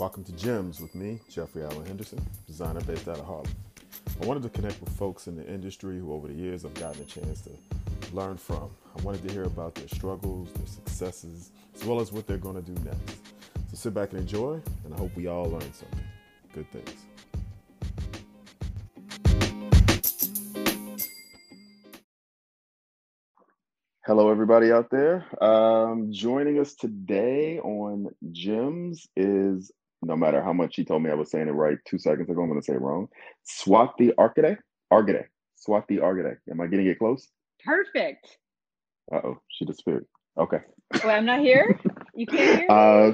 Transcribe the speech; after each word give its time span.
Welcome 0.00 0.24
to 0.24 0.32
Gems 0.32 0.80
with 0.80 0.94
me, 0.94 1.20
Jeffrey 1.28 1.62
Allen 1.62 1.84
Henderson, 1.84 2.26
designer 2.46 2.80
based 2.80 3.06
out 3.06 3.18
of 3.18 3.26
Harlem. 3.26 3.52
I 4.22 4.24
wanted 4.24 4.42
to 4.44 4.48
connect 4.48 4.80
with 4.80 4.88
folks 4.96 5.26
in 5.26 5.36
the 5.36 5.46
industry 5.46 5.98
who, 5.98 6.14
over 6.14 6.26
the 6.26 6.32
years, 6.32 6.64
I've 6.64 6.72
gotten 6.72 7.02
a 7.02 7.04
chance 7.04 7.42
to 7.42 7.50
learn 8.14 8.38
from. 8.38 8.70
I 8.98 9.02
wanted 9.02 9.28
to 9.28 9.34
hear 9.34 9.42
about 9.42 9.74
their 9.74 9.88
struggles, 9.88 10.50
their 10.54 10.66
successes, 10.66 11.52
as 11.74 11.84
well 11.84 12.00
as 12.00 12.12
what 12.12 12.26
they're 12.26 12.38
going 12.38 12.56
to 12.56 12.62
do 12.62 12.72
next. 12.82 13.18
So 13.68 13.74
sit 13.76 13.92
back 13.92 14.12
and 14.12 14.20
enjoy, 14.22 14.62
and 14.86 14.94
I 14.94 14.96
hope 14.96 15.14
we 15.14 15.26
all 15.26 15.50
learn 15.50 15.70
something. 15.74 16.00
Good 16.54 16.70
things. 16.72 16.96
Hello, 24.06 24.30
everybody 24.30 24.72
out 24.72 24.88
there. 24.90 25.26
Um, 25.44 26.08
joining 26.10 26.58
us 26.58 26.74
today 26.74 27.58
on 27.58 28.06
Gems 28.32 29.06
is, 29.14 29.70
no 30.02 30.16
matter 30.16 30.42
how 30.42 30.52
much 30.52 30.74
she 30.74 30.84
told 30.84 31.02
me 31.02 31.10
I 31.10 31.14
was 31.14 31.30
saying 31.30 31.48
it 31.48 31.52
right 31.52 31.78
two 31.86 31.98
seconds 31.98 32.30
ago, 32.30 32.42
I'm 32.42 32.48
going 32.48 32.60
to 32.60 32.64
say 32.64 32.74
it 32.74 32.80
wrong. 32.80 33.08
Swati 33.46 34.12
Argade. 34.18 34.58
Argade. 34.90 35.26
Swati 35.66 36.00
Argade. 36.00 36.38
Am 36.50 36.60
I 36.60 36.66
getting 36.66 36.86
it 36.86 36.98
close? 36.98 37.28
Perfect. 37.64 38.38
Uh 39.12 39.20
oh, 39.24 39.40
she 39.48 39.64
disappeared. 39.64 40.06
Okay. 40.38 40.60
Well, 41.04 41.16
I'm 41.16 41.26
not 41.26 41.40
here. 41.40 41.78
You 42.14 42.26
can't 42.26 42.40
hear 42.40 42.58
me. 42.60 42.66
Uh, 42.68 43.12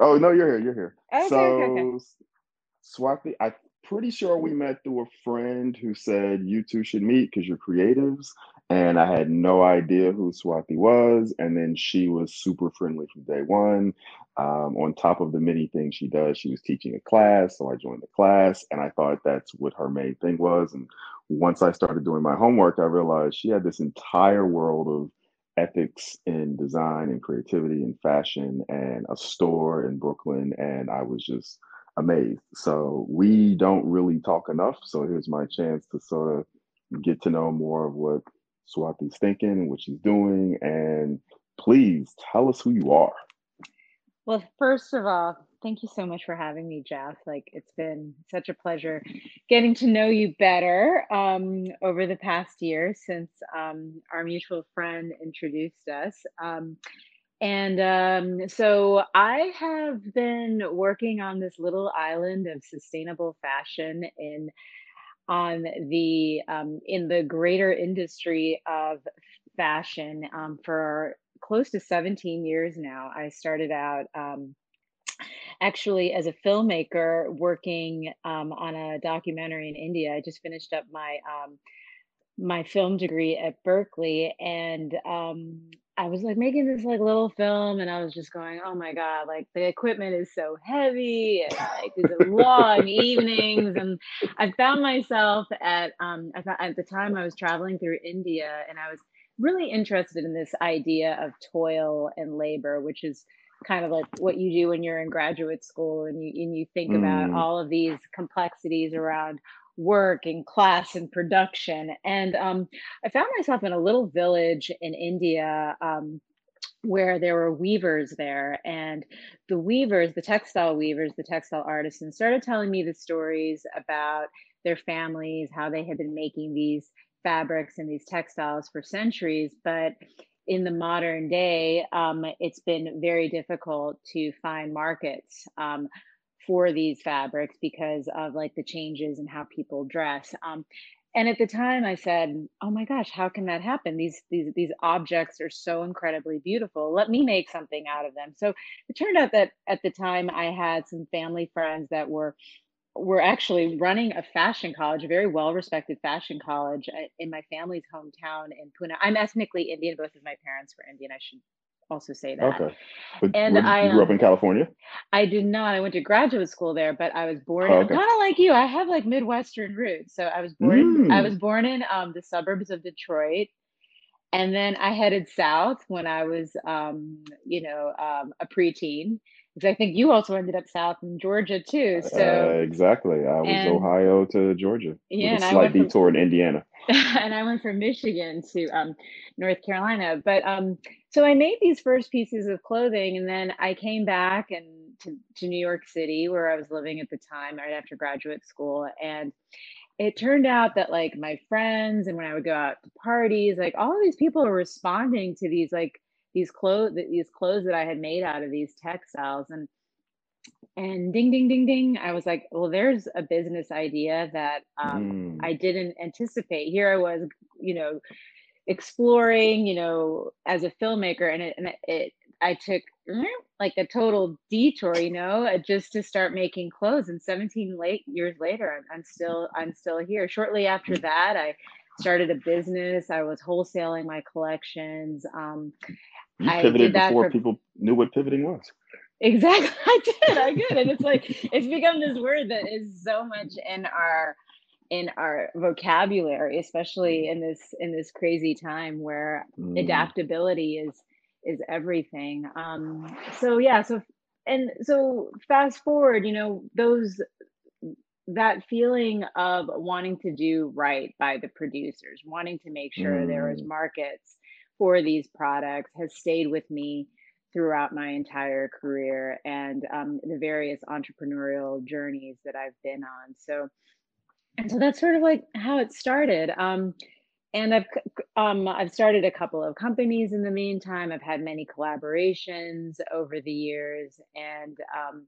oh 0.00 0.16
no, 0.18 0.30
you're 0.30 0.48
here. 0.48 0.58
You're 0.58 0.74
here. 0.74 0.96
Okay, 1.12 1.28
so, 1.28 1.38
okay, 1.38 1.80
okay. 1.80 2.04
Swati, 2.82 3.34
I'm 3.40 3.54
pretty 3.84 4.10
sure 4.10 4.38
we 4.38 4.52
met 4.52 4.82
through 4.82 5.02
a 5.02 5.06
friend 5.22 5.76
who 5.76 5.94
said 5.94 6.42
you 6.44 6.62
two 6.62 6.82
should 6.82 7.02
meet 7.02 7.30
because 7.30 7.46
you're 7.46 7.58
creatives, 7.58 8.28
and 8.72 8.98
I 8.98 9.04
had 9.04 9.28
no 9.28 9.62
idea 9.62 10.12
who 10.12 10.32
Swati 10.32 10.76
was. 10.76 11.34
And 11.38 11.54
then 11.54 11.76
she 11.76 12.08
was 12.08 12.34
super 12.34 12.70
friendly 12.70 13.06
from 13.12 13.22
day 13.24 13.42
one. 13.42 13.92
Um, 14.38 14.78
on 14.78 14.94
top 14.94 15.20
of 15.20 15.30
the 15.30 15.40
many 15.40 15.66
things 15.66 15.94
she 15.94 16.08
does, 16.08 16.38
she 16.38 16.50
was 16.50 16.62
teaching 16.62 16.94
a 16.94 17.00
class, 17.00 17.58
so 17.58 17.70
I 17.70 17.76
joined 17.76 18.02
the 18.02 18.06
class, 18.16 18.64
and 18.70 18.80
I 18.80 18.88
thought 18.88 19.18
that's 19.22 19.52
what 19.52 19.74
her 19.74 19.90
main 19.90 20.14
thing 20.22 20.38
was. 20.38 20.72
And 20.72 20.88
once 21.28 21.60
I 21.60 21.72
started 21.72 22.04
doing 22.04 22.22
my 22.22 22.34
homework, 22.34 22.76
I 22.78 22.84
realized 22.84 23.36
she 23.36 23.50
had 23.50 23.62
this 23.62 23.80
entire 23.80 24.46
world 24.46 24.88
of 24.88 25.10
ethics 25.58 26.16
in 26.24 26.56
design 26.56 27.10
and 27.10 27.22
creativity 27.22 27.82
and 27.82 28.00
fashion 28.00 28.62
and 28.70 29.04
a 29.10 29.16
store 29.18 29.86
in 29.86 29.98
Brooklyn. 29.98 30.54
And 30.56 30.88
I 30.88 31.02
was 31.02 31.22
just 31.22 31.58
amazed. 31.98 32.40
So 32.54 33.04
we 33.10 33.54
don't 33.54 33.84
really 33.84 34.18
talk 34.20 34.48
enough. 34.48 34.78
So 34.82 35.02
here's 35.02 35.28
my 35.28 35.44
chance 35.44 35.86
to 35.92 36.00
sort 36.00 36.38
of 36.38 37.02
get 37.02 37.20
to 37.22 37.30
know 37.30 37.52
more 37.52 37.86
of 37.86 37.92
what 37.92 38.22
Swati's 38.66 39.16
thinking 39.18 39.50
and 39.50 39.68
what 39.68 39.80
she's 39.80 39.98
doing. 39.98 40.58
And 40.60 41.20
please 41.58 42.14
tell 42.32 42.48
us 42.48 42.60
who 42.60 42.70
you 42.70 42.92
are. 42.92 43.14
Well, 44.24 44.44
first 44.58 44.94
of 44.94 45.04
all, 45.04 45.36
thank 45.62 45.82
you 45.82 45.88
so 45.94 46.06
much 46.06 46.24
for 46.24 46.36
having 46.36 46.68
me, 46.68 46.84
Jeff. 46.86 47.16
Like, 47.26 47.48
it's 47.52 47.72
been 47.76 48.14
such 48.30 48.48
a 48.48 48.54
pleasure 48.54 49.02
getting 49.48 49.74
to 49.76 49.86
know 49.86 50.06
you 50.06 50.34
better 50.38 51.06
um, 51.12 51.66
over 51.82 52.06
the 52.06 52.16
past 52.16 52.62
year 52.62 52.94
since 52.94 53.30
um, 53.56 54.00
our 54.12 54.22
mutual 54.22 54.64
friend 54.74 55.12
introduced 55.22 55.88
us. 55.88 56.14
Um, 56.42 56.76
and 57.40 57.80
um, 57.80 58.48
so 58.48 59.02
I 59.16 59.52
have 59.58 60.14
been 60.14 60.62
working 60.70 61.20
on 61.20 61.40
this 61.40 61.54
little 61.58 61.90
island 61.96 62.46
of 62.46 62.62
sustainable 62.62 63.36
fashion 63.42 64.04
in 64.16 64.48
on 65.28 65.62
the 65.62 66.42
um, 66.48 66.80
in 66.86 67.08
the 67.08 67.22
greater 67.22 67.72
industry 67.72 68.62
of 68.66 68.98
fashion 69.56 70.28
um, 70.34 70.58
for 70.64 71.16
close 71.40 71.70
to 71.70 71.80
17 71.80 72.44
years 72.44 72.76
now. 72.76 73.10
I 73.14 73.28
started 73.28 73.70
out 73.70 74.06
um, 74.14 74.54
actually 75.60 76.12
as 76.12 76.26
a 76.26 76.34
filmmaker 76.44 77.32
working 77.32 78.12
um, 78.24 78.52
on 78.52 78.74
a 78.74 78.98
documentary 79.00 79.68
in 79.68 79.76
India. 79.76 80.14
I 80.14 80.20
just 80.20 80.42
finished 80.42 80.72
up 80.72 80.84
my 80.92 81.18
um, 81.26 81.58
my 82.38 82.62
film 82.62 82.96
degree 82.96 83.36
at 83.36 83.62
Berkeley, 83.62 84.34
and 84.40 84.94
um, 85.06 85.70
I 86.02 86.08
was 86.08 86.22
like 86.22 86.36
making 86.36 86.66
this 86.66 86.84
like 86.84 87.00
little 87.00 87.30
film, 87.30 87.80
and 87.80 87.90
I 87.90 88.02
was 88.04 88.12
just 88.14 88.32
going, 88.32 88.60
"Oh 88.64 88.74
my 88.74 88.92
god!" 88.94 89.28
Like 89.28 89.46
the 89.54 89.62
equipment 89.66 90.14
is 90.14 90.34
so 90.34 90.56
heavy, 90.62 91.44
and 91.48 91.58
like 91.82 91.92
these 91.96 92.10
are 92.10 92.24
long 92.24 92.88
evenings, 92.88 93.76
and 93.76 94.00
I 94.38 94.52
found 94.52 94.82
myself 94.82 95.46
at 95.62 95.92
um 96.00 96.32
I 96.34 96.42
thought 96.42 96.60
at 96.60 96.76
the 96.76 96.82
time 96.84 97.16
I 97.16 97.24
was 97.24 97.36
traveling 97.36 97.78
through 97.78 97.98
India, 98.04 98.50
and 98.68 98.78
I 98.78 98.90
was 98.90 99.00
really 99.38 99.70
interested 99.70 100.24
in 100.24 100.34
this 100.34 100.52
idea 100.60 101.18
of 101.24 101.32
toil 101.52 102.10
and 102.16 102.36
labor, 102.36 102.80
which 102.80 103.04
is 103.04 103.24
kind 103.66 103.84
of 103.84 103.92
like 103.92 104.06
what 104.18 104.38
you 104.38 104.52
do 104.52 104.68
when 104.70 104.82
you're 104.82 105.00
in 105.00 105.08
graduate 105.10 105.64
school 105.64 106.06
and 106.06 106.22
you 106.22 106.32
and 106.42 106.56
you 106.56 106.66
think 106.74 106.94
about 106.94 107.30
Mm, 107.30 107.32
all 107.32 107.60
of 107.60 107.68
these 107.70 107.98
complexities 108.14 108.94
around 108.94 109.38
work 109.76 110.26
and 110.26 110.44
class 110.46 110.94
and 110.94 111.10
production. 111.10 111.90
And 112.04 112.34
um, 112.36 112.68
I 113.04 113.08
found 113.08 113.28
myself 113.36 113.62
in 113.62 113.72
a 113.72 113.78
little 113.78 114.06
village 114.06 114.70
in 114.80 114.94
India 114.94 115.76
um, 115.80 116.20
where 116.82 117.18
there 117.18 117.34
were 117.34 117.52
weavers 117.52 118.14
there. 118.16 118.58
And 118.64 119.04
the 119.48 119.58
weavers, 119.58 120.14
the 120.14 120.22
textile 120.22 120.76
weavers, 120.76 121.12
the 121.16 121.22
textile 121.22 121.64
artisans, 121.66 122.16
started 122.16 122.42
telling 122.42 122.70
me 122.70 122.82
the 122.82 122.94
stories 122.94 123.64
about 123.76 124.26
their 124.64 124.76
families, 124.76 125.48
how 125.54 125.70
they 125.70 125.84
had 125.84 125.98
been 125.98 126.14
making 126.14 126.54
these 126.54 126.90
fabrics 127.22 127.78
and 127.78 127.88
these 127.88 128.04
textiles 128.04 128.68
for 128.72 128.82
centuries. 128.82 129.54
But 129.64 129.94
in 130.48 130.64
the 130.64 130.70
modern 130.72 131.28
day, 131.28 131.86
um, 131.92 132.24
it's 132.40 132.60
been 132.60 133.00
very 133.00 133.28
difficult 133.28 133.98
to 134.12 134.32
find 134.42 134.74
markets. 134.74 135.46
Um, 135.56 135.88
for 136.46 136.72
these 136.72 137.02
fabrics 137.02 137.56
because 137.60 138.08
of 138.14 138.34
like 138.34 138.54
the 138.54 138.62
changes 138.62 139.18
in 139.18 139.26
how 139.26 139.44
people 139.44 139.84
dress. 139.84 140.34
Um, 140.42 140.64
and 141.14 141.28
at 141.28 141.36
the 141.38 141.46
time, 141.46 141.84
I 141.84 141.94
said, 141.96 142.48
"Oh 142.62 142.70
my 142.70 142.86
gosh, 142.86 143.10
how 143.10 143.28
can 143.28 143.46
that 143.46 143.60
happen? 143.60 143.96
These 143.98 144.22
these 144.30 144.52
these 144.54 144.70
objects 144.82 145.40
are 145.42 145.50
so 145.50 145.82
incredibly 145.82 146.38
beautiful. 146.38 146.92
Let 146.92 147.10
me 147.10 147.22
make 147.22 147.50
something 147.50 147.84
out 147.86 148.06
of 148.06 148.14
them." 148.14 148.32
So 148.36 148.54
it 148.88 148.94
turned 148.94 149.18
out 149.18 149.32
that 149.32 149.52
at 149.68 149.80
the 149.82 149.90
time, 149.90 150.30
I 150.30 150.46
had 150.52 150.88
some 150.88 151.06
family 151.12 151.50
friends 151.52 151.88
that 151.90 152.08
were 152.08 152.34
were 152.94 153.20
actually 153.22 153.78
running 153.78 154.12
a 154.16 154.22
fashion 154.22 154.74
college, 154.76 155.04
a 155.04 155.08
very 155.08 155.26
well 155.26 155.54
respected 155.54 155.98
fashion 156.02 156.38
college 156.44 156.88
uh, 156.88 157.08
in 157.18 157.30
my 157.30 157.42
family's 157.50 157.84
hometown 157.94 158.46
in 158.46 158.70
Pune. 158.80 158.94
I'm 159.00 159.16
ethnically 159.16 159.64
Indian. 159.64 159.96
Both 159.96 160.14
of 160.14 160.24
my 160.24 160.36
parents 160.44 160.74
were 160.78 160.90
Indian. 160.90 161.12
I 161.12 161.18
should 161.20 161.40
also 161.92 162.14
say 162.14 162.36
that. 162.36 162.62
okay. 162.62 162.76
But 163.20 163.32
And 163.34 163.56
did, 163.56 163.66
I 163.66 163.80
you 163.80 163.90
grew 163.90 164.02
up 164.02 164.10
um 164.10 164.10
in 164.10 164.18
California? 164.18 164.68
I 165.12 165.26
did 165.26 165.44
not. 165.46 165.74
I 165.74 165.80
went 165.80 165.94
to 165.94 166.00
graduate 166.00 166.48
school 166.48 166.74
there, 166.74 166.92
but 166.92 167.14
I 167.14 167.26
was 167.26 167.40
born. 167.40 167.72
Oh, 167.72 167.80
okay. 167.80 167.92
kind 167.92 168.10
of 168.12 168.18
like 168.18 168.38
you. 168.38 168.52
I 168.52 168.66
have 168.66 168.88
like 168.88 169.06
Midwestern 169.06 169.74
roots. 169.74 170.14
So 170.14 170.24
I 170.24 170.40
was 170.40 170.54
born 170.54 170.78
in 170.80 171.00
I 171.10 171.20
Mm, 171.20 171.22
was 171.22 171.36
born 171.36 171.66
in 171.66 171.84
um, 171.90 172.12
the 172.14 172.22
suburbs 172.22 172.70
of 172.70 172.82
Detroit, 172.82 173.48
and 174.32 174.54
then 174.54 174.76
I 174.76 174.92
headed 174.92 175.28
south 175.28 175.78
when 175.88 176.06
I 176.06 176.24
was, 176.24 176.56
um, 176.66 177.24
you 177.46 177.62
know, 177.62 177.92
um, 177.98 178.32
a 178.40 178.46
preteen. 178.46 179.20
Because 179.54 179.68
I 179.70 179.74
think 179.74 179.96
you 179.96 180.12
also 180.12 180.34
ended 180.36 180.54
up 180.56 180.68
south 180.68 180.96
in 181.02 181.18
Georgia 181.18 181.60
too. 181.62 182.02
uh, 182.04 182.08
So 182.14 182.56
exactly. 182.62 183.26
I 183.26 183.42
was 183.42 183.64
and 183.64 183.66
Ohio 183.66 184.24
to 184.26 184.54
Georgia 184.54 184.96
with 185.20 185.32
yeah, 185.32 185.34
a 185.34 185.36
and 185.36 185.44
I 185.44 185.54
slight 185.54 185.72
went 185.72 185.76
from 185.76 185.90
detour 185.90 186.08
in 186.08 186.16
Indiana. 186.16 186.64
and 186.88 187.34
I 187.34 187.42
went 187.44 187.62
from 187.62 187.78
Michigan 187.78 188.42
to 188.52 188.68
um, 188.70 188.94
North 189.36 189.58
Carolina. 189.64 190.20
But 190.24 190.44
um, 190.46 190.78
so 191.12 191.24
I 191.24 191.34
made 191.34 191.58
these 191.62 191.80
first 191.80 192.12
pieces 192.12 192.48
of 192.48 192.62
clothing, 192.62 193.18
and 193.18 193.28
then 193.28 193.54
I 193.60 193.74
came 193.74 194.04
back 194.06 194.50
and 194.52 194.66
to, 195.02 195.16
to 195.38 195.48
New 195.48 195.58
York 195.60 195.88
City, 195.88 196.28
where 196.28 196.50
I 196.50 196.56
was 196.56 196.70
living 196.70 197.00
at 197.00 197.10
the 197.10 197.18
time, 197.32 197.56
right 197.58 197.72
after 197.74 197.96
graduate 197.96 198.46
school. 198.46 198.88
And 199.02 199.32
it 199.98 200.18
turned 200.18 200.46
out 200.46 200.76
that 200.76 200.90
like 200.90 201.16
my 201.16 201.38
friends, 201.48 202.08
and 202.08 202.16
when 202.16 202.26
I 202.26 202.34
would 202.34 202.44
go 202.44 202.54
out 202.54 202.76
to 202.84 202.90
parties, 203.02 203.58
like 203.58 203.74
all 203.78 204.00
these 204.02 204.16
people 204.16 204.44
were 204.44 204.52
responding 204.54 205.36
to 205.36 205.48
these 205.50 205.72
like 205.72 206.00
these 206.34 206.50
clothes, 206.52 206.94
these 206.96 207.28
clothes 207.36 207.64
that 207.66 207.74
I 207.74 207.86
had 207.86 207.98
made 208.00 208.24
out 208.24 208.42
of 208.44 208.50
these 208.52 208.74
textiles, 208.82 209.46
and 209.50 209.68
and 210.76 211.12
ding, 211.14 211.30
ding, 211.32 211.48
ding, 211.48 211.66
ding. 211.66 211.98
I 211.98 212.14
was 212.14 212.26
like, 212.26 212.48
well, 212.52 212.70
there's 212.70 213.08
a 213.16 213.22
business 213.22 213.70
idea 213.72 214.30
that 214.34 214.62
um, 214.82 215.12
Mm. 215.12 215.40
I 215.42 215.54
didn't 215.54 215.96
anticipate. 216.02 216.70
Here 216.70 216.92
I 216.92 216.98
was, 216.98 217.22
you 217.60 217.74
know, 217.76 218.00
exploring, 218.66 219.66
you 219.66 219.74
know, 219.74 220.30
as 220.46 220.64
a 220.64 220.70
filmmaker, 220.70 221.32
and 221.32 221.42
it, 221.42 221.54
and 221.56 221.72
it, 221.88 222.12
I 222.40 222.54
took 222.54 222.82
mm, 223.08 223.24
like 223.60 223.74
a 223.76 223.86
total 223.86 224.38
detour, 224.50 224.98
you 224.98 225.12
know, 225.12 225.46
uh, 225.46 225.58
just 225.58 225.92
to 225.92 226.02
start 226.02 226.34
making 226.34 226.70
clothes. 226.70 227.08
And 227.08 227.22
17 227.22 227.78
late 227.78 228.02
years 228.06 228.36
later, 228.40 228.72
I'm, 228.76 228.84
I'm 228.98 229.04
still 229.04 229.48
I'm 229.56 229.72
still 229.72 229.98
here. 229.98 230.28
Shortly 230.28 230.66
after 230.66 230.96
that, 230.98 231.36
I 231.36 231.54
started 232.00 232.30
a 232.30 232.36
business. 232.44 233.10
I 233.10 233.22
was 233.22 233.40
wholesaling 233.40 234.06
my 234.06 234.22
collections. 234.30 235.24
Um, 235.34 235.72
You 236.38 236.50
I 236.50 236.62
did 236.62 236.62
pivoted 236.62 236.94
that 236.94 237.10
before 237.10 237.24
for 237.24 237.30
people 237.30 237.60
knew 237.76 237.94
what 237.94 238.12
pivoting 238.12 238.44
was. 238.44 238.62
Exactly. 239.20 239.70
I 239.86 240.00
did. 240.04 240.38
I 240.38 240.54
did. 240.54 240.72
And 240.72 240.90
it's 240.90 241.02
like 241.02 241.24
it's 241.52 241.66
become 241.66 242.00
this 242.00 242.18
word 242.18 242.50
that 242.50 242.64
is 242.70 243.02
so 243.02 243.24
much 243.24 243.52
in 243.72 243.86
our 243.86 244.36
in 244.92 245.10
our 245.16 245.50
vocabulary, 245.56 246.60
especially 246.60 247.28
in 247.30 247.40
this 247.40 247.74
in 247.80 247.92
this 247.96 248.12
crazy 248.12 248.54
time 248.54 249.00
where 249.00 249.46
Mm, 249.58 249.76
adaptability 249.76 250.76
is 250.78 251.02
is 251.44 251.60
everything. 251.68 252.44
Um, 252.56 253.16
so 253.40 253.58
yeah, 253.58 253.82
so 253.82 254.02
and 254.46 254.70
so 254.82 255.30
fast 255.48 255.82
forward, 255.82 256.26
you 256.26 256.34
know, 256.34 256.64
those 256.76 257.20
that 258.28 258.64
feeling 258.68 259.24
of 259.36 259.66
wanting 259.68 260.18
to 260.18 260.32
do 260.32 260.72
right 260.76 261.14
by 261.18 261.38
the 261.38 261.48
producers, 261.48 262.22
wanting 262.24 262.58
to 262.60 262.70
make 262.70 262.94
sure 262.94 263.26
there 263.26 263.50
was 263.50 263.62
Mm, 263.62 263.66
markets 263.66 264.36
for 264.78 265.02
these 265.02 265.26
products 265.34 265.90
has 266.00 266.14
stayed 266.16 266.48
with 266.48 266.70
me 266.70 267.08
throughout 267.52 267.94
my 267.94 268.10
entire 268.10 268.68
career 268.68 269.38
and 269.44 269.86
um, 269.92 270.20
the 270.24 270.38
various 270.38 270.80
entrepreneurial 270.88 271.84
journeys 271.84 272.36
that 272.44 272.56
I've 272.56 272.76
been 272.84 273.04
on. 273.04 273.34
So, 273.38 273.68
and 274.58 274.70
so 274.70 274.78
that's 274.78 275.00
sort 275.00 275.16
of 275.16 275.22
like 275.22 275.44
how 275.54 275.78
it 275.78 275.92
started. 275.92 276.50
Um, 276.56 276.94
and 277.54 277.74
I've 277.74 277.86
um, 278.36 278.66
I've 278.66 278.92
started 278.92 279.24
a 279.24 279.30
couple 279.30 279.62
of 279.62 279.74
companies 279.74 280.32
in 280.32 280.42
the 280.42 280.50
meantime. 280.50 281.12
I've 281.12 281.22
had 281.22 281.42
many 281.42 281.66
collaborations 281.66 282.96
over 283.12 283.40
the 283.40 283.52
years, 283.52 284.18
and 284.34 284.76
um, 284.96 285.26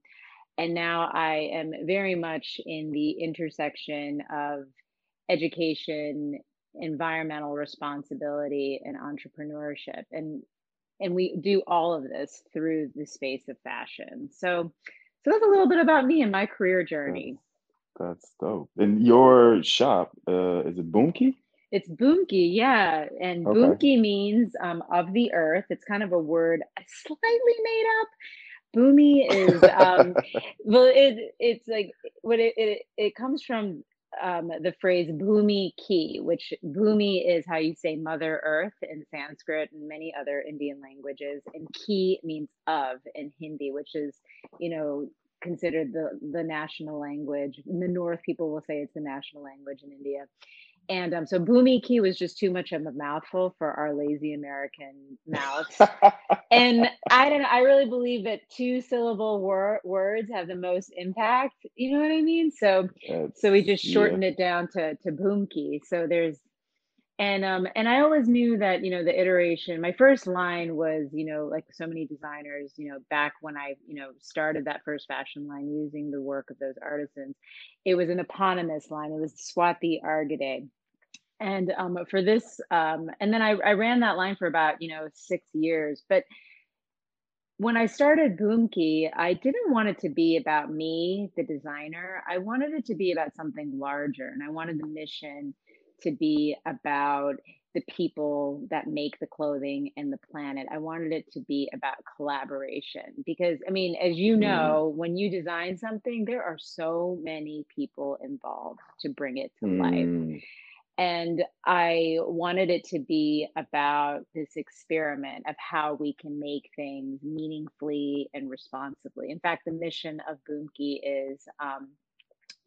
and 0.57 0.73
now 0.73 1.09
I 1.13 1.49
am 1.53 1.71
very 1.85 2.15
much 2.15 2.59
in 2.65 2.91
the 2.91 3.11
intersection 3.11 4.23
of 4.33 4.63
education, 5.29 6.39
environmental 6.75 7.53
responsibility, 7.53 8.81
and 8.83 8.97
entrepreneurship. 8.97 10.03
And 10.11 10.41
and 10.99 11.13
we 11.13 11.37
do 11.37 11.61
all 11.67 11.93
of 11.93 12.03
this 12.03 12.41
through 12.53 12.91
the 12.95 13.05
space 13.05 13.47
of 13.49 13.57
fashion. 13.63 14.29
So 14.31 14.71
so 15.23 15.31
that's 15.31 15.45
a 15.45 15.49
little 15.49 15.67
bit 15.67 15.79
about 15.79 16.05
me 16.05 16.21
and 16.21 16.31
my 16.31 16.45
career 16.45 16.83
journey. 16.83 17.37
That's 17.99 18.33
dope. 18.39 18.69
And 18.77 19.05
your 19.05 19.63
shop, 19.63 20.11
uh, 20.27 20.61
is 20.61 20.77
it 20.77 20.91
Boomki? 20.91 21.35
It's 21.71 21.89
Boomki, 21.89 22.53
yeah. 22.53 23.05
And 23.21 23.47
Okay. 23.47 23.59
Boomki 23.59 23.99
means 23.99 24.55
um, 24.61 24.83
of 24.91 25.13
the 25.13 25.33
earth. 25.33 25.65
It's 25.69 25.83
kind 25.85 26.03
of 26.03 26.11
a 26.13 26.19
word 26.19 26.61
slightly 26.87 27.55
made 27.63 27.85
up. 28.01 28.07
Bhumi 28.75 29.25
is 29.29 29.67
um, 29.67 30.15
well, 30.65 30.91
it 30.93 31.35
it's 31.39 31.67
like 31.67 31.91
what 32.21 32.39
it 32.39 32.53
it, 32.57 32.83
it 32.97 33.15
comes 33.15 33.43
from 33.43 33.83
um, 34.21 34.49
the 34.61 34.73
phrase 34.79 35.09
"bhumi 35.11 35.71
ki," 35.77 36.19
which 36.21 36.53
"bhumi" 36.63 37.23
is 37.27 37.45
how 37.47 37.57
you 37.57 37.73
say 37.73 37.95
Mother 37.95 38.41
Earth 38.43 38.73
in 38.81 39.05
Sanskrit 39.11 39.71
and 39.71 39.87
many 39.87 40.13
other 40.19 40.41
Indian 40.41 40.81
languages, 40.81 41.41
and 41.53 41.67
"ki" 41.73 42.19
means 42.23 42.49
of 42.67 42.97
in 43.15 43.31
Hindi, 43.39 43.71
which 43.71 43.95
is 43.95 44.15
you 44.59 44.69
know 44.75 45.07
considered 45.45 45.93
the 45.93 46.19
the 46.33 46.43
national 46.43 46.99
language. 46.99 47.61
In 47.67 47.81
the 47.81 47.89
North, 47.89 48.21
people 48.25 48.51
will 48.51 48.63
say 48.63 48.79
it's 48.81 48.95
the 48.95 49.01
national 49.01 49.43
language 49.43 49.81
in 49.85 49.93
India. 49.93 50.25
And 50.89 51.13
um, 51.15 51.27
so 51.27 51.39
"bhumi 51.39 51.83
ki" 51.83 52.01
was 52.01 52.17
just 52.17 52.39
too 52.39 52.51
much 52.51 52.73
of 52.73 52.85
a 52.85 52.93
mouthful 52.93 53.55
for 53.59 53.71
our 53.73 53.93
lazy 53.95 54.33
American 54.33 55.19
mouths. 55.27 55.79
And 56.51 56.89
I 57.09 57.29
don't 57.29 57.41
know, 57.43 57.49
I 57.51 57.59
really 57.59 57.87
believe 57.87 58.25
that 58.25 58.41
2 58.55 58.81
syllable 58.81 59.41
wor 59.41 59.81
words 59.85 60.31
have 60.33 60.47
the 60.47 60.55
most 60.55 60.91
impact, 60.97 61.65
you 61.75 61.91
know 61.93 62.01
what 62.01 62.11
I 62.11 62.21
mean? 62.21 62.51
So 62.51 62.89
so 63.35 63.51
we 63.51 63.63
That's 63.63 63.63
just 63.63 63.83
yeah. 63.83 63.93
shortened 63.93 64.23
it 64.23 64.37
down 64.37 64.69
to 64.73 64.95
to 64.97 65.11
Boomki. 65.11 65.81
So 65.85 66.07
there's 66.09 66.39
and 67.17 67.45
um 67.45 67.67
and 67.75 67.87
I 67.87 68.01
always 68.01 68.27
knew 68.27 68.57
that, 68.57 68.83
you 68.83 68.91
know, 68.91 69.03
the 69.03 69.19
iteration 69.19 69.79
my 69.81 69.93
first 69.93 70.27
line 70.27 70.75
was, 70.75 71.07
you 71.13 71.25
know, 71.25 71.45
like 71.45 71.65
so 71.73 71.87
many 71.87 72.05
designers, 72.05 72.73
you 72.77 72.89
know, 72.91 72.99
back 73.09 73.33
when 73.41 73.55
I, 73.57 73.75
you 73.87 73.95
know, 73.95 74.09
started 74.19 74.65
that 74.65 74.81
first 74.83 75.07
fashion 75.07 75.47
line 75.47 75.69
using 75.73 76.11
the 76.11 76.21
work 76.21 76.49
of 76.49 76.59
those 76.59 76.75
artisans, 76.81 77.35
it 77.85 77.95
was 77.95 78.09
an 78.09 78.19
eponymous 78.19 78.91
line. 78.91 79.11
It 79.11 79.21
was 79.21 79.33
Swati 79.33 80.03
Argade. 80.03 80.69
And 81.39 81.71
um 81.77 81.97
for 82.09 82.21
this 82.21 82.59
um 82.71 83.09
and 83.21 83.33
then 83.33 83.41
I 83.41 83.51
I 83.51 83.71
ran 83.73 84.01
that 84.01 84.17
line 84.17 84.35
for 84.35 84.47
about, 84.47 84.81
you 84.81 84.89
know, 84.89 85.07
6 85.13 85.47
years. 85.53 86.03
But 86.09 86.25
when 87.57 87.77
I 87.77 87.85
started 87.85 88.37
Boomki, 88.37 89.09
I 89.15 89.33
didn't 89.33 89.71
want 89.71 89.87
it 89.87 89.99
to 89.99 90.09
be 90.09 90.35
about 90.37 90.69
me, 90.71 91.31
the 91.37 91.43
designer. 91.43 92.21
I 92.29 92.39
wanted 92.39 92.71
it 92.73 92.85
to 92.87 92.95
be 92.95 93.13
about 93.13 93.33
something 93.35 93.79
larger, 93.79 94.27
and 94.27 94.43
I 94.43 94.49
wanted 94.49 94.77
the 94.79 94.87
mission 94.87 95.53
to 96.01 96.11
be 96.11 96.55
about 96.65 97.35
the 97.73 97.81
people 97.89 98.65
that 98.69 98.87
make 98.87 99.19
the 99.19 99.27
clothing 99.27 99.91
and 99.97 100.11
the 100.11 100.17
planet. 100.31 100.67
I 100.71 100.77
wanted 100.77 101.11
it 101.11 101.31
to 101.33 101.39
be 101.41 101.69
about 101.73 101.95
collaboration 102.15 103.23
because, 103.25 103.59
I 103.67 103.71
mean, 103.71 103.95
as 103.95 104.17
you 104.17 104.37
Mm, 104.37 104.37
know, 104.37 104.93
when 104.95 105.17
you 105.17 105.29
design 105.29 105.77
something, 105.77 106.25
there 106.25 106.43
are 106.43 106.57
so 106.57 107.17
many 107.21 107.65
people 107.73 108.17
involved 108.21 108.79
to 109.01 109.09
bring 109.09 109.37
it 109.37 109.51
to 109.59 109.67
life. 109.67 110.09
mm, 110.21 110.41
And 110.97 111.43
I 111.65 112.17
wanted 112.21 112.69
it 112.69 112.83
to 112.85 112.99
be 112.99 113.47
about 113.55 114.25
this 114.33 114.55
experiment 114.55 115.45
of 115.47 115.55
how 115.57 115.93
we 115.95 116.13
can 116.13 116.39
make 116.39 116.69
things 116.75 117.21
meaningfully 117.23 118.29
and 118.33 118.49
responsibly. 118.49 119.31
In 119.31 119.39
fact, 119.39 119.65
the 119.65 119.71
mission 119.71 120.21
of 120.29 120.37
Boomki 120.49 120.99
is 121.03 121.47
um, 121.59 121.89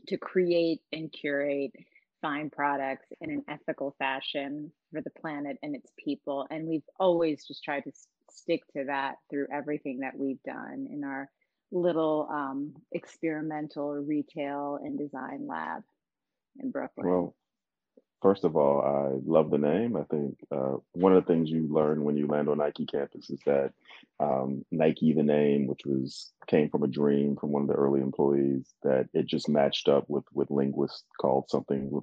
to 0.09 0.17
create 0.19 0.81
and 0.93 1.13
curate 1.13 1.73
fine 2.21 2.51
products 2.51 3.07
in 3.21 3.31
an 3.31 3.45
ethical 3.49 3.95
fashion 3.99 4.73
for 4.93 5.01
the 5.01 5.11
planet 5.11 5.57
and 5.63 5.75
its 5.75 5.91
people. 6.03 6.47
And 6.51 6.67
we've 6.67 6.83
always 6.99 7.47
just 7.47 7.63
tried 7.65 7.85
to 7.85 7.91
s- 7.91 8.09
stick 8.31 8.61
to 8.77 8.85
that 8.85 9.17
through 9.31 9.47
everything 9.53 10.01
that 10.01 10.17
we've 10.17 10.43
done 10.43 10.89
in 10.91 11.05
our 11.05 11.31
little 11.71 12.29
um, 12.31 12.75
experimental 12.93 13.95
retail 13.95 14.79
and 14.83 14.99
design 14.99 15.47
lab 15.47 15.83
in 16.61 16.71
Brooklyn. 16.71 17.07
well, 17.07 17.35
First 18.21 18.45
of 18.45 18.57
all, 18.57 18.81
I 18.83 19.21
love 19.25 19.51
the 19.51 19.59
name. 19.59 19.97
I 19.97 20.03
think 20.05 20.39
uh, 20.51 20.77
one 20.93 21.15
of 21.15 21.25
the 21.25 21.33
things 21.33 21.51
you 21.51 21.69
learn 21.71 22.03
when 22.03 22.17
you 22.17 22.27
land 22.27 22.49
on 22.49 22.59
Nike 22.59 22.85
campus 22.85 23.31
is 23.31 23.41
that 23.47 23.73
um, 24.19 24.65
Nike, 24.73 25.13
the 25.13 25.23
name, 25.23 25.69
which 25.69 25.83
was 25.87 26.33
came 26.49 26.69
from 26.69 26.83
a 26.83 26.89
dream 26.89 27.37
from 27.37 27.53
one 27.53 27.63
of 27.63 27.69
the 27.69 27.75
early 27.75 28.01
employees, 28.01 28.67
that 28.83 29.09
it 29.15 29.27
just 29.27 29.49
matched 29.49 29.89
up 29.89 30.05
with 30.09 30.25
with 30.33 30.51
linguists 30.51 31.05
called 31.21 31.49
something 31.49 32.01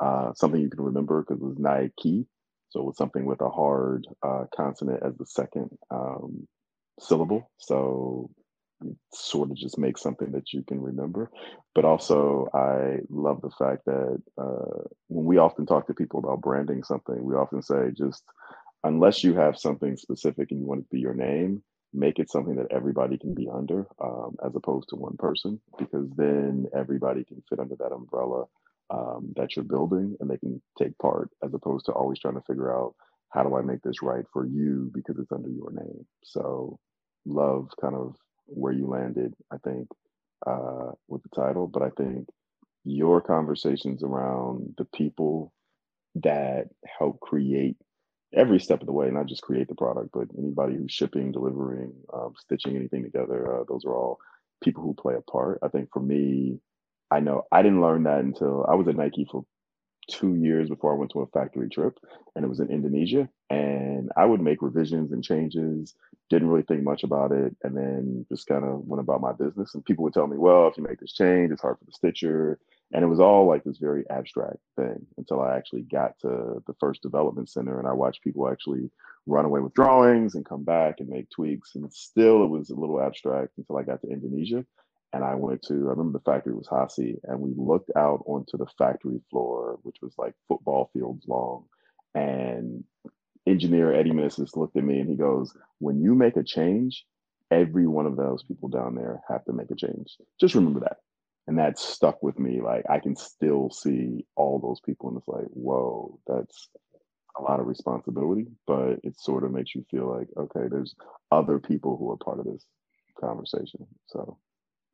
uh, 0.00 0.34
something 0.34 0.60
you 0.60 0.68
can 0.68 0.82
remember 0.82 1.22
because 1.22 1.40
it 1.40 1.46
was 1.46 1.58
Nike, 1.58 2.26
so 2.68 2.80
it 2.80 2.86
was 2.86 2.96
something 2.98 3.24
with 3.24 3.40
a 3.40 3.48
hard 3.48 4.06
uh, 4.22 4.44
consonant 4.54 5.02
as 5.02 5.16
the 5.16 5.26
second 5.26 5.70
um, 5.90 6.46
syllable. 7.00 7.50
So 7.56 8.30
sort 9.12 9.50
of 9.50 9.56
just 9.56 9.78
make 9.78 9.98
something 9.98 10.32
that 10.32 10.52
you 10.52 10.62
can 10.62 10.80
remember. 10.80 11.30
But 11.74 11.84
also, 11.84 12.48
I 12.54 13.00
love 13.08 13.40
the 13.40 13.50
fact 13.50 13.84
that 13.86 14.22
uh, 14.38 14.82
when 15.08 15.24
we 15.24 15.38
often 15.38 15.66
talk 15.66 15.86
to 15.86 15.94
people 15.94 16.20
about 16.20 16.42
branding 16.42 16.82
something, 16.82 17.22
we 17.22 17.34
often 17.34 17.62
say 17.62 17.90
just 17.96 18.22
unless 18.84 19.24
you 19.24 19.34
have 19.34 19.58
something 19.58 19.96
specific 19.96 20.50
and 20.50 20.60
you 20.60 20.66
want 20.66 20.80
it 20.80 20.84
to 20.84 20.90
be 20.90 21.00
your 21.00 21.14
name, 21.14 21.62
make 21.92 22.18
it 22.18 22.30
something 22.30 22.56
that 22.56 22.70
everybody 22.70 23.16
can 23.16 23.34
be 23.34 23.48
under 23.52 23.86
um, 24.02 24.36
as 24.44 24.54
opposed 24.54 24.88
to 24.90 24.96
one 24.96 25.16
person, 25.16 25.60
because 25.78 26.08
then 26.16 26.66
everybody 26.76 27.24
can 27.24 27.42
fit 27.48 27.58
under 27.58 27.76
that 27.76 27.92
umbrella 27.92 28.44
um, 28.90 29.32
that 29.36 29.56
you're 29.56 29.64
building 29.64 30.16
and 30.20 30.28
they 30.28 30.36
can 30.36 30.60
take 30.78 30.96
part 30.98 31.30
as 31.42 31.54
opposed 31.54 31.86
to 31.86 31.92
always 31.92 32.18
trying 32.18 32.34
to 32.34 32.42
figure 32.42 32.74
out 32.74 32.94
how 33.30 33.42
do 33.42 33.56
I 33.56 33.62
make 33.62 33.82
this 33.82 34.02
right 34.02 34.24
for 34.32 34.46
you 34.46 34.90
because 34.94 35.18
it's 35.18 35.32
under 35.32 35.48
your 35.48 35.72
name. 35.72 36.06
So, 36.22 36.78
love 37.24 37.70
kind 37.80 37.94
of 37.94 38.16
where 38.46 38.72
you 38.72 38.86
landed, 38.86 39.34
I 39.52 39.58
think, 39.58 39.88
uh, 40.46 40.92
with 41.08 41.22
the 41.22 41.28
title, 41.34 41.66
but 41.66 41.82
I 41.82 41.90
think 41.90 42.28
your 42.84 43.20
conversations 43.20 44.02
around 44.02 44.74
the 44.78 44.84
people 44.84 45.52
that 46.16 46.68
help 46.98 47.20
create 47.20 47.76
every 48.34 48.60
step 48.60 48.80
of 48.80 48.86
the 48.86 48.92
way, 48.92 49.10
not 49.10 49.26
just 49.26 49.42
create 49.42 49.68
the 49.68 49.74
product, 49.74 50.10
but 50.12 50.28
anybody 50.38 50.76
who's 50.76 50.92
shipping, 50.92 51.32
delivering, 51.32 51.92
um, 52.12 52.32
stitching 52.38 52.76
anything 52.76 53.02
together, 53.02 53.60
uh, 53.60 53.64
those 53.68 53.84
are 53.84 53.94
all 53.94 54.18
people 54.62 54.82
who 54.82 54.94
play 54.94 55.14
a 55.14 55.30
part. 55.30 55.58
I 55.62 55.68
think 55.68 55.90
for 55.92 56.00
me, 56.00 56.60
I 57.10 57.20
know 57.20 57.42
I 57.52 57.62
didn't 57.62 57.82
learn 57.82 58.04
that 58.04 58.20
until 58.20 58.66
I 58.68 58.74
was 58.74 58.88
at 58.88 58.96
Nike 58.96 59.26
for 59.30 59.44
two 60.08 60.34
years 60.34 60.68
before 60.68 60.92
I 60.92 60.96
went 60.96 61.10
to 61.12 61.20
a 61.20 61.26
factory 61.26 61.68
trip, 61.68 61.98
and 62.34 62.44
it 62.44 62.48
was 62.48 62.60
in 62.60 62.70
Indonesia. 62.70 63.28
And 63.50 64.10
I 64.16 64.24
would 64.24 64.40
make 64.40 64.62
revisions 64.62 65.12
and 65.12 65.22
changes, 65.22 65.94
didn't 66.30 66.48
really 66.48 66.62
think 66.62 66.82
much 66.82 67.04
about 67.04 67.32
it, 67.32 67.56
and 67.62 67.76
then 67.76 68.26
just 68.28 68.46
kind 68.46 68.64
of 68.64 68.86
went 68.86 69.00
about 69.00 69.20
my 69.20 69.32
business. 69.32 69.74
And 69.74 69.84
people 69.84 70.04
would 70.04 70.14
tell 70.14 70.26
me, 70.26 70.36
well, 70.36 70.68
if 70.68 70.76
you 70.76 70.82
make 70.82 71.00
this 71.00 71.12
change, 71.12 71.50
it's 71.52 71.62
hard 71.62 71.78
for 71.78 71.84
the 71.84 71.92
stitcher. 71.92 72.58
And 72.92 73.02
it 73.02 73.08
was 73.08 73.20
all 73.20 73.46
like 73.46 73.64
this 73.64 73.78
very 73.78 74.08
abstract 74.10 74.58
thing 74.76 75.06
until 75.16 75.40
I 75.40 75.56
actually 75.56 75.82
got 75.82 76.18
to 76.20 76.62
the 76.66 76.74
first 76.78 77.02
development 77.02 77.48
center 77.48 77.78
and 77.78 77.88
I 77.88 77.92
watched 77.92 78.22
people 78.22 78.48
actually 78.48 78.90
run 79.26 79.46
away 79.46 79.60
with 79.60 79.74
drawings 79.74 80.34
and 80.34 80.44
come 80.44 80.62
back 80.62 81.00
and 81.00 81.08
make 81.08 81.28
tweaks. 81.30 81.74
And 81.74 81.92
still, 81.92 82.44
it 82.44 82.50
was 82.50 82.70
a 82.70 82.74
little 82.74 83.00
abstract 83.00 83.58
until 83.58 83.78
I 83.78 83.82
got 83.82 84.00
to 84.02 84.08
Indonesia 84.08 84.64
and 85.14 85.24
I 85.24 85.36
went 85.36 85.62
to, 85.68 85.74
I 85.74 85.92
remember 85.92 86.18
the 86.18 86.30
factory 86.30 86.54
was 86.54 86.68
Hasi, 86.68 87.20
and 87.24 87.40
we 87.40 87.52
looked 87.56 87.92
out 87.96 88.24
onto 88.26 88.58
the 88.58 88.66
factory 88.78 89.20
floor, 89.30 89.78
which 89.84 89.98
was 90.02 90.14
like 90.18 90.34
football 90.48 90.90
fields 90.92 91.24
long. 91.28 91.66
And 92.14 92.84
engineer 93.46 93.94
Eddie 93.94 94.10
Meneses 94.12 94.56
looked 94.56 94.76
at 94.76 94.84
me 94.84 95.00
and 95.00 95.08
he 95.08 95.16
goes, 95.16 95.56
When 95.78 96.02
you 96.02 96.16
make 96.16 96.36
a 96.36 96.42
change, 96.42 97.06
every 97.50 97.86
one 97.86 98.06
of 98.06 98.16
those 98.16 98.42
people 98.42 98.68
down 98.68 98.96
there 98.96 99.22
have 99.28 99.44
to 99.46 99.54
make 99.54 99.70
a 99.70 99.76
change. 99.76 100.16
Just 100.40 100.56
remember 100.56 100.80
that. 100.80 100.98
And 101.46 101.58
that 101.58 101.78
stuck 101.78 102.22
with 102.22 102.38
me. 102.38 102.60
Like 102.62 102.84
I 102.90 102.98
can 103.00 103.16
still 103.16 103.70
see 103.70 104.26
all 104.36 104.58
those 104.60 104.80
people, 104.80 105.10
and 105.10 105.18
it's 105.18 105.28
like, 105.28 105.46
whoa, 105.52 106.18
that's 106.26 106.68
a 107.38 107.42
lot 107.42 107.60
of 107.60 107.66
responsibility, 107.66 108.46
but 108.66 109.00
it 109.04 109.20
sort 109.20 109.44
of 109.44 109.52
makes 109.52 109.74
you 109.74 109.84
feel 109.90 110.10
like, 110.10 110.28
okay, 110.36 110.68
there's 110.70 110.94
other 111.32 111.58
people 111.60 111.96
who 111.98 112.10
are 112.12 112.18
part 112.18 112.40
of 112.40 112.46
this. 112.46 112.66
conversation. 113.20 113.86
So 114.08 114.38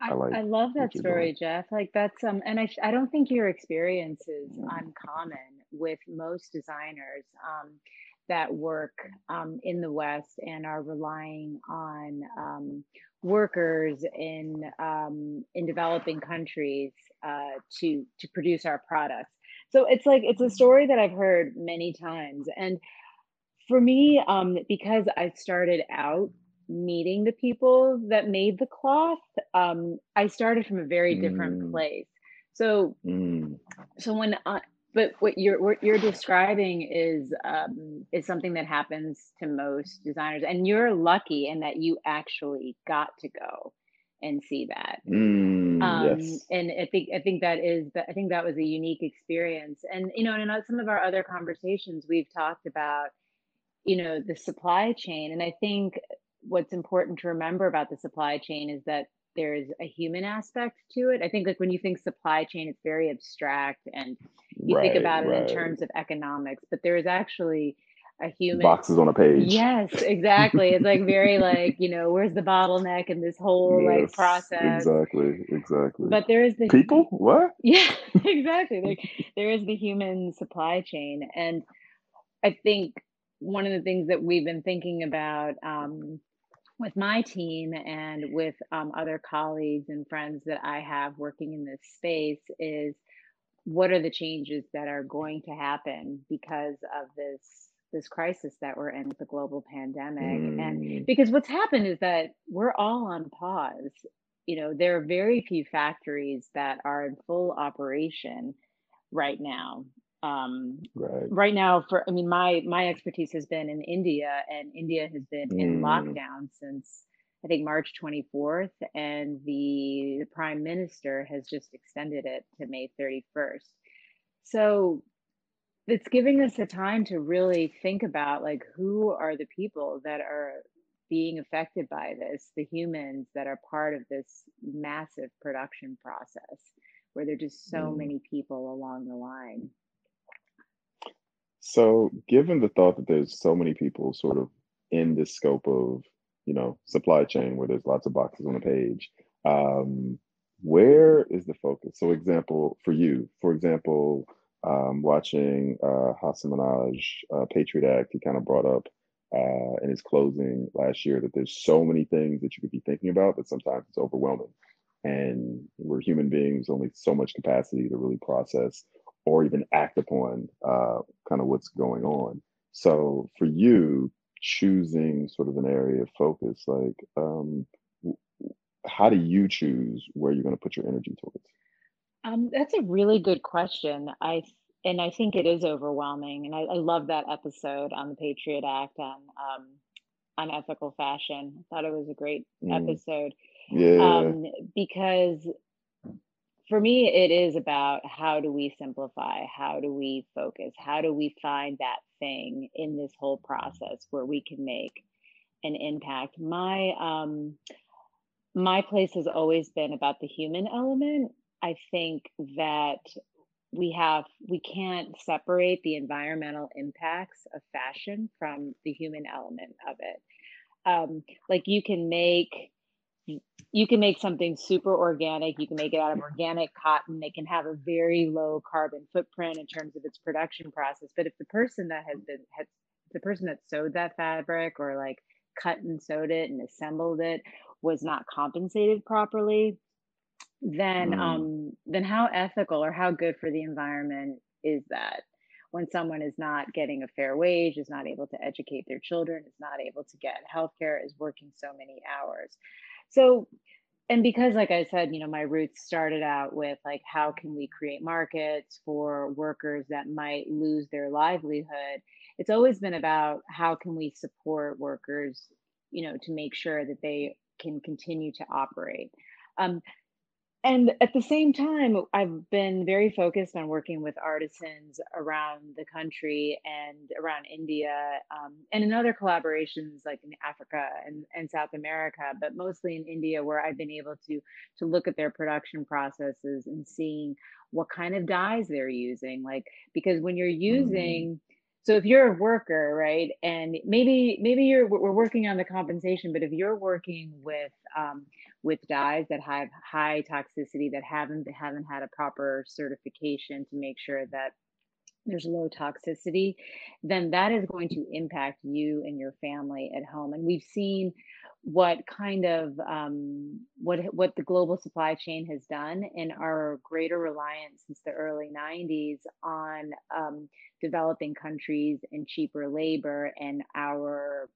I 0.01 0.11
I, 0.11 0.15
like 0.15 0.35
I 0.35 0.43
love 0.43 0.71
that 0.75 0.97
story, 0.97 1.35
Jeff. 1.39 1.67
Like 1.71 1.91
that's 1.93 2.23
um, 2.25 2.43
and 2.47 2.59
I 2.59 2.69
I 2.83 2.91
don't 2.91 3.11
think 3.11 3.31
your 3.31 3.49
experience 3.49 4.23
is 4.29 4.51
uncommon 4.57 5.39
with 5.73 5.99
most 6.09 6.53
designers 6.53 7.25
um, 7.47 7.71
that 8.29 8.53
work 8.53 8.93
um, 9.29 9.59
in 9.63 9.81
the 9.81 9.91
West 9.91 10.39
and 10.39 10.65
are 10.65 10.83
relying 10.83 11.61
on 11.69 12.23
um, 12.39 12.85
workers 13.23 14.05
in 14.17 14.71
um, 14.79 15.45
in 15.55 15.67
developing 15.67 16.21
countries 16.21 16.93
uh, 17.23 17.59
to 17.81 18.05
to 18.21 18.29
produce 18.33 18.65
our 18.65 18.83
products. 18.89 19.33
So 19.71 19.87
it's 19.89 20.07
like 20.07 20.23
it's 20.25 20.41
a 20.41 20.51
story 20.51 20.87
that 20.87 20.99
I've 20.99 21.13
heard 21.13 21.53
many 21.57 21.93
times, 21.93 22.49
and 22.57 22.79
for 23.69 23.81
me, 23.81 24.23
um, 24.27 24.59
because 24.69 25.05
I 25.17 25.33
started 25.37 25.83
out 25.93 26.31
meeting 26.71 27.25
the 27.25 27.33
people 27.33 28.01
that 28.09 28.29
made 28.29 28.59
the 28.59 28.67
cloth, 28.67 29.19
um, 29.55 29.99
I 30.17 30.29
started 30.29 30.67
from 30.67 30.81
a 30.81 30.87
very 30.87 31.17
different 31.17 31.59
Mm, 31.59 31.71
place. 31.71 32.09
So, 32.55 32.97
mm, 33.05 33.59
so 33.99 34.15
when 34.15 34.37
I, 34.47 34.61
but 34.95 35.13
what 35.21 35.39
you're 35.39 35.61
what 35.63 35.83
you're 35.83 35.99
describing 35.99 36.83
is 36.83 37.33
um, 37.45 38.07
is 38.13 38.27
something 38.27 38.55
that 38.55 38.67
happens 38.67 39.33
to 39.41 39.47
most 39.47 40.03
designers, 40.05 40.43
and 40.47 40.67
you're 40.67 40.95
lucky 40.95 41.49
in 41.49 41.61
that 41.61 41.77
you 41.77 41.99
actually 42.07 42.77
got 42.87 43.11
to 43.21 43.29
go 43.29 43.73
and 44.23 44.43
see 44.43 44.67
that. 44.69 45.01
mm, 45.07 45.87
Um, 45.87 46.01
yes. 46.01 46.49
and 46.51 46.71
I 46.81 46.87
think 46.87 47.11
I 47.15 47.21
think 47.21 47.43
that 47.43 47.59
is 47.59 47.91
that 47.95 48.07
I 48.09 48.13
think 48.13 48.31
that 48.31 48.45
was 48.45 48.57
a 48.59 48.63
unique 48.65 49.03
experience. 49.03 49.85
And 49.93 50.11
you 50.15 50.25
know, 50.25 50.35
and 50.35 50.43
in 50.51 50.63
some 50.67 50.81
of 50.81 50.89
our 50.89 51.03
other 51.03 51.23
conversations, 51.23 52.07
we've 52.09 52.33
talked 52.35 52.67
about 52.67 53.09
you 53.85 53.97
know, 53.97 54.21
the 54.27 54.37
supply 54.37 54.93
chain. 54.97 55.33
And 55.33 55.43
I 55.43 55.55
think 55.61 55.95
what's 56.43 56.73
important 56.73 57.21
to 57.21 57.29
remember 57.29 57.67
about 57.67 57.91
the 57.91 57.97
supply 57.97 58.39
chain 58.39 58.71
is 58.71 58.83
that 58.87 59.07
there's 59.37 59.69
a 59.81 59.87
human 59.87 60.25
aspect 60.25 60.77
to 60.93 61.11
it. 61.11 61.23
I 61.23 61.29
think 61.29 61.47
like 61.47 61.61
when 61.61 61.71
you 61.71 61.79
think 61.79 61.99
supply 61.99 62.45
chain, 62.45 62.69
it's 62.69 62.81
very 62.85 63.11
abstract 63.11 63.89
and 63.93 64.17
you 64.57 64.77
think 64.81 64.95
Right, 64.95 65.01
about 65.01 65.25
it 65.25 65.33
in 65.33 65.47
terms 65.47 65.83
of 65.83 65.91
economics, 65.95 66.65
but 66.71 66.81
there 66.83 66.97
is 66.97 67.07
actually 67.07 67.77
a 68.23 68.29
human 68.29 68.63
Boxes 68.63 68.99
on 68.99 69.09
a 69.09 69.13
page. 69.15 69.53
Yes, 69.53 69.91
exactly. 70.03 70.71
It's 70.71 70.85
like 70.85 71.05
very 71.05 71.39
like, 71.39 71.77
you 71.79 71.91
know, 71.91 72.11
where's 72.11 72.35
the 72.35 72.43
bottleneck 72.43 73.09
in 73.09 73.21
this 73.21 73.37
whole 73.39 73.85
like 73.85 74.13
process? 74.13 74.87
exactly, 74.87 75.45
exactly. 75.49 76.09
But 76.11 76.25
there 76.29 76.45
is 76.45 76.57
the 76.57 76.69
People? 76.69 77.07
What? 77.11 77.53
yeah, 77.63 77.91
exactly. 78.25 78.81
Like 78.83 78.99
there 79.37 79.51
is 79.51 79.65
the 79.65 79.77
human 79.77 80.33
supply 80.35 80.83
chain. 80.87 81.29
And 81.35 81.63
I 82.45 82.59
think 82.63 82.95
one 83.39 83.67
of 83.67 83.73
the 83.73 83.83
things 83.83 84.09
that 84.09 84.23
we've 84.23 84.45
been 84.45 84.63
thinking 84.63 85.03
about 85.03 85.55
um, 85.65 86.21
with 86.81 86.97
my 86.97 87.23
team 87.23 87.75
and 87.75 88.33
with 88.33 88.57
um, 88.73 88.93
other 88.97 89.21
colleagues 89.25 89.91
and 89.91 90.09
friends 90.09 90.43
that 90.47 90.61
I 90.65 90.81
have 90.81 91.19
working 91.19 91.53
in 91.53 91.65
this 91.65 91.81
space 91.97 92.41
is 92.59 92.97
what 93.65 93.93
are 93.93 94.03
the 94.03 94.11
changes 94.11 94.65
that 94.73 94.89
are 94.89 95.05
going 95.05 95.43
to 95.43 95.53
happen 95.53 96.25
because 96.29 96.77
of 96.85 97.09
this 97.17 97.69
this 97.93 98.09
crisis 98.09 98.55
that 98.63 98.77
we're 98.77 98.91
in 98.91 99.09
with 99.09 99.19
the 99.19 99.27
global 99.27 99.65
pandemic? 99.73 100.55
And 100.59 100.81
Mm, 100.81 101.07
because 101.07 101.31
what's 101.31 101.49
happened 101.49 101.87
is 101.87 101.99
that 102.01 102.31
we're 102.49 102.73
all 102.73 103.07
on 103.07 103.31
pause. 103.31 103.93
You 104.47 104.57
know 104.61 104.75
there 104.75 104.97
are 104.97 105.05
very 105.05 105.45
few 105.47 105.65
factories 105.65 106.49
that 106.55 106.79
are 106.85 107.07
in 107.07 107.17
full 107.27 107.53
operation 107.53 108.55
right 109.13 109.39
now 109.41 109.85
um, 110.23 110.79
right. 110.95 111.27
right 111.31 111.55
now 111.55 111.85
for 111.89 112.05
i 112.09 112.13
mean 112.13 112.29
my 112.29 112.63
my 112.67 112.89
expertise 112.89 113.33
has 113.33 113.47
been 113.47 113.69
in 113.69 113.83
india 113.83 114.43
and 114.49 114.75
india 114.75 115.09
has 115.13 115.25
been 115.31 115.49
in 115.59 115.81
Mm, 115.81 115.81
lockdown 115.81 116.49
since 116.53 117.05
i 117.45 117.49
think 117.49 117.65
march 117.65 117.93
24th 118.03 118.71
and 118.95 119.41
the, 119.45 120.19
the 120.21 120.27
prime 120.33 120.63
minister 120.63 121.27
has 121.31 121.47
just 121.47 121.73
extended 121.73 122.27
it 122.27 122.45
to 122.61 122.67
may 122.67 122.91
31st 123.01 123.69
so 124.45 125.03
it's 125.87 126.09
giving 126.09 126.43
us 126.43 126.59
a 126.59 126.67
time 126.67 127.05
to 127.07 127.19
really 127.19 127.73
think 127.83 128.03
about 128.03 128.43
like 128.43 128.63
who 128.77 129.11
are 129.11 129.37
the 129.37 129.47
people 129.57 130.01
that 130.05 130.21
are 130.21 130.53
being 131.09 131.39
affected 131.39 131.89
by 131.89 132.15
this 132.19 132.53
the 132.57 132.65
humans 132.71 133.27
that 133.35 133.47
are 133.47 133.59
part 133.71 133.95
of 133.95 134.03
this 134.11 134.45
massive 134.63 135.31
production 135.43 135.99
process 136.03 136.73
where 137.15 137.25
there 137.25 137.35
are 137.35 137.39
just 137.39 137.69
so 137.69 137.79
mm. 137.79 137.97
many 137.97 138.21
people 138.31 138.73
along 138.73 139.07
the 139.07 139.15
line 139.15 139.69
So, 141.71 142.11
given 142.27 142.61
the 142.61 142.69
thought 142.69 142.97
that 142.97 143.07
there's 143.07 143.39
so 143.39 143.55
many 143.55 143.75
people 143.75 144.13
sort 144.13 144.39
of 144.39 144.49
in 144.91 145.15
this 145.15 145.37
scope 145.37 145.69
of, 145.69 146.03
you 146.45 146.53
know, 146.53 146.81
supply 146.87 147.23
chain 147.23 147.57
where 147.57 147.69
there's 147.69 147.87
lots 147.87 148.07
of 148.07 148.13
boxes 148.13 148.45
on 148.45 148.57
a 148.57 148.61
page, 148.61 149.09
um, 149.45 150.19
where 150.63 151.23
is 151.31 151.47
the 151.47 151.55
focus? 151.55 151.93
So, 151.95 152.11
example 152.11 152.77
for 152.85 152.91
you, 152.91 153.29
for 153.41 153.53
example, 153.53 154.27
um, 154.67 155.03
watching 155.03 155.79
uh, 155.81 156.15
Hasan 156.21 156.51
Minhaj, 156.51 157.05
uh, 157.33 157.47
Patriot 157.55 157.89
Act, 157.89 158.09
he 158.11 158.19
kind 158.19 158.37
of 158.37 158.45
brought 158.45 158.67
up 158.67 158.89
uh, 159.33 159.77
in 159.81 159.91
his 159.91 160.03
closing 160.03 160.69
last 160.75 161.07
year 161.07 161.21
that 161.21 161.33
there's 161.35 161.63
so 161.63 161.85
many 161.85 162.05
things 162.05 162.41
that 162.41 162.57
you 162.57 162.63
could 162.63 162.73
be 162.73 162.83
thinking 162.85 163.11
about 163.11 163.37
that 163.37 163.49
sometimes 163.49 163.85
it's 163.89 163.99
overwhelming. 163.99 164.53
And 165.05 165.69
we're 165.79 166.01
human 166.01 166.31
beings, 166.31 166.69
only 166.69 166.91
so 166.95 167.15
much 167.15 167.33
capacity 167.35 167.89
to 167.89 167.97
really 167.97 168.19
process 168.21 168.85
or 169.25 169.45
even 169.45 169.65
act 169.73 169.99
upon 169.99 170.49
uh, 170.67 170.99
kind 171.29 171.41
of 171.41 171.47
what's 171.47 171.69
going 171.69 172.05
on. 172.05 172.43
So 172.73 173.31
for 173.39 173.47
you, 173.47 174.11
choosing 174.41 175.29
sort 175.29 175.49
of 175.49 175.57
an 175.59 175.67
area 175.67 176.03
of 176.03 176.11
focus, 176.17 176.65
like 176.67 176.97
um, 177.17 177.67
how 178.87 179.11
do 179.11 179.17
you 179.17 179.49
choose 179.49 180.07
where 180.15 180.33
you're 180.33 180.43
going 180.43 180.57
to 180.57 180.61
put 180.61 180.77
your 180.77 180.89
energy 180.89 181.15
towards? 181.21 181.45
Um, 182.25 182.51
that's 182.53 182.75
a 182.75 182.83
really 182.83 183.19
good 183.21 183.43
question. 183.43 184.09
I 184.21 184.43
and 184.85 185.01
I 185.01 185.11
think 185.11 185.37
it 185.37 185.47
is 185.47 185.65
overwhelming. 185.65 186.47
And 186.47 186.55
I, 186.55 186.61
I 186.61 186.77
love 186.77 187.09
that 187.09 187.25
episode 187.31 187.93
on 187.93 188.09
the 188.11 188.15
Patriot 188.15 188.65
Act 188.67 188.99
on 188.99 189.17
um, 189.37 189.67
on 190.39 190.51
ethical 190.51 190.93
fashion. 190.97 191.53
I 191.59 191.63
thought 191.69 191.85
it 191.85 191.93
was 191.93 192.09
a 192.09 192.15
great 192.15 192.47
Mm, 192.63 192.99
episode 192.99 193.33
yeah. 193.71 194.01
um, 194.03 194.45
because 194.75 195.47
for 196.71 196.81
me, 196.81 197.09
it 197.09 197.31
is 197.31 197.57
about 197.57 198.01
how 198.07 198.41
do 198.41 198.51
we 198.51 198.75
simplify? 198.79 199.45
How 199.55 199.81
do 199.81 199.93
we 199.93 200.25
focus? 200.35 200.73
How 200.79 201.03
do 201.03 201.13
we 201.13 201.35
find 201.43 201.77
that 201.79 201.99
thing 202.21 202.71
in 202.75 202.97
this 202.97 203.13
whole 203.19 203.39
process 203.39 204.07
where 204.11 204.25
we 204.25 204.41
can 204.41 204.65
make 204.65 205.05
an 205.65 205.75
impact? 205.75 206.39
My 206.39 206.95
um, 206.99 207.57
my 208.55 208.83
place 208.83 209.13
has 209.15 209.27
always 209.27 209.69
been 209.71 209.93
about 209.93 210.21
the 210.21 210.29
human 210.29 210.67
element. 210.67 211.33
I 211.61 211.75
think 211.91 212.31
that 212.57 213.01
we 213.73 213.97
have 213.99 214.25
we 214.49 214.61
can't 214.61 215.09
separate 215.21 215.83
the 215.83 215.97
environmental 215.97 216.71
impacts 216.77 217.47
of 217.53 217.63
fashion 217.73 218.31
from 218.39 218.75
the 218.85 218.93
human 218.93 219.25
element 219.27 219.75
of 219.89 219.97
it. 219.99 220.23
Um, 220.87 221.25
like 221.49 221.65
you 221.67 221.83
can 221.83 222.09
make 222.09 222.71
you 223.73 223.87
can 223.87 224.01
make 224.01 224.21
something 224.21 224.57
super 224.57 224.95
organic. 224.95 225.59
You 225.59 225.67
can 225.69 225.77
make 225.77 225.95
it 225.95 226.01
out 226.01 226.13
of 226.13 226.21
organic 226.21 226.71
cotton. 226.75 227.21
It 227.23 227.35
can 227.35 227.47
have 227.47 227.67
a 227.67 227.75
very 227.75 228.31
low 228.33 228.63
carbon 228.71 229.07
footprint 229.13 229.59
in 229.59 229.67
terms 229.67 229.97
of 229.97 230.05
its 230.05 230.19
production 230.19 230.73
process. 230.73 231.11
But 231.17 231.27
if 231.27 231.35
the 231.39 231.45
person 231.47 231.89
that 231.89 232.05
has 232.09 232.21
been 232.27 232.41
has 232.59 232.67
the 233.13 233.21
person 233.21 233.47
that 233.47 233.59
sewed 233.69 233.95
that 233.95 234.17
fabric 234.17 234.81
or 234.81 234.97
like 234.97 235.19
cut 235.63 235.79
and 235.79 236.03
sewed 236.03 236.31
it 236.31 236.51
and 236.51 236.63
assembled 236.63 237.21
it 237.21 237.43
was 237.83 238.03
not 238.03 238.27
compensated 238.33 239.05
properly, 239.05 239.79
then 240.63 241.15
Mm, 241.15 241.19
um 241.19 241.73
then 241.87 242.05
how 242.05 242.29
ethical 242.35 242.85
or 242.85 242.93
how 242.93 243.11
good 243.11 243.37
for 243.41 243.51
the 243.51 243.63
environment 243.63 244.41
is 244.65 244.83
that 244.91 245.23
when 245.73 245.89
someone 245.91 246.23
is 246.23 246.35
not 246.39 246.73
getting 246.75 247.03
a 247.05 247.09
fair 247.17 247.37
wage 247.37 247.77
is 247.79 247.89
not 247.91 248.07
able 248.07 248.27
to 248.27 248.43
educate 248.45 248.85
their 248.89 249.01
children 249.03 249.45
is 249.47 249.55
not 249.61 249.81
able 249.87 250.05
to 250.05 250.17
get 250.19 250.37
health 250.53 250.73
care 250.79 251.01
is 251.05 251.15
working 251.19 251.51
so 251.57 251.69
many 251.79 252.03
hours 252.21 252.51
so 253.11 253.47
and 254.09 254.23
because 254.23 254.55
like 254.55 254.71
i 254.71 254.85
said 254.91 255.15
you 255.15 255.21
know 255.21 255.27
my 255.29 255.43
roots 255.43 255.85
started 255.85 256.23
out 256.23 256.55
with 256.55 256.79
like 256.85 257.03
how 257.11 257.33
can 257.33 257.55
we 257.55 257.69
create 257.69 258.03
markets 258.03 258.81
for 258.85 259.31
workers 259.33 259.87
that 259.91 260.09
might 260.09 260.47
lose 260.49 260.87
their 260.91 261.11
livelihood 261.11 262.01
it's 262.39 262.51
always 262.51 262.79
been 262.79 262.95
about 262.95 263.41
how 263.49 263.75
can 263.75 263.95
we 263.95 264.13
support 264.17 264.79
workers 264.79 265.49
you 265.91 266.03
know 266.03 266.17
to 266.23 266.33
make 266.33 266.55
sure 266.55 266.85
that 266.85 267.03
they 267.03 267.37
can 267.61 267.81
continue 267.81 268.33
to 268.33 268.45
operate. 268.53 269.11
Um, 269.59 269.81
and 270.63 270.93
at 271.01 271.15
the 271.15 271.23
same 271.23 271.55
time, 271.55 271.97
I've 272.13 272.51
been 272.51 272.85
very 272.85 273.11
focused 273.11 273.57
on 273.57 273.69
working 273.69 274.03
with 274.03 274.15
artisans 274.23 275.01
around 275.17 275.61
the 275.77 275.87
country 275.87 276.61
and 276.67 277.11
around 277.19 277.47
India, 277.47 278.21
um, 278.31 278.55
and 278.71 278.85
in 278.85 278.93
other 278.93 279.17
collaborations 279.19 280.05
like 280.05 280.21
in 280.23 280.33
Africa 280.47 280.87
and, 281.07 281.25
and 281.35 281.51
South 281.51 281.71
America, 281.75 282.23
but 282.41 282.55
mostly 282.55 282.97
in 282.97 283.07
India, 283.07 283.43
where 283.43 283.65
I've 283.65 283.79
been 283.79 283.91
able 283.91 284.17
to 284.27 284.41
to 284.79 284.85
look 284.87 285.09
at 285.09 285.17
their 285.17 285.31
production 285.31 285.87
processes 285.87 286.67
and 286.67 286.87
seeing 286.87 287.37
what 287.71 287.89
kind 287.89 288.15
of 288.15 288.27
dyes 288.27 288.69
they're 288.69 288.89
using. 288.89 289.43
Like 289.43 289.67
because 289.95 290.21
when 290.21 290.37
you're 290.37 290.49
mm, 290.69 290.91
using 290.91 291.41
so 291.83 291.97
if 291.97 292.05
you're 292.05 292.35
a 292.35 292.37
worker, 292.37 292.95
right, 292.95 293.31
and 293.43 293.77
maybe 293.85 294.39
maybe 294.43 294.65
you're 294.65 294.87
we're 294.87 295.13
working 295.13 295.49
on 295.49 295.57
the 295.57 295.65
compensation, 295.65 296.33
but 296.33 296.43
if 296.43 296.53
you're 296.53 296.77
working 296.77 297.33
with 297.43 297.73
um, 297.97 298.27
with 298.63 298.79
dyes 298.89 299.27
that 299.31 299.41
have 299.41 299.69
high 299.91 300.23
toxicity 300.31 300.91
that 300.93 301.03
haven't 301.03 301.47
haven't 301.51 301.85
had 301.85 302.03
a 302.03 302.09
proper 302.15 302.65
certification 302.69 303.65
to 303.71 303.77
make 303.77 303.97
sure 303.99 304.27
that 304.27 304.51
there's 305.27 305.45
low 305.45 305.69
toxicity, 305.69 306.55
then 307.03 307.31
that 307.31 307.53
is 307.53 307.67
going 307.67 307.89
to 307.91 308.07
impact 308.11 308.59
you 308.63 309.03
and 309.05 309.19
your 309.19 309.35
family 309.41 309.91
at 309.97 310.05
home. 310.05 310.33
And 310.33 310.45
we've 310.45 310.63
seen 310.63 311.13
what 311.63 311.99
kind 312.07 312.47
of 312.47 312.79
um, 312.81 313.61
what 313.77 314.01
what 314.15 314.35
the 314.37 314.43
global 314.43 314.79
supply 314.79 315.15
chain 315.15 315.47
has 315.47 315.67
done 315.67 316.03
and 316.17 316.33
our 316.33 316.81
greater 316.83 317.19
reliance 317.19 317.83
since 317.87 318.01
the 318.05 318.13
early 318.13 318.51
90s 318.57 319.19
on 319.43 319.91
um, 320.17 320.49
developing 320.81 321.35
countries 321.35 322.01
and 322.13 322.27
cheaper 322.27 322.69
labor 322.69 323.33
and 323.39 323.63
our 323.75 324.49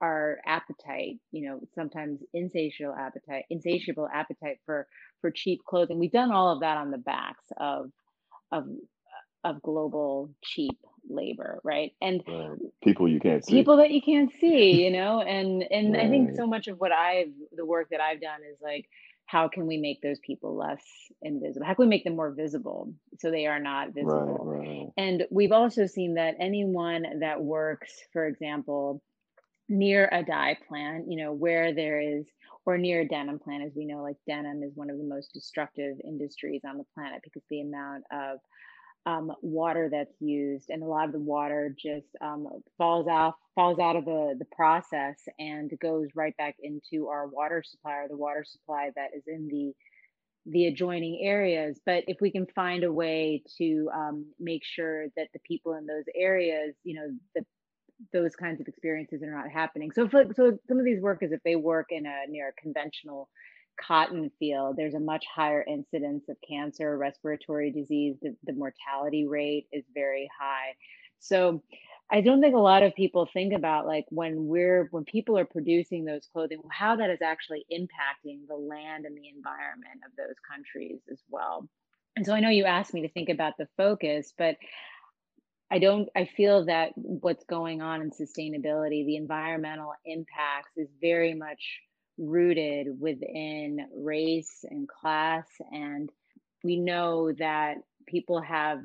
our 0.00 0.38
appetite 0.44 1.18
you 1.32 1.48
know 1.48 1.60
sometimes 1.74 2.20
insatiable 2.34 2.94
appetite 2.94 3.44
insatiable 3.50 4.08
appetite 4.12 4.58
for 4.66 4.86
for 5.20 5.30
cheap 5.30 5.60
clothing 5.64 5.98
we've 5.98 6.12
done 6.12 6.32
all 6.32 6.52
of 6.52 6.60
that 6.60 6.76
on 6.76 6.90
the 6.90 6.98
backs 6.98 7.44
of 7.56 7.90
of 8.52 8.66
of 9.44 9.62
global 9.62 10.30
cheap 10.42 10.78
labor 11.08 11.60
right? 11.62 11.92
And 12.02 12.22
right. 12.26 12.58
people 12.82 13.08
you 13.08 13.20
can't 13.20 13.44
see. 13.44 13.52
people 13.52 13.76
that 13.76 13.92
you 13.92 14.02
can't 14.02 14.32
see 14.40 14.84
you 14.84 14.90
know? 14.90 15.20
And 15.22 15.64
and 15.70 15.94
right. 15.94 16.06
i 16.06 16.08
think 16.08 16.36
so 16.36 16.46
much 16.46 16.66
of 16.68 16.78
what 16.78 16.92
i've 16.92 17.32
the 17.52 17.64
work 17.64 17.88
that 17.90 18.00
i've 18.00 18.20
done 18.20 18.40
is 18.50 18.58
like 18.60 18.88
how 19.26 19.48
can 19.48 19.66
we 19.66 19.76
make 19.76 20.00
those 20.02 20.20
people 20.20 20.54
less 20.54 20.84
invisible? 21.20 21.66
How 21.66 21.74
can 21.74 21.86
we 21.86 21.88
make 21.88 22.04
them 22.04 22.14
more 22.14 22.30
visible 22.30 22.94
so 23.18 23.28
they 23.28 23.46
are 23.46 23.58
not 23.58 23.92
visible? 23.92 24.38
right, 24.44 24.88
and 24.96 25.26
we've 25.32 25.50
also 25.50 25.86
seen 25.86 26.14
that 26.14 26.36
anyone 26.38 27.18
that 27.20 27.42
works 27.42 27.92
for 28.12 28.26
example 28.26 29.02
near 29.68 30.08
a 30.12 30.22
dye 30.22 30.56
plant 30.68 31.04
you 31.08 31.16
know 31.16 31.32
where 31.32 31.74
there 31.74 32.00
is 32.00 32.26
or 32.64 32.78
near 32.78 33.00
a 33.00 33.08
denim 33.08 33.38
plant 33.38 33.64
as 33.64 33.72
we 33.76 33.84
know 33.84 34.02
like 34.02 34.16
denim 34.26 34.62
is 34.62 34.72
one 34.74 34.90
of 34.90 34.98
the 34.98 35.04
most 35.04 35.32
destructive 35.32 35.96
industries 36.04 36.62
on 36.68 36.78
the 36.78 36.84
planet 36.94 37.20
because 37.22 37.42
the 37.50 37.60
amount 37.60 38.04
of 38.12 38.38
um, 39.06 39.32
water 39.40 39.88
that's 39.90 40.20
used, 40.20 40.68
and 40.68 40.82
a 40.82 40.86
lot 40.86 41.06
of 41.06 41.12
the 41.12 41.20
water 41.20 41.74
just 41.78 42.08
um, 42.20 42.48
falls 42.76 43.06
off, 43.06 43.36
falls 43.54 43.78
out 43.78 43.94
of 43.94 44.04
the 44.04 44.34
the 44.38 44.44
process, 44.56 45.16
and 45.38 45.70
goes 45.80 46.08
right 46.16 46.36
back 46.36 46.56
into 46.60 47.06
our 47.06 47.28
water 47.28 47.62
supply 47.64 47.94
or 47.98 48.08
the 48.08 48.16
water 48.16 48.44
supply 48.44 48.90
that 48.96 49.10
is 49.16 49.22
in 49.28 49.46
the 49.48 49.72
the 50.46 50.66
adjoining 50.66 51.20
areas. 51.22 51.80
But 51.86 52.04
if 52.08 52.18
we 52.20 52.32
can 52.32 52.46
find 52.46 52.82
a 52.82 52.92
way 52.92 53.42
to 53.58 53.88
um, 53.94 54.26
make 54.40 54.64
sure 54.64 55.06
that 55.16 55.28
the 55.32 55.40
people 55.46 55.74
in 55.74 55.86
those 55.86 56.04
areas, 56.14 56.74
you 56.82 56.94
know, 56.94 57.08
that 57.36 57.44
those 58.12 58.36
kinds 58.36 58.60
of 58.60 58.68
experiences 58.68 59.22
are 59.22 59.30
not 59.30 59.50
happening. 59.50 59.90
So, 59.92 60.08
so 60.08 60.58
some 60.68 60.78
of 60.78 60.84
these 60.84 61.00
workers, 61.00 61.32
if 61.32 61.42
they 61.44 61.56
work 61.56 61.86
in 61.90 62.06
a 62.06 62.30
near 62.30 62.48
a 62.48 62.60
conventional 62.60 63.28
cotton 63.80 64.30
field, 64.38 64.76
there's 64.76 64.94
a 64.94 65.00
much 65.00 65.24
higher 65.34 65.64
incidence 65.66 66.24
of 66.28 66.36
cancer, 66.46 66.96
respiratory 66.96 67.70
disease. 67.70 68.16
The, 68.22 68.34
the 68.44 68.52
mortality 68.52 69.26
rate 69.26 69.66
is 69.72 69.84
very 69.94 70.28
high. 70.38 70.74
So 71.18 71.62
I 72.10 72.20
don't 72.20 72.40
think 72.40 72.54
a 72.54 72.58
lot 72.58 72.82
of 72.82 72.94
people 72.94 73.28
think 73.32 73.52
about 73.52 73.86
like 73.86 74.04
when 74.10 74.46
we're 74.46 74.88
when 74.92 75.04
people 75.04 75.36
are 75.38 75.44
producing 75.44 76.04
those 76.04 76.28
clothing, 76.32 76.60
how 76.70 76.96
that 76.96 77.10
is 77.10 77.20
actually 77.22 77.66
impacting 77.72 78.46
the 78.46 78.54
land 78.54 79.06
and 79.06 79.16
the 79.16 79.28
environment 79.28 80.00
of 80.06 80.12
those 80.16 80.36
countries 80.48 81.00
as 81.10 81.20
well. 81.30 81.68
And 82.14 82.24
so 82.24 82.32
I 82.32 82.40
know 82.40 82.48
you 82.48 82.64
asked 82.64 82.94
me 82.94 83.02
to 83.02 83.08
think 83.08 83.28
about 83.28 83.54
the 83.58 83.68
focus, 83.76 84.32
but 84.38 84.56
I 85.70 85.78
don't 85.78 86.08
I 86.16 86.28
feel 86.36 86.66
that 86.66 86.92
what's 86.96 87.44
going 87.44 87.82
on 87.82 88.00
in 88.00 88.10
sustainability, 88.10 89.04
the 89.04 89.16
environmental 89.16 89.92
impacts 90.04 90.76
is 90.76 90.88
very 91.00 91.34
much 91.34 91.80
rooted 92.18 92.88
within 93.00 93.86
race 93.94 94.64
and 94.68 94.88
class. 94.88 95.46
And 95.70 96.10
we 96.62 96.76
know 96.76 97.32
that 97.38 97.76
people 98.06 98.40
have 98.40 98.80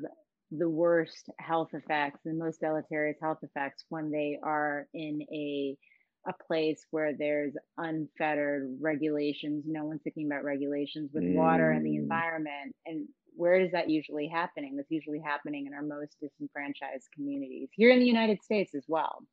the 0.50 0.68
worst 0.68 1.30
health 1.38 1.70
effects, 1.72 2.20
the 2.24 2.34
most 2.34 2.60
deleterious 2.60 3.16
health 3.20 3.38
effects 3.42 3.84
when 3.88 4.10
they 4.10 4.38
are 4.42 4.86
in 4.92 5.22
a 5.32 5.76
a 6.24 6.32
place 6.46 6.86
where 6.90 7.12
there's 7.12 7.54
unfettered 7.78 8.76
regulations. 8.80 9.64
No 9.66 9.84
one's 9.84 10.02
thinking 10.02 10.26
about 10.26 10.44
regulations 10.44 11.10
with 11.12 11.24
mm. 11.24 11.34
water 11.34 11.70
and 11.72 11.84
the 11.84 11.96
mm. 11.96 12.02
environment. 12.02 12.76
And 12.86 13.08
where 13.36 13.60
is 13.60 13.72
that 13.72 13.88
usually 13.88 14.28
happening? 14.28 14.76
That's 14.76 14.90
usually 14.90 15.20
happening 15.20 15.66
in 15.66 15.74
our 15.74 15.82
most 15.82 16.16
disenfranchised 16.20 17.08
communities 17.14 17.68
here 17.72 17.90
in 17.90 17.98
the 17.98 18.06
United 18.06 18.42
States 18.42 18.74
as 18.74 18.84
well. 18.88 19.24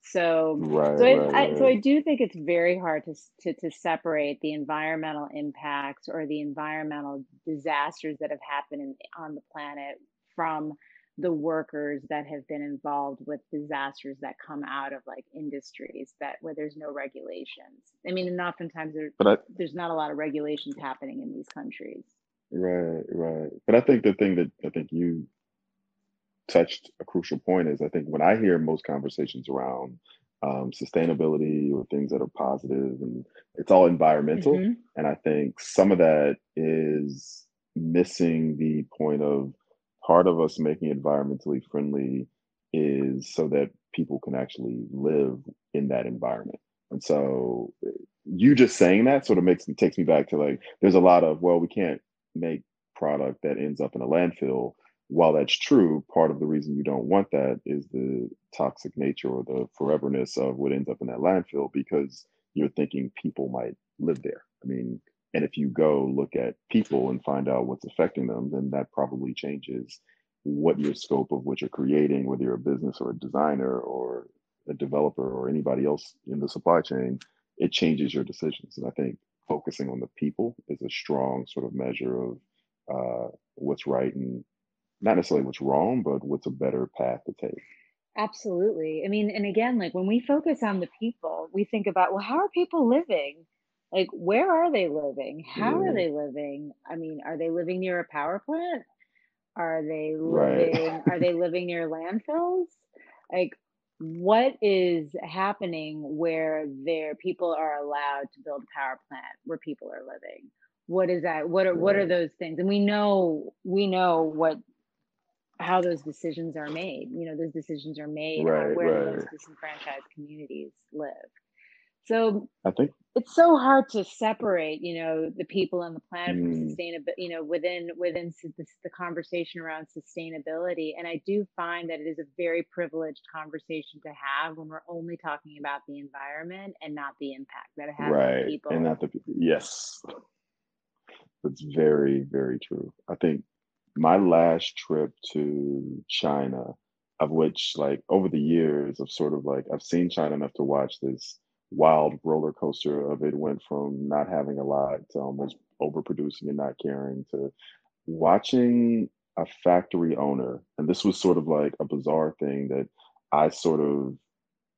So, 0.00 0.56
right, 0.60 0.98
so, 0.98 1.04
I, 1.04 1.14
right, 1.14 1.34
I, 1.34 1.58
so 1.58 1.66
I 1.66 1.74
do 1.74 2.02
think 2.02 2.20
it's 2.20 2.36
very 2.36 2.78
hard 2.78 3.04
to, 3.04 3.14
to 3.42 3.52
to 3.60 3.70
separate 3.70 4.40
the 4.40 4.52
environmental 4.52 5.28
impacts 5.32 6.08
or 6.08 6.26
the 6.26 6.40
environmental 6.40 7.24
disasters 7.46 8.16
that 8.20 8.30
have 8.30 8.38
happened 8.48 8.80
in, 8.82 8.94
on 9.18 9.34
the 9.34 9.42
planet 9.52 9.96
from 10.34 10.74
the 11.18 11.32
workers 11.32 12.00
that 12.08 12.26
have 12.26 12.46
been 12.46 12.62
involved 12.62 13.20
with 13.26 13.40
disasters 13.52 14.16
that 14.20 14.36
come 14.44 14.62
out 14.62 14.92
of 14.92 15.02
like 15.06 15.24
industries 15.34 16.14
that 16.20 16.36
where 16.40 16.54
there's 16.54 16.76
no 16.76 16.92
regulations. 16.92 17.82
I 18.08 18.12
mean, 18.12 18.28
and 18.28 18.40
oftentimes 18.40 18.94
there, 18.94 19.10
but 19.18 19.26
I, 19.26 19.36
there's 19.56 19.74
not 19.74 19.90
a 19.90 19.94
lot 19.94 20.12
of 20.12 20.16
regulations 20.16 20.76
happening 20.80 21.20
in 21.22 21.32
these 21.32 21.48
countries. 21.48 22.04
Right, 22.50 23.04
right. 23.10 23.50
But 23.66 23.74
I 23.74 23.80
think 23.80 24.02
the 24.02 24.14
thing 24.14 24.36
that 24.36 24.50
I 24.64 24.70
think 24.70 24.88
you 24.90 25.26
touched 26.48 26.90
a 27.00 27.04
crucial 27.04 27.38
point 27.38 27.68
is 27.68 27.82
I 27.82 27.88
think 27.88 28.06
when 28.08 28.22
I 28.22 28.36
hear 28.36 28.58
most 28.58 28.84
conversations 28.84 29.48
around 29.48 29.98
um, 30.42 30.70
sustainability 30.70 31.72
or 31.72 31.84
things 31.86 32.12
that 32.12 32.22
are 32.22 32.30
positive 32.36 33.00
and 33.00 33.26
it's 33.56 33.70
all 33.70 33.86
environmental. 33.86 34.54
Mm-hmm. 34.54 34.72
And 34.96 35.06
I 35.06 35.14
think 35.16 35.60
some 35.60 35.92
of 35.92 35.98
that 35.98 36.36
is 36.56 37.44
missing 37.74 38.56
the 38.56 38.84
point 38.96 39.22
of 39.22 39.52
part 40.06 40.26
of 40.26 40.40
us 40.40 40.58
making 40.58 40.94
environmentally 40.94 41.60
friendly 41.70 42.28
is 42.72 43.32
so 43.32 43.48
that 43.48 43.70
people 43.94 44.20
can 44.20 44.34
actually 44.34 44.84
live 44.92 45.38
in 45.74 45.88
that 45.88 46.06
environment. 46.06 46.60
And 46.90 47.02
so 47.02 47.72
you 48.24 48.54
just 48.54 48.76
saying 48.76 49.04
that 49.04 49.26
sort 49.26 49.38
of 49.38 49.44
makes 49.44 49.66
takes 49.76 49.98
me 49.98 50.04
back 50.04 50.28
to 50.28 50.36
like 50.36 50.60
there's 50.80 50.94
a 50.94 51.00
lot 51.00 51.24
of 51.24 51.42
well 51.42 51.58
we 51.58 51.68
can't 51.68 52.00
make 52.38 52.62
product 52.96 53.42
that 53.42 53.58
ends 53.58 53.80
up 53.80 53.94
in 53.94 54.02
a 54.02 54.06
landfill 54.06 54.74
while 55.08 55.32
that's 55.32 55.56
true, 55.58 56.04
part 56.12 56.30
of 56.30 56.38
the 56.38 56.46
reason 56.46 56.76
you 56.76 56.84
don't 56.84 57.06
want 57.06 57.30
that 57.32 57.60
is 57.64 57.86
the 57.88 58.28
toxic 58.54 58.92
nature 58.96 59.28
or 59.28 59.42
the 59.44 59.66
foreverness 59.78 60.36
of 60.36 60.56
what 60.56 60.72
ends 60.72 60.88
up 60.88 60.98
in 61.00 61.06
that 61.06 61.18
landfill 61.18 61.72
because 61.72 62.26
you're 62.54 62.68
thinking 62.68 63.10
people 63.20 63.48
might 63.48 63.74
live 63.98 64.22
there. 64.22 64.44
I 64.62 64.66
mean, 64.66 65.00
and 65.32 65.44
if 65.44 65.56
you 65.56 65.68
go 65.68 66.04
look 66.04 66.36
at 66.36 66.56
people 66.70 67.08
and 67.08 67.24
find 67.24 67.48
out 67.48 67.66
what's 67.66 67.86
affecting 67.86 68.26
them, 68.26 68.50
then 68.52 68.70
that 68.70 68.92
probably 68.92 69.32
changes 69.32 70.00
what 70.42 70.78
your 70.78 70.94
scope 70.94 71.32
of 71.32 71.44
what 71.44 71.60
you're 71.60 71.70
creating, 71.70 72.26
whether 72.26 72.44
you're 72.44 72.54
a 72.54 72.58
business 72.58 72.98
or 73.00 73.10
a 73.10 73.18
designer 73.18 73.78
or 73.78 74.26
a 74.68 74.74
developer 74.74 75.26
or 75.26 75.48
anybody 75.48 75.86
else 75.86 76.14
in 76.26 76.38
the 76.38 76.48
supply 76.48 76.82
chain, 76.82 77.18
it 77.56 77.72
changes 77.72 78.12
your 78.12 78.24
decisions. 78.24 78.76
And 78.76 78.86
I 78.86 78.90
think 78.90 79.18
focusing 79.48 79.90
on 79.90 80.00
the 80.00 80.08
people 80.16 80.56
is 80.68 80.82
a 80.82 80.90
strong 80.90 81.46
sort 81.48 81.66
of 81.66 81.74
measure 81.74 82.22
of 82.22 82.38
uh, 82.92 83.28
what's 83.54 83.86
right 83.86 84.14
and 84.14 84.44
not 85.00 85.16
necessarily 85.16 85.44
what's 85.44 85.60
wrong, 85.60 86.02
but 86.02 86.24
what's 86.24 86.46
a 86.46 86.50
better 86.50 86.88
path 86.96 87.20
to 87.26 87.34
take. 87.40 87.62
Absolutely. 88.16 89.02
I 89.04 89.08
mean, 89.08 89.30
and 89.30 89.46
again, 89.46 89.78
like 89.78 89.94
when 89.94 90.06
we 90.06 90.20
focus 90.20 90.62
on 90.62 90.80
the 90.80 90.88
people, 90.98 91.48
we 91.52 91.64
think 91.64 91.86
about, 91.86 92.12
well, 92.12 92.22
how 92.22 92.38
are 92.38 92.48
people 92.48 92.88
living? 92.88 93.46
Like, 93.92 94.08
where 94.12 94.50
are 94.52 94.72
they 94.72 94.88
living? 94.88 95.44
How 95.48 95.82
yeah. 95.82 95.90
are 95.90 95.94
they 95.94 96.10
living? 96.10 96.72
I 96.88 96.96
mean, 96.96 97.20
are 97.24 97.38
they 97.38 97.48
living 97.48 97.80
near 97.80 98.00
a 98.00 98.04
power 98.10 98.42
plant? 98.44 98.82
Are 99.56 99.82
they 99.82 100.14
living 100.16 100.92
right. 100.92 101.02
are 101.10 101.18
they 101.18 101.32
living 101.34 101.66
near 101.66 101.88
landfills? 101.88 102.66
Like 103.32 103.56
what 103.98 104.56
is 104.62 105.14
happening 105.22 106.16
where 106.16 106.66
their 106.84 107.14
people 107.16 107.54
are 107.58 107.82
allowed 107.82 108.24
to 108.34 108.40
build 108.44 108.62
a 108.62 108.78
power 108.78 108.98
plant 109.08 109.24
where 109.44 109.58
people 109.58 109.90
are 109.90 110.02
living? 110.02 110.50
What 110.86 111.10
is 111.10 111.22
that? 111.22 111.48
What 111.48 111.66
are 111.66 111.74
what 111.74 111.96
are 111.96 112.06
those 112.06 112.30
things? 112.38 112.58
And 112.58 112.68
we 112.68 112.78
know 112.78 113.52
we 113.64 113.86
know 113.86 114.22
what 114.22 114.58
how 115.60 115.80
those 115.80 116.02
decisions 116.02 116.56
are 116.56 116.68
made. 116.68 117.08
You 117.12 117.26
know, 117.26 117.36
those 117.36 117.52
decisions 117.52 117.98
are 117.98 118.06
made 118.06 118.44
right, 118.44 118.74
where 118.76 119.04
right. 119.04 119.14
those 119.16 119.24
disenfranchised 119.30 120.04
communities 120.14 120.70
live. 120.92 121.12
So 122.08 122.48
I 122.64 122.70
think 122.70 122.90
it's 123.14 123.34
so 123.34 123.58
hard 123.58 123.90
to 123.90 124.02
separate, 124.02 124.80
you 124.80 125.02
know, 125.02 125.30
the 125.36 125.44
people 125.44 125.82
on 125.82 125.92
the 125.92 126.00
planet 126.08 126.36
mm. 126.36 126.42
from 126.42 126.68
sustainability, 126.68 127.18
you 127.18 127.28
know, 127.28 127.44
within 127.44 127.90
within 127.98 128.32
the, 128.42 128.64
the 128.82 128.90
conversation 128.90 129.60
around 129.60 129.88
sustainability. 129.88 130.92
And 130.96 131.06
I 131.06 131.20
do 131.26 131.46
find 131.54 131.90
that 131.90 132.00
it 132.00 132.04
is 132.04 132.18
a 132.18 132.24
very 132.38 132.66
privileged 132.72 133.20
conversation 133.34 134.00
to 134.06 134.08
have 134.08 134.56
when 134.56 134.68
we're 134.68 134.80
only 134.88 135.18
talking 135.18 135.56
about 135.60 135.82
the 135.86 135.98
environment 135.98 136.74
and 136.80 136.94
not 136.94 137.12
the 137.20 137.34
impact 137.34 137.68
that 137.76 137.88
it 137.88 137.94
has 137.98 138.10
right. 138.10 138.44
on 138.44 138.46
people. 138.46 138.72
And 138.72 138.84
not 138.84 139.00
the 139.00 139.10
yes. 139.26 140.00
That's 141.44 141.62
very, 141.62 142.24
very 142.28 142.58
true. 142.58 142.90
I 143.06 143.16
think 143.16 143.42
my 143.96 144.16
last 144.16 144.76
trip 144.76 145.10
to 145.32 146.04
China, 146.08 146.72
of 147.20 147.30
which 147.30 147.74
like 147.76 148.00
over 148.08 148.30
the 148.30 148.40
years 148.40 148.98
of 148.98 149.10
sort 149.10 149.34
of 149.34 149.44
like 149.44 149.66
I've 149.72 149.82
seen 149.82 150.08
China 150.08 150.36
enough 150.36 150.54
to 150.54 150.62
watch 150.62 151.00
this 151.02 151.38
wild 151.70 152.18
roller 152.24 152.52
coaster 152.52 153.10
of 153.10 153.22
it 153.22 153.34
went 153.34 153.62
from 153.68 154.08
not 154.08 154.28
having 154.28 154.58
a 154.58 154.64
lot 154.64 155.00
to 155.10 155.18
almost 155.18 155.56
overproducing 155.82 156.48
and 156.48 156.56
not 156.56 156.74
caring 156.82 157.24
to 157.30 157.52
watching 158.06 159.08
a 159.36 159.44
factory 159.62 160.16
owner 160.16 160.60
and 160.78 160.88
this 160.88 161.04
was 161.04 161.20
sort 161.20 161.38
of 161.38 161.46
like 161.46 161.74
a 161.78 161.84
bizarre 161.84 162.34
thing 162.40 162.68
that 162.68 162.88
I 163.32 163.50
sort 163.50 163.80
of 163.80 164.16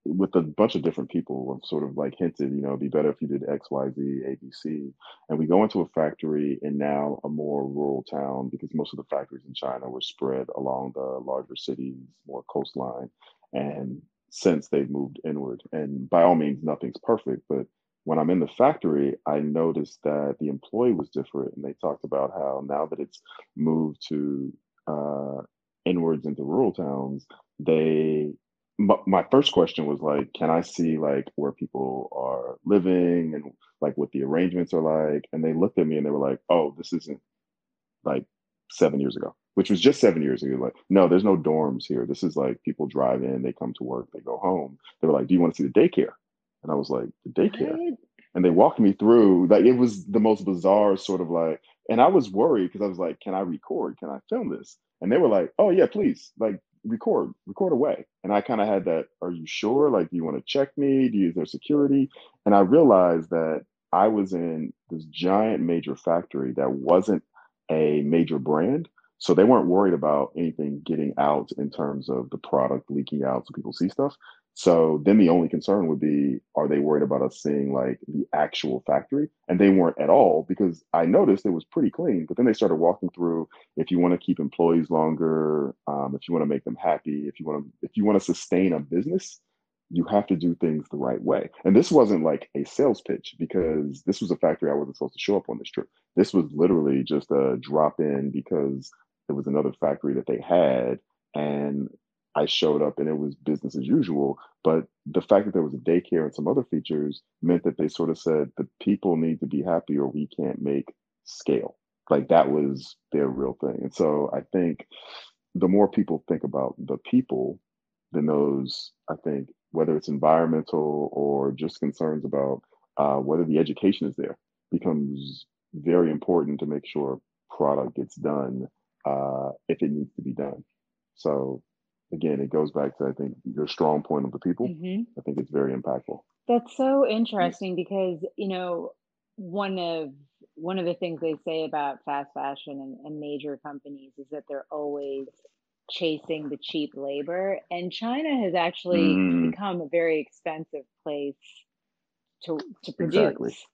with 0.05 0.35
a 0.35 0.41
bunch 0.41 0.75
of 0.75 0.83
different 0.83 1.11
people 1.11 1.53
have 1.55 1.69
sort 1.69 1.85
of 1.85 1.97
like 1.97 2.15
hinted, 2.19 2.51
you 2.53 2.63
know, 2.63 2.69
it'd 2.69 2.81
be 2.81 2.89
better 2.89 3.11
if 3.11 3.21
you 3.21 3.29
did 3.29 3.49
X, 3.49 3.71
Y, 3.71 3.91
Z, 3.91 4.23
A, 4.27 4.37
B, 4.37 4.51
C. 4.51 4.93
And 5.29 5.39
we 5.39 5.47
go 5.47 5.63
into 5.63 5.83
a 5.83 5.89
factory 5.89 6.59
in 6.63 6.79
now 6.79 7.21
a 7.23 7.29
more 7.29 7.67
rural 7.67 8.03
town 8.11 8.49
because 8.49 8.71
most 8.73 8.95
of 8.95 8.97
the 8.97 9.15
factories 9.15 9.45
in 9.47 9.53
China 9.53 9.91
were 9.91 10.01
spread 10.01 10.47
along 10.57 10.93
the 10.95 11.03
larger 11.03 11.55
cities, 11.55 11.97
more 12.27 12.43
coastline. 12.49 13.11
And 13.53 14.01
since 14.31 14.69
they've 14.69 14.91
moved 14.91 15.21
inward, 15.25 15.63
and 15.73 16.09
by 16.09 16.23
all 16.23 16.35
means, 16.35 16.63
nothing's 16.63 16.99
perfect, 17.03 17.43
but 17.49 17.67
when 18.05 18.19
I'm 18.19 18.31
in 18.31 18.41
the 18.41 18.49
factory, 18.49 19.17
I 19.27 19.41
noticed 19.41 19.99
that 20.05 20.37
the 20.41 20.49
employee 20.49 20.93
was 20.93 21.11
different. 21.11 21.55
And 21.55 21.65
they 21.65 21.75
talked 21.81 22.05
about 22.05 22.33
how 22.33 22.65
now 22.67 22.87
that 22.87 22.99
it's 22.99 23.21
moved 23.57 24.05
to 24.09 24.53
uh, 24.87 25.43
inwards 25.85 26.27
into 26.27 26.43
rural 26.43 26.73
towns, 26.73 27.27
they 27.59 28.33
my 29.07 29.27
first 29.31 29.53
question 29.53 29.85
was 29.85 30.01
like, 30.01 30.33
can 30.33 30.49
I 30.49 30.63
see 30.63 30.97
like 30.97 31.27
where 31.37 31.53
people 31.53 32.09
are 32.13 32.57
living 32.65 33.35
and 33.35 33.53
like 33.83 33.95
what 33.99 34.11
the 34.13 34.23
arrangements 34.23 34.73
are 34.73 34.81
like? 34.81 35.29
And 35.35 35.45
they 35.45 35.53
looked 35.53 35.79
at 35.79 35.87
me 35.87 35.99
and 35.99 36.07
they 36.07 36.11
were 36.11 36.31
like, 36.31 36.39
oh, 36.49 36.75
this 36.79 36.95
isn't 36.95 37.21
like 38.05 38.25
seven 38.71 38.99
years 38.99 39.17
ago, 39.17 39.37
which 39.55 39.71
was 39.71 39.81
just 39.81 40.01
seven 40.01 40.23
years 40.23 40.43
ago. 40.43 40.57
Like, 40.57 40.75
no, 40.89 41.09
there's 41.09 41.25
no 41.25 41.37
dorms 41.37 41.85
here. 41.87 42.07
This 42.07 42.23
is 42.23 42.37
like 42.37 42.63
people 42.63 42.87
drive 42.87 43.23
in, 43.23 43.43
they 43.43 43.53
come 43.53 43.75
to 43.75 43.85
work, 43.85 44.09
they 44.13 44.21
go 44.21 44.37
home. 44.39 44.79
They 45.01 45.09
were 45.09 45.15
like, 45.15 45.27
do 45.27 45.35
you 45.35 45.41
want 45.41 45.55
to 45.55 45.63
see 45.63 45.69
the 45.69 45.81
daycare? 45.81 46.13
And 46.63 46.71
I 46.71 46.75
was 46.75 46.91
like, 46.91 47.09
the 47.25 47.31
daycare. 47.31 47.77
What? 47.77 47.99
And 48.35 48.45
they 48.45 48.51
walked 48.51 48.79
me 48.79 48.93
through, 48.93 49.49
like, 49.49 49.65
it 49.65 49.73
was 49.73 50.07
the 50.07 50.21
most 50.21 50.45
bizarre 50.45 50.97
sort 50.97 51.21
of 51.21 51.31
like, 51.31 51.61
and 51.89 52.01
I 52.01 52.07
was 52.07 52.31
worried 52.31 52.69
because 52.69 52.85
I 52.85 52.89
was 52.89 52.99
like, 52.99 53.19
can 53.19 53.35
I 53.35 53.41
record? 53.41 53.99
Can 53.99 54.09
I 54.09 54.19
film 54.29 54.51
this? 54.51 54.77
And 55.01 55.11
they 55.11 55.17
were 55.17 55.29
like, 55.29 55.53
oh, 55.59 55.71
yeah, 55.71 55.87
please. 55.87 56.31
Like, 56.39 56.61
record, 56.85 57.33
record 57.47 57.73
away. 57.73 58.07
And 58.23 58.33
I 58.33 58.41
kind 58.41 58.61
of 58.61 58.69
had 58.69 58.85
that, 58.85 59.07
are 59.21 59.33
you 59.33 59.45
sure? 59.47 59.91
Like, 59.91 60.11
do 60.11 60.17
you 60.17 60.25
want 60.25 60.37
to 60.37 60.45
check 60.47 60.77
me? 60.79 61.09
Do 61.09 61.17
you 61.17 61.25
use 61.25 61.35
their 61.35 61.47
security? 61.47 62.09
And 62.47 62.55
I 62.55 62.61
realized 62.61 63.31
that 63.31 63.65
I 63.93 64.07
was 64.07 64.33
in 64.33 64.73
this 64.91 65.05
giant 65.07 65.63
major 65.63 65.97
factory 65.97 66.53
that 66.53 66.71
wasn't 66.71 67.25
a 67.69 68.03
major 68.03 68.39
brand. 68.39 68.89
So 69.21 69.35
they 69.35 69.45
weren't 69.45 69.67
worried 69.67 69.95
about 69.95 70.33
anything 70.37 70.83
getting 70.85 71.13
out 71.19 71.51
in 71.59 71.71
terms 71.71 72.09
of 72.09 72.31
the 72.31 72.39
product 72.39 72.91
leaking 72.91 73.23
out 73.23 73.47
so 73.47 73.53
people 73.55 73.73
see 73.73 73.91
stuff. 73.91 74.17
So 74.55 75.01
then 75.05 75.19
the 75.19 75.29
only 75.29 75.49
concern 75.49 75.87
would 75.87 76.01
be 76.01 76.41
are 76.57 76.69
they 76.69 76.79
worried 76.79 77.03
about 77.03 77.23
us 77.23 77.41
seeing 77.41 77.73
like 77.73 78.01
the 78.09 78.27
actual 78.35 78.83
factory? 78.87 79.29
And 79.49 79.61
they 79.61 79.71
weren't 79.71 80.01
at 80.01 80.11
all 80.11 80.47
because 80.49 80.83
I 80.93 81.05
noticed 81.05 81.47
it 81.47 81.51
was 81.51 81.65
pretty 81.65 81.91
clean. 81.91 82.25
But 82.27 82.37
then 82.37 82.47
they 82.47 82.55
started 82.55 82.77
walking 82.77 83.11
through 83.15 83.49
if 83.77 83.91
you 83.91 83.99
want 83.99 84.13
to 84.13 84.19
keep 84.19 84.41
employees 84.41 84.91
longer, 84.91 85.75
um, 85.87 86.15
if 86.15 86.27
you 86.27 86.35
want 86.35 86.43
to 86.43 86.53
make 86.53 86.65
them 86.65 86.77
happy, 86.77 87.29
if 87.29 87.39
you 87.39 87.47
want 87.47 87.65
to 87.65 87.73
if 87.83 87.97
you 87.97 88.05
want 88.05 88.19
to 88.19 88.25
sustain 88.25 88.73
a 88.73 88.81
business, 88.81 89.39
you 89.91 90.05
have 90.05 90.27
to 90.29 90.37
do 90.37 90.55
things 90.55 90.87
the 90.91 90.97
right 90.97 91.23
way. 91.23 91.51
And 91.65 91.77
this 91.77 91.91
wasn't 91.91 92.25
like 92.25 92.49
a 92.55 92.65
sales 92.65 93.03
pitch 93.03 93.35
because 93.39 94.03
this 94.03 94.21
was 94.21 94.31
a 94.31 94.37
factory 94.37 94.71
I 94.71 94.75
wasn't 94.75 94.97
supposed 94.97 95.15
to 95.15 95.21
show 95.21 95.37
up 95.37 95.49
on 95.51 95.59
this 95.59 95.71
trip. 95.71 95.89
This 96.17 96.33
was 96.33 96.47
literally 96.53 97.03
just 97.03 97.31
a 97.31 97.59
drop 97.61 97.99
in 97.99 98.31
because 98.31 98.91
it 99.31 99.35
was 99.35 99.47
another 99.47 99.73
factory 99.81 100.15
that 100.15 100.27
they 100.27 100.41
had 100.41 100.99
and 101.35 101.89
I 102.35 102.47
showed 102.47 102.83
up 102.83 102.99
and 102.99 103.09
it 103.09 103.19
was 103.19 103.35
business 103.35 103.77
as 103.77 103.87
usual. 103.87 104.39
But 104.63 104.87
the 105.07 105.23
fact 105.23 105.47
that 105.47 105.53
there 105.53 105.63
was 105.63 105.75
a 105.75 105.79
daycare 105.79 106.25
and 106.25 106.35
some 106.35 106.47
other 106.47 106.65
features 106.65 107.23
meant 107.43 107.65
that 107.65 107.77
they 107.77 107.89
sort 107.89 108.11
of 108.11 108.19
said 108.19 108.51
the 108.57 108.69
people 108.81 109.17
need 109.17 109.41
to 109.41 109.47
be 109.47 109.63
happy 109.63 109.99
or 109.99 110.07
we 110.07 110.29
can't 110.29 110.61
make 110.63 110.93
scale. 111.25 111.77
Like 112.09 112.29
that 112.29 112.51
was 112.51 112.97
their 113.13 113.29
real 113.29 113.57
thing. 113.61 113.79
And 113.83 113.95
so 113.95 114.31
I 114.35 114.41
think 114.53 114.87
the 115.55 115.69
more 115.69 115.89
people 115.89 116.25
think 116.29 116.45
about 116.45 116.75
the 116.79 116.99
people, 116.99 117.59
then 118.13 118.27
those, 118.27 118.93
I 119.09 119.15
think, 119.25 119.49
whether 119.73 119.97
it's 119.97 120.09
environmental 120.09 121.09
or 121.13 121.53
just 121.53 121.81
concerns 121.81 122.25
about 122.25 122.63
uh, 122.97 123.17
whether 123.17 123.45
the 123.45 123.59
education 123.59 124.09
is 124.09 124.17
there, 124.17 124.37
becomes 124.71 125.47
very 125.75 126.11
important 126.11 126.61
to 126.61 126.67
make 126.67 126.87
sure 126.87 127.21
product 127.51 127.97
gets 127.97 128.15
done 128.17 128.69
uh, 129.05 129.51
if 129.69 129.83
it 129.83 129.91
needs 129.91 130.15
to 130.15 130.23
be 130.23 130.33
done. 130.33 130.65
So 131.15 131.63
again, 132.13 132.41
it 132.41 132.51
goes 132.51 132.71
back 132.73 132.99
to 132.99 133.07
I 133.07 133.13
think 133.13 133.37
your 133.45 133.67
strong 133.69 134.03
point 134.03 134.25
of 134.27 134.33
the 134.33 134.39
people. 134.39 134.67
hmm 134.67 135.03
I 135.19 135.23
think 135.23 135.39
it's 135.39 135.51
very 135.51 135.75
impactful. 135.75 136.21
That's 136.49 136.77
so 136.77 137.07
interesting 137.07 137.77
because, 137.77 138.25
you 138.37 138.49
know, 138.49 138.93
one 139.37 139.79
of 139.79 140.11
one 140.55 140.79
of 140.79 140.85
the 140.85 140.95
things 140.95 141.21
they 141.21 141.37
say 141.45 141.65
about 141.65 142.05
fast 142.05 142.31
fashion 142.35 142.73
and, 142.81 142.99
and 143.07 143.21
major 143.21 143.59
companies 143.59 144.13
is 144.19 144.27
that 144.31 144.45
they're 144.49 144.67
always 144.71 145.29
chasing 145.91 146.49
the 146.49 146.59
cheap 146.61 146.93
labor. 146.95 147.59
And 147.71 147.93
China 147.93 148.43
has 148.45 148.55
actually 148.55 149.25
Mm, 149.25 149.41
become 149.41 149.81
a 149.81 149.89
very 149.89 150.21
expensive 150.21 150.85
place 151.05 151.35
to 152.45 152.59
to 152.85 152.95
exactly. 152.99 153.51
produce. 153.51 153.67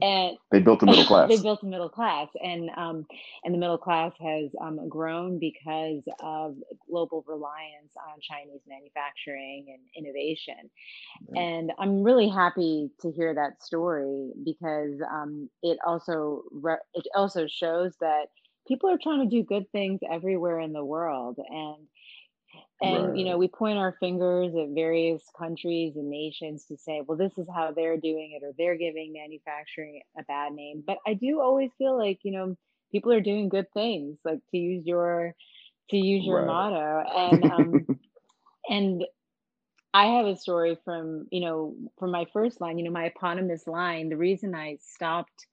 And 0.00 0.38
They 0.52 0.60
built 0.60 0.82
a 0.82 0.86
middle 0.86 1.04
class. 1.06 1.28
they 1.28 1.40
built 1.40 1.62
a 1.62 1.66
middle 1.66 1.88
class, 1.88 2.28
and 2.42 2.70
um, 2.76 3.06
and 3.44 3.52
the 3.54 3.58
middle 3.58 3.78
class 3.78 4.12
has 4.20 4.50
um, 4.60 4.88
grown 4.88 5.38
because 5.38 6.02
of 6.20 6.56
global 6.88 7.24
reliance 7.26 7.92
on 7.96 8.20
Chinese 8.20 8.60
manufacturing 8.68 9.66
and 9.68 10.06
innovation. 10.06 10.70
And 11.36 11.72
I'm 11.78 12.02
really 12.02 12.28
happy 12.28 12.90
to 13.00 13.10
hear 13.10 13.34
that 13.34 13.62
story 13.62 14.32
because 14.44 15.00
um, 15.10 15.48
it 15.62 15.78
also 15.84 16.42
re- 16.52 16.76
it 16.94 17.06
also 17.14 17.46
shows 17.48 17.94
that 18.00 18.26
people 18.68 18.90
are 18.90 18.98
trying 19.02 19.28
to 19.28 19.36
do 19.36 19.42
good 19.42 19.70
things 19.72 20.00
everywhere 20.10 20.60
in 20.60 20.72
the 20.72 20.84
world, 20.84 21.38
and 21.38 21.86
and 22.82 23.16
you 23.16 23.24
know 23.24 23.36
we 23.38 23.48
point 23.48 23.78
our 23.78 23.96
fingers 24.00 24.54
at 24.54 24.68
various 24.74 25.22
countries 25.38 25.94
and 25.96 26.08
nations 26.10 26.64
to 26.66 26.76
say 26.76 27.02
well 27.06 27.18
this 27.18 27.36
is 27.38 27.46
how 27.54 27.72
they're 27.72 27.96
doing 27.98 28.38
it 28.40 28.44
or 28.44 28.52
they're 28.58 28.76
giving 28.76 29.12
manufacturing 29.14 30.00
a 30.18 30.22
bad 30.24 30.52
name. 30.52 30.82
But 30.86 30.98
i 31.06 31.14
do 31.14 31.40
always 31.40 31.70
feel 31.78 31.96
like 31.98 32.18
you 32.22 32.32
know 32.32 32.56
people 32.92 33.12
are 33.12 33.20
doing 33.20 33.48
good 33.48 33.66
things 33.72 34.18
like 34.24 34.40
to 34.50 34.58
use 34.58 34.86
your 34.86 35.34
to 35.90 35.96
use 35.96 36.24
your 36.26 36.42
Right. 36.42 36.42
motto. 36.42 37.02
And 37.14 37.44
um 37.44 37.88
and 38.68 39.04
i 39.94 40.06
have 40.06 40.26
a 40.26 40.36
story 40.36 40.76
from 40.84 41.26
you 41.30 41.40
know 41.40 41.74
from 41.98 42.10
my 42.10 42.26
first 42.32 42.60
line 42.60 42.78
you 42.78 42.84
know 42.84 42.90
my 42.90 43.04
eponymous 43.06 43.66
line 43.66 44.08
the 44.08 44.16
reason 44.16 44.54
i 44.54 44.76
stopped 44.80 45.46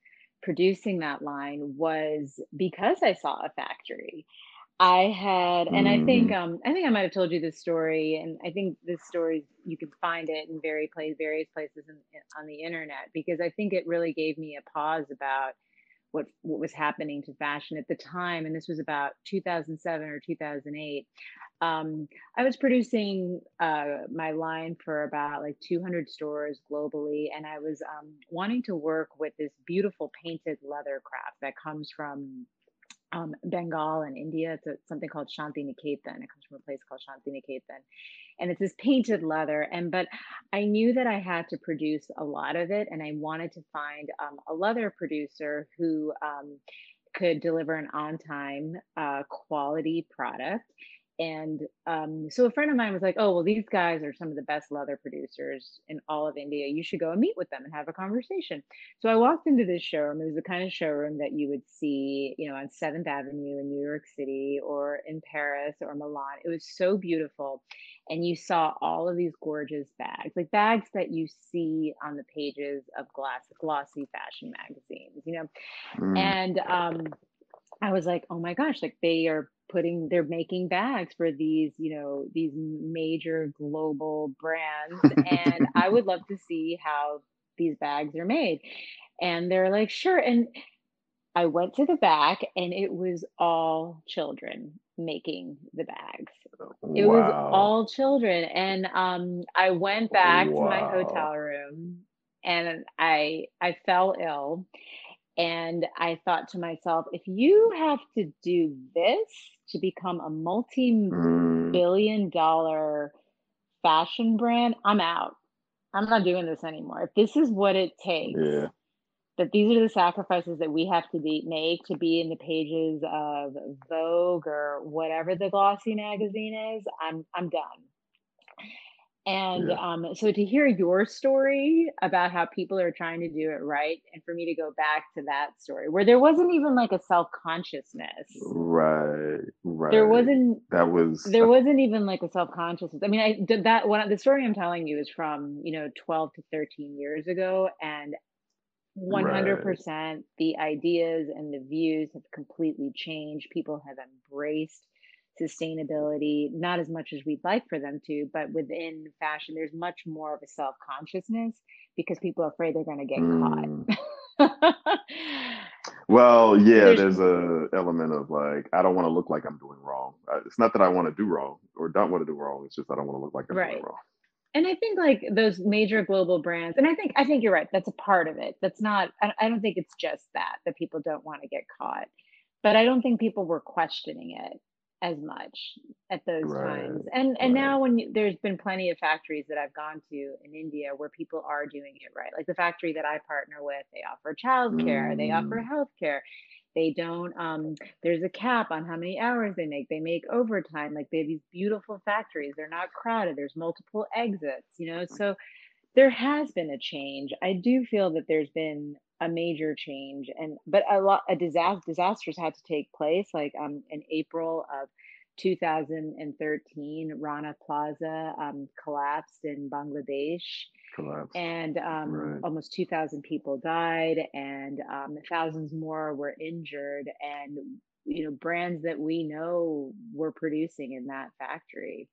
producing 0.43 0.99
that 0.99 1.21
line 1.21 1.75
was 1.77 2.39
because 2.55 2.97
i 3.03 3.13
saw 3.13 3.35
a 3.45 3.49
factory 3.55 4.25
I 4.79 5.03
had, 5.03 5.69
and 5.73 5.87
I 5.87 5.99
think 5.99 6.31
hmm 6.31 6.33
um 6.33 6.59
I 6.65 6.73
think 6.73 6.85
I 6.85 6.89
might 6.89 7.03
have 7.03 7.13
told 7.13 7.31
you 7.31 7.39
this 7.39 7.59
story, 7.59 8.17
and 8.21 8.37
I 8.45 8.51
think 8.51 8.77
this 8.83 9.01
story 9.07 9.45
you 9.65 9.77
can 9.77 9.89
find 10.01 10.29
it 10.29 10.49
in 10.49 10.59
very 10.61 10.89
place 10.93 11.15
various 11.17 11.47
places 11.53 11.85
in, 11.87 11.95
in- 12.13 12.21
on 12.39 12.45
the 12.45 12.61
internet 12.61 13.09
because 13.13 13.39
I 13.39 13.49
think 13.51 13.71
it 13.73 13.87
really 13.87 14.11
gave 14.13 14.37
me 14.37 14.57
a 14.57 14.69
pause 14.77 15.05
about 15.11 15.53
what 16.11 16.27
what 16.43 16.59
was 16.59 16.73
happening 16.73 17.23
to 17.23 17.35
fashion 17.35 17.77
at 17.77 17.87
the 17.89 17.95
time, 17.95 18.45
and 18.45 18.55
this 18.55 18.67
was 18.67 18.79
about 18.79 19.13
2007 19.25 20.09
or 20.09 20.19
2008. 20.19 21.07
Um, 21.61 22.07
I 22.37 22.43
was 22.43 22.57
producing 22.57 23.41
uh, 23.59 23.99
my 24.13 24.31
line 24.31 24.77
for 24.83 25.03
about 25.03 25.41
like 25.43 25.59
200 25.61 26.09
stores 26.09 26.61
globally, 26.71 27.27
and 27.35 27.45
I 27.45 27.59
was 27.59 27.81
um, 27.83 28.13
wanting 28.29 28.63
to 28.63 28.75
work 28.75 29.09
with 29.19 29.33
this 29.39 29.51
beautiful 29.67 30.11
painted 30.23 30.59
leather 30.63 31.01
craft 31.05 31.37
that 31.41 31.55
comes 31.57 31.91
from 31.95 32.47
um, 33.11 33.35
Bengal 33.43 34.01
and 34.01 34.17
India. 34.17 34.53
It's 34.53 34.67
a, 34.67 34.75
something 34.87 35.09
called 35.09 35.29
Shanti 35.29 35.63
Niketan. 35.65 36.17
It 36.23 36.29
comes 36.29 36.45
from 36.47 36.57
a 36.57 36.65
place 36.65 36.79
called 36.87 37.01
Shanti 37.07 37.31
Niketan, 37.31 37.81
and 38.39 38.51
it's 38.51 38.59
this 38.59 38.73
painted 38.77 39.23
leather. 39.23 39.61
And 39.61 39.91
but 39.91 40.07
I 40.53 40.65
knew 40.65 40.93
that 40.93 41.07
I 41.07 41.19
had 41.19 41.47
to 41.49 41.57
produce 41.57 42.05
a 42.17 42.23
lot 42.23 42.55
of 42.55 42.71
it, 42.71 42.87
and 42.91 43.01
I 43.01 43.13
wanted 43.15 43.51
to 43.53 43.63
find 43.71 44.09
um, 44.19 44.37
a 44.47 44.53
leather 44.53 44.93
producer 44.97 45.67
who 45.77 46.13
um, 46.21 46.59
could 47.15 47.39
deliver 47.41 47.75
an 47.75 47.87
on-time, 47.93 48.75
uh, 48.97 49.23
quality 49.29 50.05
product. 50.09 50.65
And 51.17 51.61
um, 51.87 52.27
so 52.29 52.45
a 52.45 52.51
friend 52.51 52.69
of 52.69 52.77
mine 52.77 52.93
was 52.93 53.01
like, 53.01 53.15
"Oh, 53.17 53.33
well, 53.33 53.43
these 53.43 53.65
guys 53.71 54.03
are 54.03 54.13
some 54.13 54.27
of 54.29 54.35
the 54.35 54.41
best 54.41 54.71
leather 54.71 54.99
producers 55.01 55.79
in 55.87 56.01
all 56.09 56.27
of 56.27 56.35
India. 56.37 56.67
You 56.67 56.83
should 56.83 56.99
go 56.99 57.11
and 57.11 57.21
meet 57.21 57.35
with 57.37 57.49
them 57.49 57.63
and 57.63 57.73
have 57.73 57.87
a 57.87 57.93
conversation." 57.93 58.63
So 58.99 59.09
I 59.09 59.15
walked 59.15 59.47
into 59.47 59.65
this 59.65 59.81
showroom. 59.81 60.21
It 60.21 60.25
was 60.25 60.35
the 60.35 60.41
kind 60.41 60.63
of 60.63 60.73
showroom 60.73 61.19
that 61.19 61.31
you 61.31 61.49
would 61.49 61.67
see, 61.67 62.35
you 62.37 62.49
know, 62.49 62.55
on 62.57 62.69
Seventh 62.69 63.07
Avenue 63.07 63.59
in 63.59 63.69
New 63.69 63.81
York 63.81 64.03
City 64.15 64.59
or 64.63 64.99
in 65.07 65.21
Paris 65.21 65.75
or 65.81 65.95
Milan. 65.95 66.39
It 66.43 66.49
was 66.49 66.65
so 66.75 66.97
beautiful. 66.97 67.63
And 68.09 68.25
you 68.25 68.35
saw 68.35 68.73
all 68.81 69.09
of 69.09 69.15
these 69.15 69.33
gorgeous 69.41 69.89
bags, 69.97 70.33
like 70.35 70.51
bags 70.51 70.89
that 70.93 71.11
you 71.11 71.27
see 71.51 71.93
on 72.03 72.17
the 72.17 72.23
pages 72.25 72.83
of 72.97 73.07
glass, 73.13 73.45
glossy 73.59 74.07
fashion 74.11 74.51
magazines, 74.57 75.23
you 75.25 75.33
know. 75.33 75.49
Mm, 75.97 76.17
And 76.17 76.59
um, 76.59 77.07
I 77.81 77.91
was 77.91 78.05
like, 78.05 78.25
oh 78.29 78.39
my 78.39 78.53
gosh, 78.53 78.81
like 78.81 78.97
they 79.01 79.27
are 79.27 79.49
putting 79.69 80.07
they're 80.09 80.23
making 80.23 80.67
bags 80.67 81.13
for 81.15 81.31
these 81.31 81.73
you 81.77 81.95
know 81.95 82.25
these 82.33 82.51
major 82.55 83.51
global 83.57 84.31
brands 84.39 85.03
and 85.25 85.65
i 85.75 85.87
would 85.89 86.05
love 86.05 86.21
to 86.27 86.37
see 86.37 86.77
how 86.83 87.21
these 87.57 87.75
bags 87.77 88.15
are 88.15 88.25
made. 88.25 88.61
And 89.21 89.51
they're 89.51 89.71
like 89.71 89.89
sure 89.89 90.17
and 90.17 90.47
i 91.35 91.45
went 91.45 91.73
to 91.75 91.85
the 91.85 91.95
back 91.95 92.39
and 92.55 92.73
it 92.73 92.91
was 92.91 93.25
all 93.37 94.03
children 94.07 94.79
making 94.97 95.57
the 95.73 95.83
bags. 95.83 96.33
It 96.95 97.05
was 97.05 97.29
all 97.51 97.85
children 97.87 98.43
and 98.45 98.85
um 98.93 99.43
i 99.55 99.71
went 99.71 100.11
back 100.11 100.55
to 100.57 100.65
my 100.65 100.83
hotel 100.83 101.33
room 101.33 102.01
and 102.43 102.85
i 102.97 103.45
i 103.61 103.75
fell 103.85 104.15
ill 104.19 104.65
and 105.37 105.85
I 105.97 106.19
thought 106.25 106.49
to 106.49 106.59
myself, 106.59 107.07
if 107.13 107.23
you 107.27 107.71
have 107.77 107.99
to 108.17 108.31
do 108.43 108.75
this 108.95 109.29
to 109.69 109.79
become 109.79 110.19
a 110.21 110.29
multi 110.29 111.11
Mm, 111.11 111.71
billion 111.71 112.29
dollar 112.29 113.13
fashion 113.83 114.37
brand, 114.37 114.75
I'm 114.85 115.01
out. 115.01 115.35
I'm 115.93 116.09
not 116.09 116.23
doing 116.23 116.45
this 116.45 116.63
anymore. 116.63 117.03
If 117.03 117.13
this 117.15 117.35
is 117.37 117.49
what 117.49 117.75
it 117.75 117.93
takes, 118.03 118.39
yeah. 118.39 118.67
that 119.37 119.51
these 119.51 119.75
are 119.77 119.81
the 119.81 119.89
sacrifices 119.89 120.59
that 120.59 120.71
we 120.71 120.87
have 120.87 121.09
to 121.11 121.19
be, 121.19 121.43
make 121.47 121.83
to 121.85 121.97
be 121.97 122.21
in 122.21 122.29
the 122.29 122.35
pages 122.37 123.03
of 123.05 123.55
Vogue 123.89 124.47
or 124.47 124.81
whatever 124.83 125.35
the 125.35 125.49
glossy 125.49 125.95
magazine 125.95 126.77
is, 126.77 126.83
I'm 127.01 127.25
I'm 127.35 127.49
done. 127.49 127.61
And 129.27 129.71
Yeah. 129.71 129.79
um, 129.79 130.13
so 130.15 130.31
to 130.31 130.45
hear 130.45 130.67
your 130.67 131.05
story 131.05 131.91
about 132.01 132.31
how 132.31 132.45
people 132.45 132.79
are 132.79 132.91
trying 132.91 133.21
to 133.21 133.29
do 133.29 133.49
it 133.51 133.63
right, 133.63 134.01
and 134.13 134.23
for 134.23 134.33
me 134.35 134.45
to 134.45 134.55
go 134.61 134.71
back 134.77 135.05
to 135.17 135.23
that 135.23 135.51
story 135.59 135.89
where 135.89 136.05
there 136.05 136.19
wasn't 136.19 136.53
even 136.53 136.75
like 136.75 136.91
a 136.91 136.99
self 137.01 137.29
consciousness, 137.43 138.29
Right. 138.35 139.41
right. 139.63 139.89
there 139.89 140.07
wasn't 140.07 140.61
That 140.69 140.91
was 140.91 141.25
there 141.25 141.47
wasn't 141.47 141.79
even 141.79 142.05
like 142.05 142.23
a 142.23 142.29
self 142.29 142.51
consciousness. 142.51 143.01
I 143.03 143.07
mean, 143.07 143.21
I 143.21 143.39
did 143.45 143.65
that 143.65 143.87
one. 143.87 144.07
The 144.09 144.17
story 144.17 144.45
I'm 144.45 144.53
telling 144.53 144.87
you 144.87 144.99
is 144.99 145.09
from 145.09 145.61
you 145.63 145.73
know 145.73 145.89
12 146.05 146.33
to 146.35 146.43
13 146.51 146.97
years 146.99 147.27
ago, 147.27 147.69
and 147.81 148.15
100% 148.95 150.25
the 150.37 150.57
ideas 150.59 151.29
and 151.29 151.53
the 151.53 151.65
views 151.67 152.11
have 152.13 152.23
completely 152.33 152.91
changed. 152.95 153.49
People 153.51 153.81
have 153.87 153.97
embraced 153.99 154.87
sustainability, 155.41 156.51
not 156.53 156.79
as 156.79 156.89
much 156.89 157.13
as 157.13 157.21
we'd 157.25 157.41
like 157.43 157.67
for 157.69 157.79
them 157.79 158.01
to, 158.07 158.29
but 158.33 158.51
within 158.51 159.05
fashion, 159.19 159.55
there's 159.55 159.73
much 159.73 160.01
more 160.05 160.35
of 160.35 160.41
a 160.43 160.47
self 160.47 160.75
consciousness 160.89 161.55
because 161.97 162.19
people 162.19 162.43
are 162.45 162.49
afraid 162.49 162.75
they're 162.75 162.83
going 162.83 162.99
to 162.99 163.05
get 163.05 163.19
Mm. 163.19 163.87
caught. 164.39 164.75
Well, 166.07 166.57
yeah, 166.59 166.93
there's, 166.93 167.17
there's 167.17 167.19
a 167.19 167.67
element 167.73 168.13
of 168.13 168.29
like 168.29 168.69
I 168.73 168.81
don't 168.83 168.95
want 168.95 169.05
to 169.07 169.11
look 169.11 169.29
like 169.29 169.45
I'm 169.45 169.57
doing 169.57 169.79
wrong. 169.81 170.13
Uh, 170.31 170.41
It's 170.45 170.59
not 170.59 170.73
that 170.73 170.81
I 170.81 170.89
want 170.89 171.07
to 171.07 171.15
do 171.15 171.27
wrong 171.27 171.57
or 171.75 171.89
don't 171.89 172.11
want 172.11 172.21
to 172.21 172.31
do 172.31 172.37
wrong. 172.37 172.63
It's 172.65 172.75
just 172.75 172.91
I 172.91 172.95
don't 172.95 173.07
want 173.07 173.17
to 173.19 173.23
look 173.23 173.33
like 173.33 173.45
I'm 173.49 173.55
doing 173.55 173.81
wrong. 173.83 173.97
And 174.53 174.67
I 174.67 174.75
think 174.75 174.97
like 174.99 175.23
those 175.33 175.59
major 175.59 176.03
global 176.03 176.41
brands, 176.41 176.77
and 176.77 176.87
I 176.87 176.95
think 176.95 177.13
I 177.15 177.25
think 177.25 177.43
you're 177.43 177.53
right. 177.53 177.67
That's 177.73 177.87
a 177.89 177.93
part 177.93 178.27
of 178.27 178.37
it. 178.37 178.55
That's 178.61 178.81
not. 178.81 179.11
I 179.21 179.49
don't 179.49 179.61
think 179.61 179.77
it's 179.77 179.93
just 179.99 180.23
that 180.33 180.57
that 180.65 180.77
people 180.77 181.01
don't 181.03 181.25
want 181.25 181.41
to 181.41 181.47
get 181.47 181.63
caught, 181.81 182.07
but 182.63 182.75
I 182.75 182.85
don't 182.85 183.01
think 183.01 183.19
people 183.19 183.45
were 183.45 183.59
questioning 183.59 184.37
it 184.39 184.59
as 185.01 185.17
much 185.19 185.57
at 186.11 186.25
those 186.25 186.53
times. 186.55 187.03
And 187.13 187.37
and 187.39 187.53
Right. 187.53 187.53
now 187.53 187.81
when 187.81 187.99
you, 187.99 188.11
there's 188.13 188.35
been 188.37 188.57
plenty 188.57 188.89
of 188.89 188.97
factories 188.97 189.45
that 189.49 189.57
I've 189.57 189.73
gone 189.73 190.01
to 190.09 190.35
in 190.43 190.55
India 190.55 190.89
where 190.95 191.09
people 191.09 191.43
are 191.47 191.65
doing 191.67 191.95
it 192.01 192.11
right. 192.15 192.31
Like 192.35 192.47
the 192.47 192.55
factory 192.55 192.93
that 192.93 193.05
I 193.05 193.19
partner 193.27 193.57
with, 193.61 193.85
they 193.93 194.01
offer 194.09 194.35
childcare, 194.35 195.15
they 195.17 195.31
offer 195.31 195.61
Mm. 195.61 195.69
healthcare. 195.69 196.19
They 196.75 196.93
don't 196.95 197.37
um 197.39 197.77
there's 198.03 198.23
a 198.23 198.29
cap 198.29 198.71
on 198.71 198.85
how 198.85 198.95
many 198.97 199.19
hours 199.19 199.55
they 199.55 199.65
make. 199.67 199.89
They 199.89 199.99
make 199.99 200.23
overtime. 200.31 200.93
Like 200.93 201.07
they 201.11 201.19
have 201.19 201.27
these 201.27 201.43
beautiful 201.51 202.01
factories. 202.05 202.53
They're 202.57 202.69
not 202.69 202.91
crowded. 202.93 203.35
There's 203.35 203.55
multiple 203.55 204.05
exits, 204.15 204.67
you 204.77 204.93
know. 204.93 205.05
So 205.05 205.35
there 205.95 206.09
has 206.09 206.51
been 206.51 206.69
a 206.71 206.77
change. 206.79 207.31
I 207.43 207.53
do 207.53 207.85
feel 207.85 208.11
that 208.13 208.25
there's 208.27 208.49
been 208.51 208.95
a 209.21 209.29
major 209.29 209.75
change 209.77 210.29
and 210.37 210.57
but 210.67 210.83
a 210.91 210.99
lot 211.01 211.21
a 211.29 211.35
disaster 211.35 211.81
disasters 211.87 212.37
had 212.37 212.53
to 212.53 212.63
take 212.63 212.91
place 212.93 213.29
like 213.33 213.53
um 213.59 213.81
in 213.89 214.01
April 214.11 214.65
of 214.81 214.89
2013 215.37 217.13
Rana 217.19 217.55
Plaza 217.65 218.33
um 218.39 218.67
collapsed 218.83 219.39
in 219.43 219.69
Bangladesh 219.69 220.43
Collapsed. 220.95 221.35
and 221.35 221.77
um, 221.77 222.11
Right. 222.11 222.39
almost 222.43 222.73
2,000 222.73 223.21
people 223.23 223.57
died, 223.57 224.17
and 224.33 224.79
um, 224.91 225.17
thousands 225.29 225.73
more 225.73 226.13
were 226.15 226.35
injured. 226.39 227.09
And 227.21 227.57
you 228.05 228.25
know, 228.25 228.31
brands 228.31 228.83
that 228.83 228.99
we 228.99 229.23
know 229.23 229.91
were 230.13 230.31
producing 230.31 230.93
in 230.93 231.07
that 231.07 231.29
factory. 231.39 232.07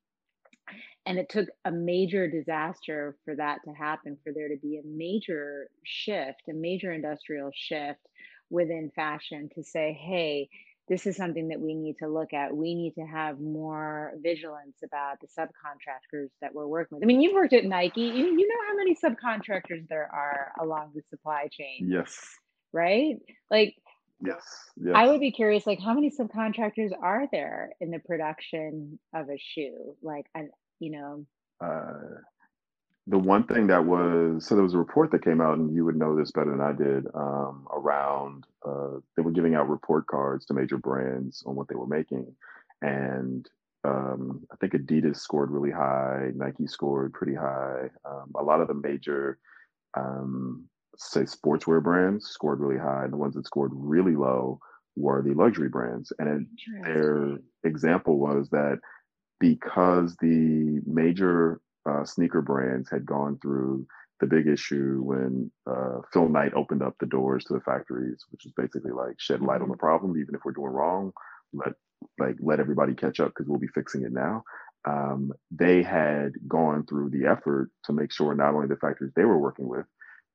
And 1.04 1.18
it 1.18 1.28
took 1.28 1.48
a 1.64 1.70
major 1.72 2.28
disaster 2.28 3.16
for 3.24 3.34
that 3.36 3.58
to 3.64 3.72
happen, 3.72 4.16
for 4.22 4.32
there 4.32 4.48
to 4.48 4.56
be 4.56 4.78
a 4.78 4.86
major 4.86 5.68
shift, 5.84 6.42
a 6.48 6.52
major 6.52 6.92
industrial 6.92 7.50
shift 7.54 8.00
within 8.50 8.90
fashion 8.94 9.48
to 9.54 9.64
say, 9.64 9.98
hey, 10.00 10.48
this 10.88 11.06
is 11.06 11.16
something 11.16 11.48
that 11.48 11.60
we 11.60 11.74
need 11.74 11.96
to 11.98 12.08
look 12.08 12.32
at. 12.34 12.54
We 12.54 12.74
need 12.74 12.94
to 12.94 13.02
have 13.02 13.40
more 13.40 14.12
vigilance 14.22 14.76
about 14.84 15.18
the 15.20 15.26
subcontractors 15.26 16.28
that 16.40 16.54
we're 16.54 16.66
working 16.66 16.98
with. 16.98 17.04
I 17.04 17.06
mean, 17.06 17.20
you've 17.20 17.34
worked 17.34 17.52
at 17.52 17.64
Nike, 17.64 18.02
you, 18.02 18.26
you 18.36 18.48
know 18.48 18.54
how 18.68 18.76
many 18.76 18.94
subcontractors 18.94 19.88
there 19.88 20.08
are 20.12 20.52
along 20.60 20.92
the 20.94 21.02
supply 21.08 21.48
chain, 21.50 21.88
Yes. 21.90 22.18
right? 22.72 23.16
Like, 23.50 23.74
Yes. 24.24 24.70
I 24.94 25.08
would 25.08 25.18
be 25.20 25.32
curious, 25.32 25.66
like, 25.66 25.80
how 25.80 25.94
many 25.94 26.10
subcontractors 26.10 26.92
are 27.00 27.26
there 27.32 27.70
in 27.80 27.90
the 27.90 27.98
production 27.98 28.98
of 29.12 29.28
a 29.28 29.36
shoe? 29.36 29.96
Like, 30.00 30.26
I, 30.34 30.42
you 30.82 30.90
know, 30.90 31.24
Uh, 31.60 32.20
the 33.06 33.18
one 33.18 33.44
thing 33.44 33.68
that 33.68 33.84
was 33.84 34.44
so 34.46 34.54
there 34.54 34.64
was 34.64 34.74
a 34.74 34.78
report 34.78 35.10
that 35.10 35.24
came 35.24 35.40
out, 35.40 35.58
and 35.58 35.74
you 35.74 35.84
would 35.84 35.96
know 35.96 36.16
this 36.16 36.32
better 36.32 36.50
than 36.50 36.60
I 36.60 36.72
did. 36.72 37.06
Um, 37.14 37.66
around 37.72 38.44
uh, 38.66 38.98
they 39.16 39.22
were 39.22 39.30
giving 39.38 39.54
out 39.54 39.68
report 39.68 40.06
cards 40.06 40.44
to 40.46 40.54
major 40.54 40.78
brands 40.78 41.42
on 41.46 41.54
what 41.54 41.68
they 41.68 41.74
were 41.74 41.86
making, 41.86 42.26
and 42.80 43.48
um, 43.84 44.46
I 44.52 44.56
think 44.56 44.72
Adidas 44.72 45.18
scored 45.18 45.50
really 45.50 45.70
high, 45.70 46.30
Nike 46.34 46.66
scored 46.66 47.12
pretty 47.12 47.34
high. 47.34 47.90
Um, 48.04 48.32
a 48.36 48.42
lot 48.42 48.60
of 48.60 48.68
the 48.68 48.74
major 48.74 49.38
um, 49.94 50.64
say 50.96 51.22
sportswear 51.22 51.82
brands 51.82 52.26
scored 52.26 52.60
really 52.60 52.78
high, 52.78 53.04
and 53.04 53.12
the 53.12 53.22
ones 53.24 53.34
that 53.34 53.46
scored 53.46 53.72
really 53.74 54.16
low 54.16 54.60
were 54.94 55.22
the 55.22 55.34
luxury 55.34 55.68
brands. 55.68 56.12
And 56.18 56.28
it, 56.28 56.84
their 56.84 57.38
example 57.64 58.18
was 58.18 58.50
that 58.50 58.78
because 59.42 60.14
the 60.20 60.80
major 60.86 61.60
uh, 61.84 62.04
sneaker 62.04 62.40
brands 62.40 62.88
had 62.88 63.04
gone 63.04 63.36
through 63.42 63.84
the 64.20 64.26
big 64.28 64.46
issue 64.46 65.00
when 65.02 65.50
uh, 65.68 65.98
Phil 66.12 66.28
Knight 66.28 66.54
opened 66.54 66.80
up 66.80 66.94
the 67.00 67.06
doors 67.06 67.44
to 67.44 67.54
the 67.54 67.60
factories, 67.60 68.24
which 68.30 68.46
is 68.46 68.52
basically 68.56 68.92
like 68.92 69.18
shed 69.18 69.40
light 69.40 69.60
on 69.60 69.68
the 69.68 69.76
problem, 69.76 70.16
even 70.16 70.36
if 70.36 70.42
we're 70.44 70.52
doing 70.52 70.70
wrong, 70.70 71.12
let 71.52 71.72
like 72.20 72.36
let 72.38 72.60
everybody 72.60 72.94
catch 72.94 73.18
up 73.18 73.30
because 73.30 73.48
we'll 73.48 73.58
be 73.58 73.66
fixing 73.66 74.04
it 74.04 74.12
now. 74.12 74.44
Um, 74.84 75.32
they 75.50 75.82
had 75.82 76.34
gone 76.46 76.86
through 76.86 77.10
the 77.10 77.26
effort 77.26 77.68
to 77.86 77.92
make 77.92 78.12
sure 78.12 78.36
not 78.36 78.54
only 78.54 78.68
the 78.68 78.76
factories 78.76 79.12
they 79.16 79.24
were 79.24 79.38
working 79.38 79.66
with, 79.66 79.86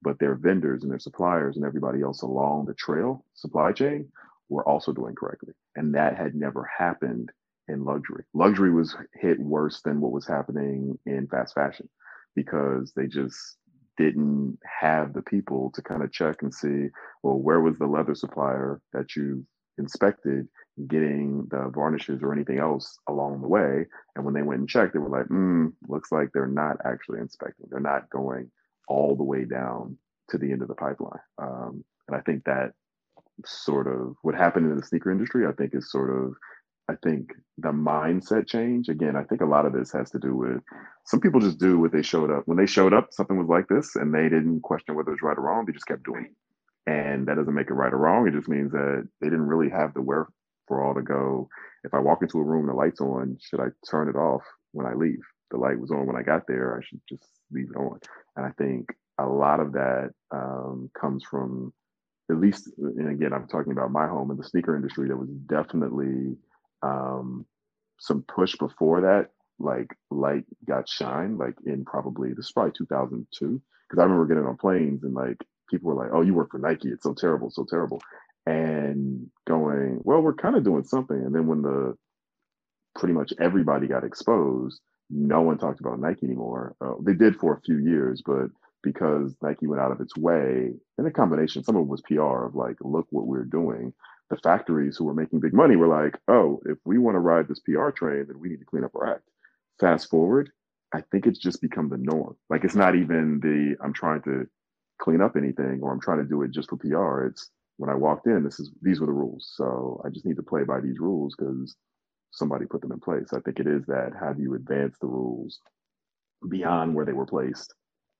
but 0.01 0.19
their 0.19 0.35
vendors 0.35 0.83
and 0.83 0.91
their 0.91 0.99
suppliers 0.99 1.55
and 1.55 1.65
everybody 1.65 2.01
else 2.01 2.23
along 2.23 2.65
the 2.65 2.73
trail 2.73 3.23
supply 3.35 3.71
chain 3.71 4.09
were 4.49 4.67
also 4.67 4.91
doing 4.91 5.15
correctly. 5.15 5.53
And 5.77 5.95
that 5.95 6.17
had 6.17 6.35
never 6.35 6.69
happened 6.77 7.31
in 7.67 7.83
luxury. 7.83 8.23
Luxury 8.33 8.71
was 8.71 8.95
hit 9.13 9.39
worse 9.39 9.81
than 9.81 10.01
what 10.01 10.11
was 10.11 10.27
happening 10.27 10.97
in 11.05 11.27
fast 11.27 11.53
fashion 11.53 11.89
because 12.35 12.93
they 12.95 13.07
just 13.07 13.57
didn't 13.97 14.57
have 14.79 15.13
the 15.13 15.23
people 15.23 15.71
to 15.73 15.81
kind 15.81 16.03
of 16.03 16.11
check 16.11 16.41
and 16.41 16.53
see, 16.53 16.87
well, 17.23 17.39
where 17.39 17.59
was 17.59 17.77
the 17.77 17.87
leather 17.87 18.15
supplier 18.15 18.79
that 18.93 19.15
you 19.15 19.45
inspected 19.79 20.47
getting 20.87 21.47
the 21.49 21.71
varnishes 21.73 22.21
or 22.21 22.31
anything 22.31 22.59
else 22.59 22.99
along 23.09 23.41
the 23.41 23.47
way? 23.47 23.85
And 24.15 24.23
when 24.23 24.33
they 24.33 24.43
went 24.43 24.59
and 24.59 24.69
checked, 24.69 24.93
they 24.93 24.99
were 24.99 25.09
like, 25.09 25.25
hmm, 25.25 25.67
looks 25.87 26.11
like 26.11 26.29
they're 26.33 26.47
not 26.47 26.77
actually 26.85 27.19
inspecting. 27.19 27.65
They're 27.69 27.79
not 27.79 28.09
going 28.09 28.51
all 28.87 29.15
the 29.15 29.23
way 29.23 29.43
down 29.43 29.97
to 30.29 30.37
the 30.37 30.51
end 30.51 30.61
of 30.61 30.67
the 30.67 30.75
pipeline. 30.75 31.19
Um, 31.41 31.83
and 32.07 32.15
I 32.15 32.21
think 32.21 32.43
that 32.43 32.73
sort 33.45 33.87
of 33.87 34.15
what 34.21 34.35
happened 34.35 34.69
in 34.69 34.77
the 34.77 34.85
sneaker 34.85 35.11
industry, 35.11 35.45
I 35.45 35.51
think 35.51 35.73
is 35.73 35.91
sort 35.91 36.15
of, 36.15 36.33
I 36.89 36.95
think 37.03 37.33
the 37.57 37.69
mindset 37.69 38.47
change. 38.47 38.87
Again, 38.87 39.15
I 39.15 39.23
think 39.23 39.41
a 39.41 39.45
lot 39.45 39.65
of 39.65 39.73
this 39.73 39.91
has 39.91 40.09
to 40.11 40.19
do 40.19 40.35
with 40.35 40.61
some 41.05 41.19
people 41.19 41.41
just 41.41 41.59
do 41.59 41.79
what 41.79 41.91
they 41.91 42.01
showed 42.01 42.31
up. 42.31 42.43
When 42.45 42.57
they 42.57 42.65
showed 42.65 42.93
up, 42.93 43.09
something 43.11 43.37
was 43.37 43.49
like 43.49 43.67
this 43.67 43.95
and 43.95 44.13
they 44.13 44.29
didn't 44.29 44.61
question 44.61 44.95
whether 44.95 45.09
it 45.09 45.15
was 45.15 45.21
right 45.21 45.37
or 45.37 45.41
wrong. 45.41 45.65
They 45.65 45.73
just 45.73 45.87
kept 45.87 46.03
doing 46.03 46.25
it. 46.25 46.31
And 46.89 47.27
that 47.27 47.35
doesn't 47.35 47.53
make 47.53 47.69
it 47.69 47.73
right 47.73 47.91
or 47.91 47.97
wrong. 47.97 48.27
It 48.27 48.33
just 48.33 48.47
means 48.47 48.71
that 48.71 49.07
they 49.19 49.27
didn't 49.27 49.47
really 49.47 49.69
have 49.69 49.93
the 49.93 50.01
wherewithal 50.01 50.95
to 50.95 51.01
go, 51.01 51.49
if 51.83 51.93
I 51.93 51.99
walk 51.99 52.21
into 52.21 52.39
a 52.39 52.43
room 52.43 52.67
the 52.67 52.73
light's 52.73 53.01
on, 53.01 53.37
should 53.41 53.59
I 53.59 53.67
turn 53.89 54.07
it 54.07 54.15
off 54.15 54.43
when 54.71 54.85
I 54.85 54.93
leave? 54.93 55.19
The 55.51 55.57
light 55.57 55.79
was 55.79 55.91
on 55.91 56.05
when 56.05 56.15
I 56.15 56.23
got 56.23 56.47
there. 56.47 56.77
I 56.77 56.85
should 56.85 57.01
just 57.09 57.25
leave 57.51 57.69
it 57.73 57.77
on. 57.77 57.99
And 58.35 58.45
I 58.45 58.51
think 58.57 58.89
a 59.17 59.25
lot 59.25 59.59
of 59.59 59.73
that 59.73 60.11
um, 60.31 60.89
comes 60.99 61.23
from 61.23 61.73
at 62.29 62.37
least, 62.37 62.69
and 62.77 63.09
again, 63.09 63.31
I'm 63.31 63.47
talking 63.47 63.71
about 63.71 63.91
my 63.91 64.05
home 64.05 64.31
in 64.31 64.37
the 64.37 64.43
sneaker 64.43 64.75
industry. 64.75 65.07
that 65.07 65.15
was 65.15 65.29
definitely 65.29 66.35
um, 66.87 67.45
some 67.99 68.23
push 68.23 68.55
before 68.55 69.01
that, 69.01 69.29
like 69.59 69.95
light 70.11 70.45
got 70.67 70.87
shine, 70.87 71.37
like 71.37 71.55
in 71.65 71.85
probably 71.85 72.29
this 72.29 72.45
is 72.45 72.51
probably 72.51 72.73
2002. 72.77 73.61
Because 73.89 73.99
I 73.99 74.03
remember 74.03 74.27
getting 74.27 74.45
on 74.45 74.57
planes 74.57 75.03
and 75.03 75.13
like 75.13 75.37
people 75.69 75.89
were 75.89 76.01
like, 76.01 76.11
"Oh, 76.13 76.21
you 76.21 76.33
work 76.33 76.51
for 76.51 76.59
Nike? 76.59 76.89
It's 76.89 77.03
so 77.03 77.13
terrible, 77.13 77.49
so 77.49 77.65
terrible," 77.69 78.01
and 78.45 79.29
going, 79.47 80.01
"Well, 80.03 80.21
we're 80.21 80.33
kind 80.33 80.55
of 80.55 80.63
doing 80.63 80.83
something." 80.83 81.17
And 81.17 81.33
then 81.33 81.47
when 81.47 81.61
the 81.61 81.97
pretty 82.95 83.13
much 83.13 83.33
everybody 83.39 83.87
got 83.87 84.03
exposed, 84.03 84.81
no 85.09 85.41
one 85.41 85.57
talked 85.57 85.79
about 85.79 85.99
Nike 85.99 86.25
anymore. 86.25 86.75
Uh, 86.81 86.95
they 87.01 87.13
did 87.13 87.37
for 87.37 87.53
a 87.55 87.61
few 87.61 87.77
years, 87.77 88.21
but 88.25 88.47
because 88.83 89.35
Nike 89.41 89.67
went 89.67 89.81
out 89.81 89.91
of 89.91 90.01
its 90.01 90.15
way, 90.17 90.73
and 90.97 91.07
a 91.07 91.11
combination, 91.11 91.63
some 91.63 91.75
of 91.75 91.83
it 91.83 91.87
was 91.87 92.01
PR 92.01 92.45
of 92.45 92.55
like, 92.55 92.77
look 92.81 93.07
what 93.09 93.27
we're 93.27 93.43
doing. 93.45 93.93
The 94.29 94.37
factories 94.37 94.97
who 94.97 95.05
were 95.05 95.13
making 95.13 95.39
big 95.39 95.53
money 95.53 95.75
were 95.75 95.87
like, 95.87 96.17
oh, 96.27 96.59
if 96.65 96.77
we 96.85 96.97
want 96.97 97.15
to 97.15 97.19
ride 97.19 97.47
this 97.47 97.59
PR 97.59 97.89
train, 97.89 98.25
then 98.27 98.39
we 98.39 98.49
need 98.49 98.59
to 98.59 98.65
clean 98.65 98.83
up 98.83 98.95
our 98.95 99.15
act. 99.15 99.23
Fast 99.79 100.09
forward, 100.09 100.51
I 100.93 101.01
think 101.11 101.25
it's 101.27 101.39
just 101.39 101.61
become 101.61 101.89
the 101.89 101.97
norm. 101.97 102.35
Like 102.49 102.63
it's 102.63 102.75
not 102.75 102.95
even 102.95 103.39
the 103.39 103.75
I'm 103.83 103.93
trying 103.93 104.21
to 104.23 104.47
clean 104.99 105.21
up 105.21 105.35
anything 105.35 105.79
or 105.81 105.91
I'm 105.91 106.01
trying 106.01 106.19
to 106.19 106.29
do 106.29 106.41
it 106.41 106.51
just 106.51 106.69
for 106.69 106.77
PR. 106.77 107.25
It's 107.27 107.49
when 107.77 107.89
I 107.89 107.95
walked 107.95 108.27
in, 108.27 108.43
this 108.43 108.59
is 108.59 108.71
these 108.81 108.99
were 108.99 109.05
the 109.05 109.13
rules. 109.13 109.51
So 109.55 110.01
I 110.05 110.09
just 110.09 110.25
need 110.25 110.37
to 110.37 110.43
play 110.43 110.63
by 110.63 110.81
these 110.81 110.99
rules 110.99 111.35
because 111.37 111.75
somebody 112.31 112.65
put 112.65 112.81
them 112.81 112.91
in 112.91 112.99
place. 112.99 113.33
I 113.33 113.39
think 113.41 113.59
it 113.59 113.67
is 113.67 113.85
that 113.85 114.13
how 114.19 114.33
do 114.33 114.41
you 114.41 114.55
advance 114.55 114.97
the 114.99 115.07
rules 115.07 115.59
beyond 116.49 116.93
where 116.93 117.05
they 117.05 117.13
were 117.13 117.25
placed 117.25 117.73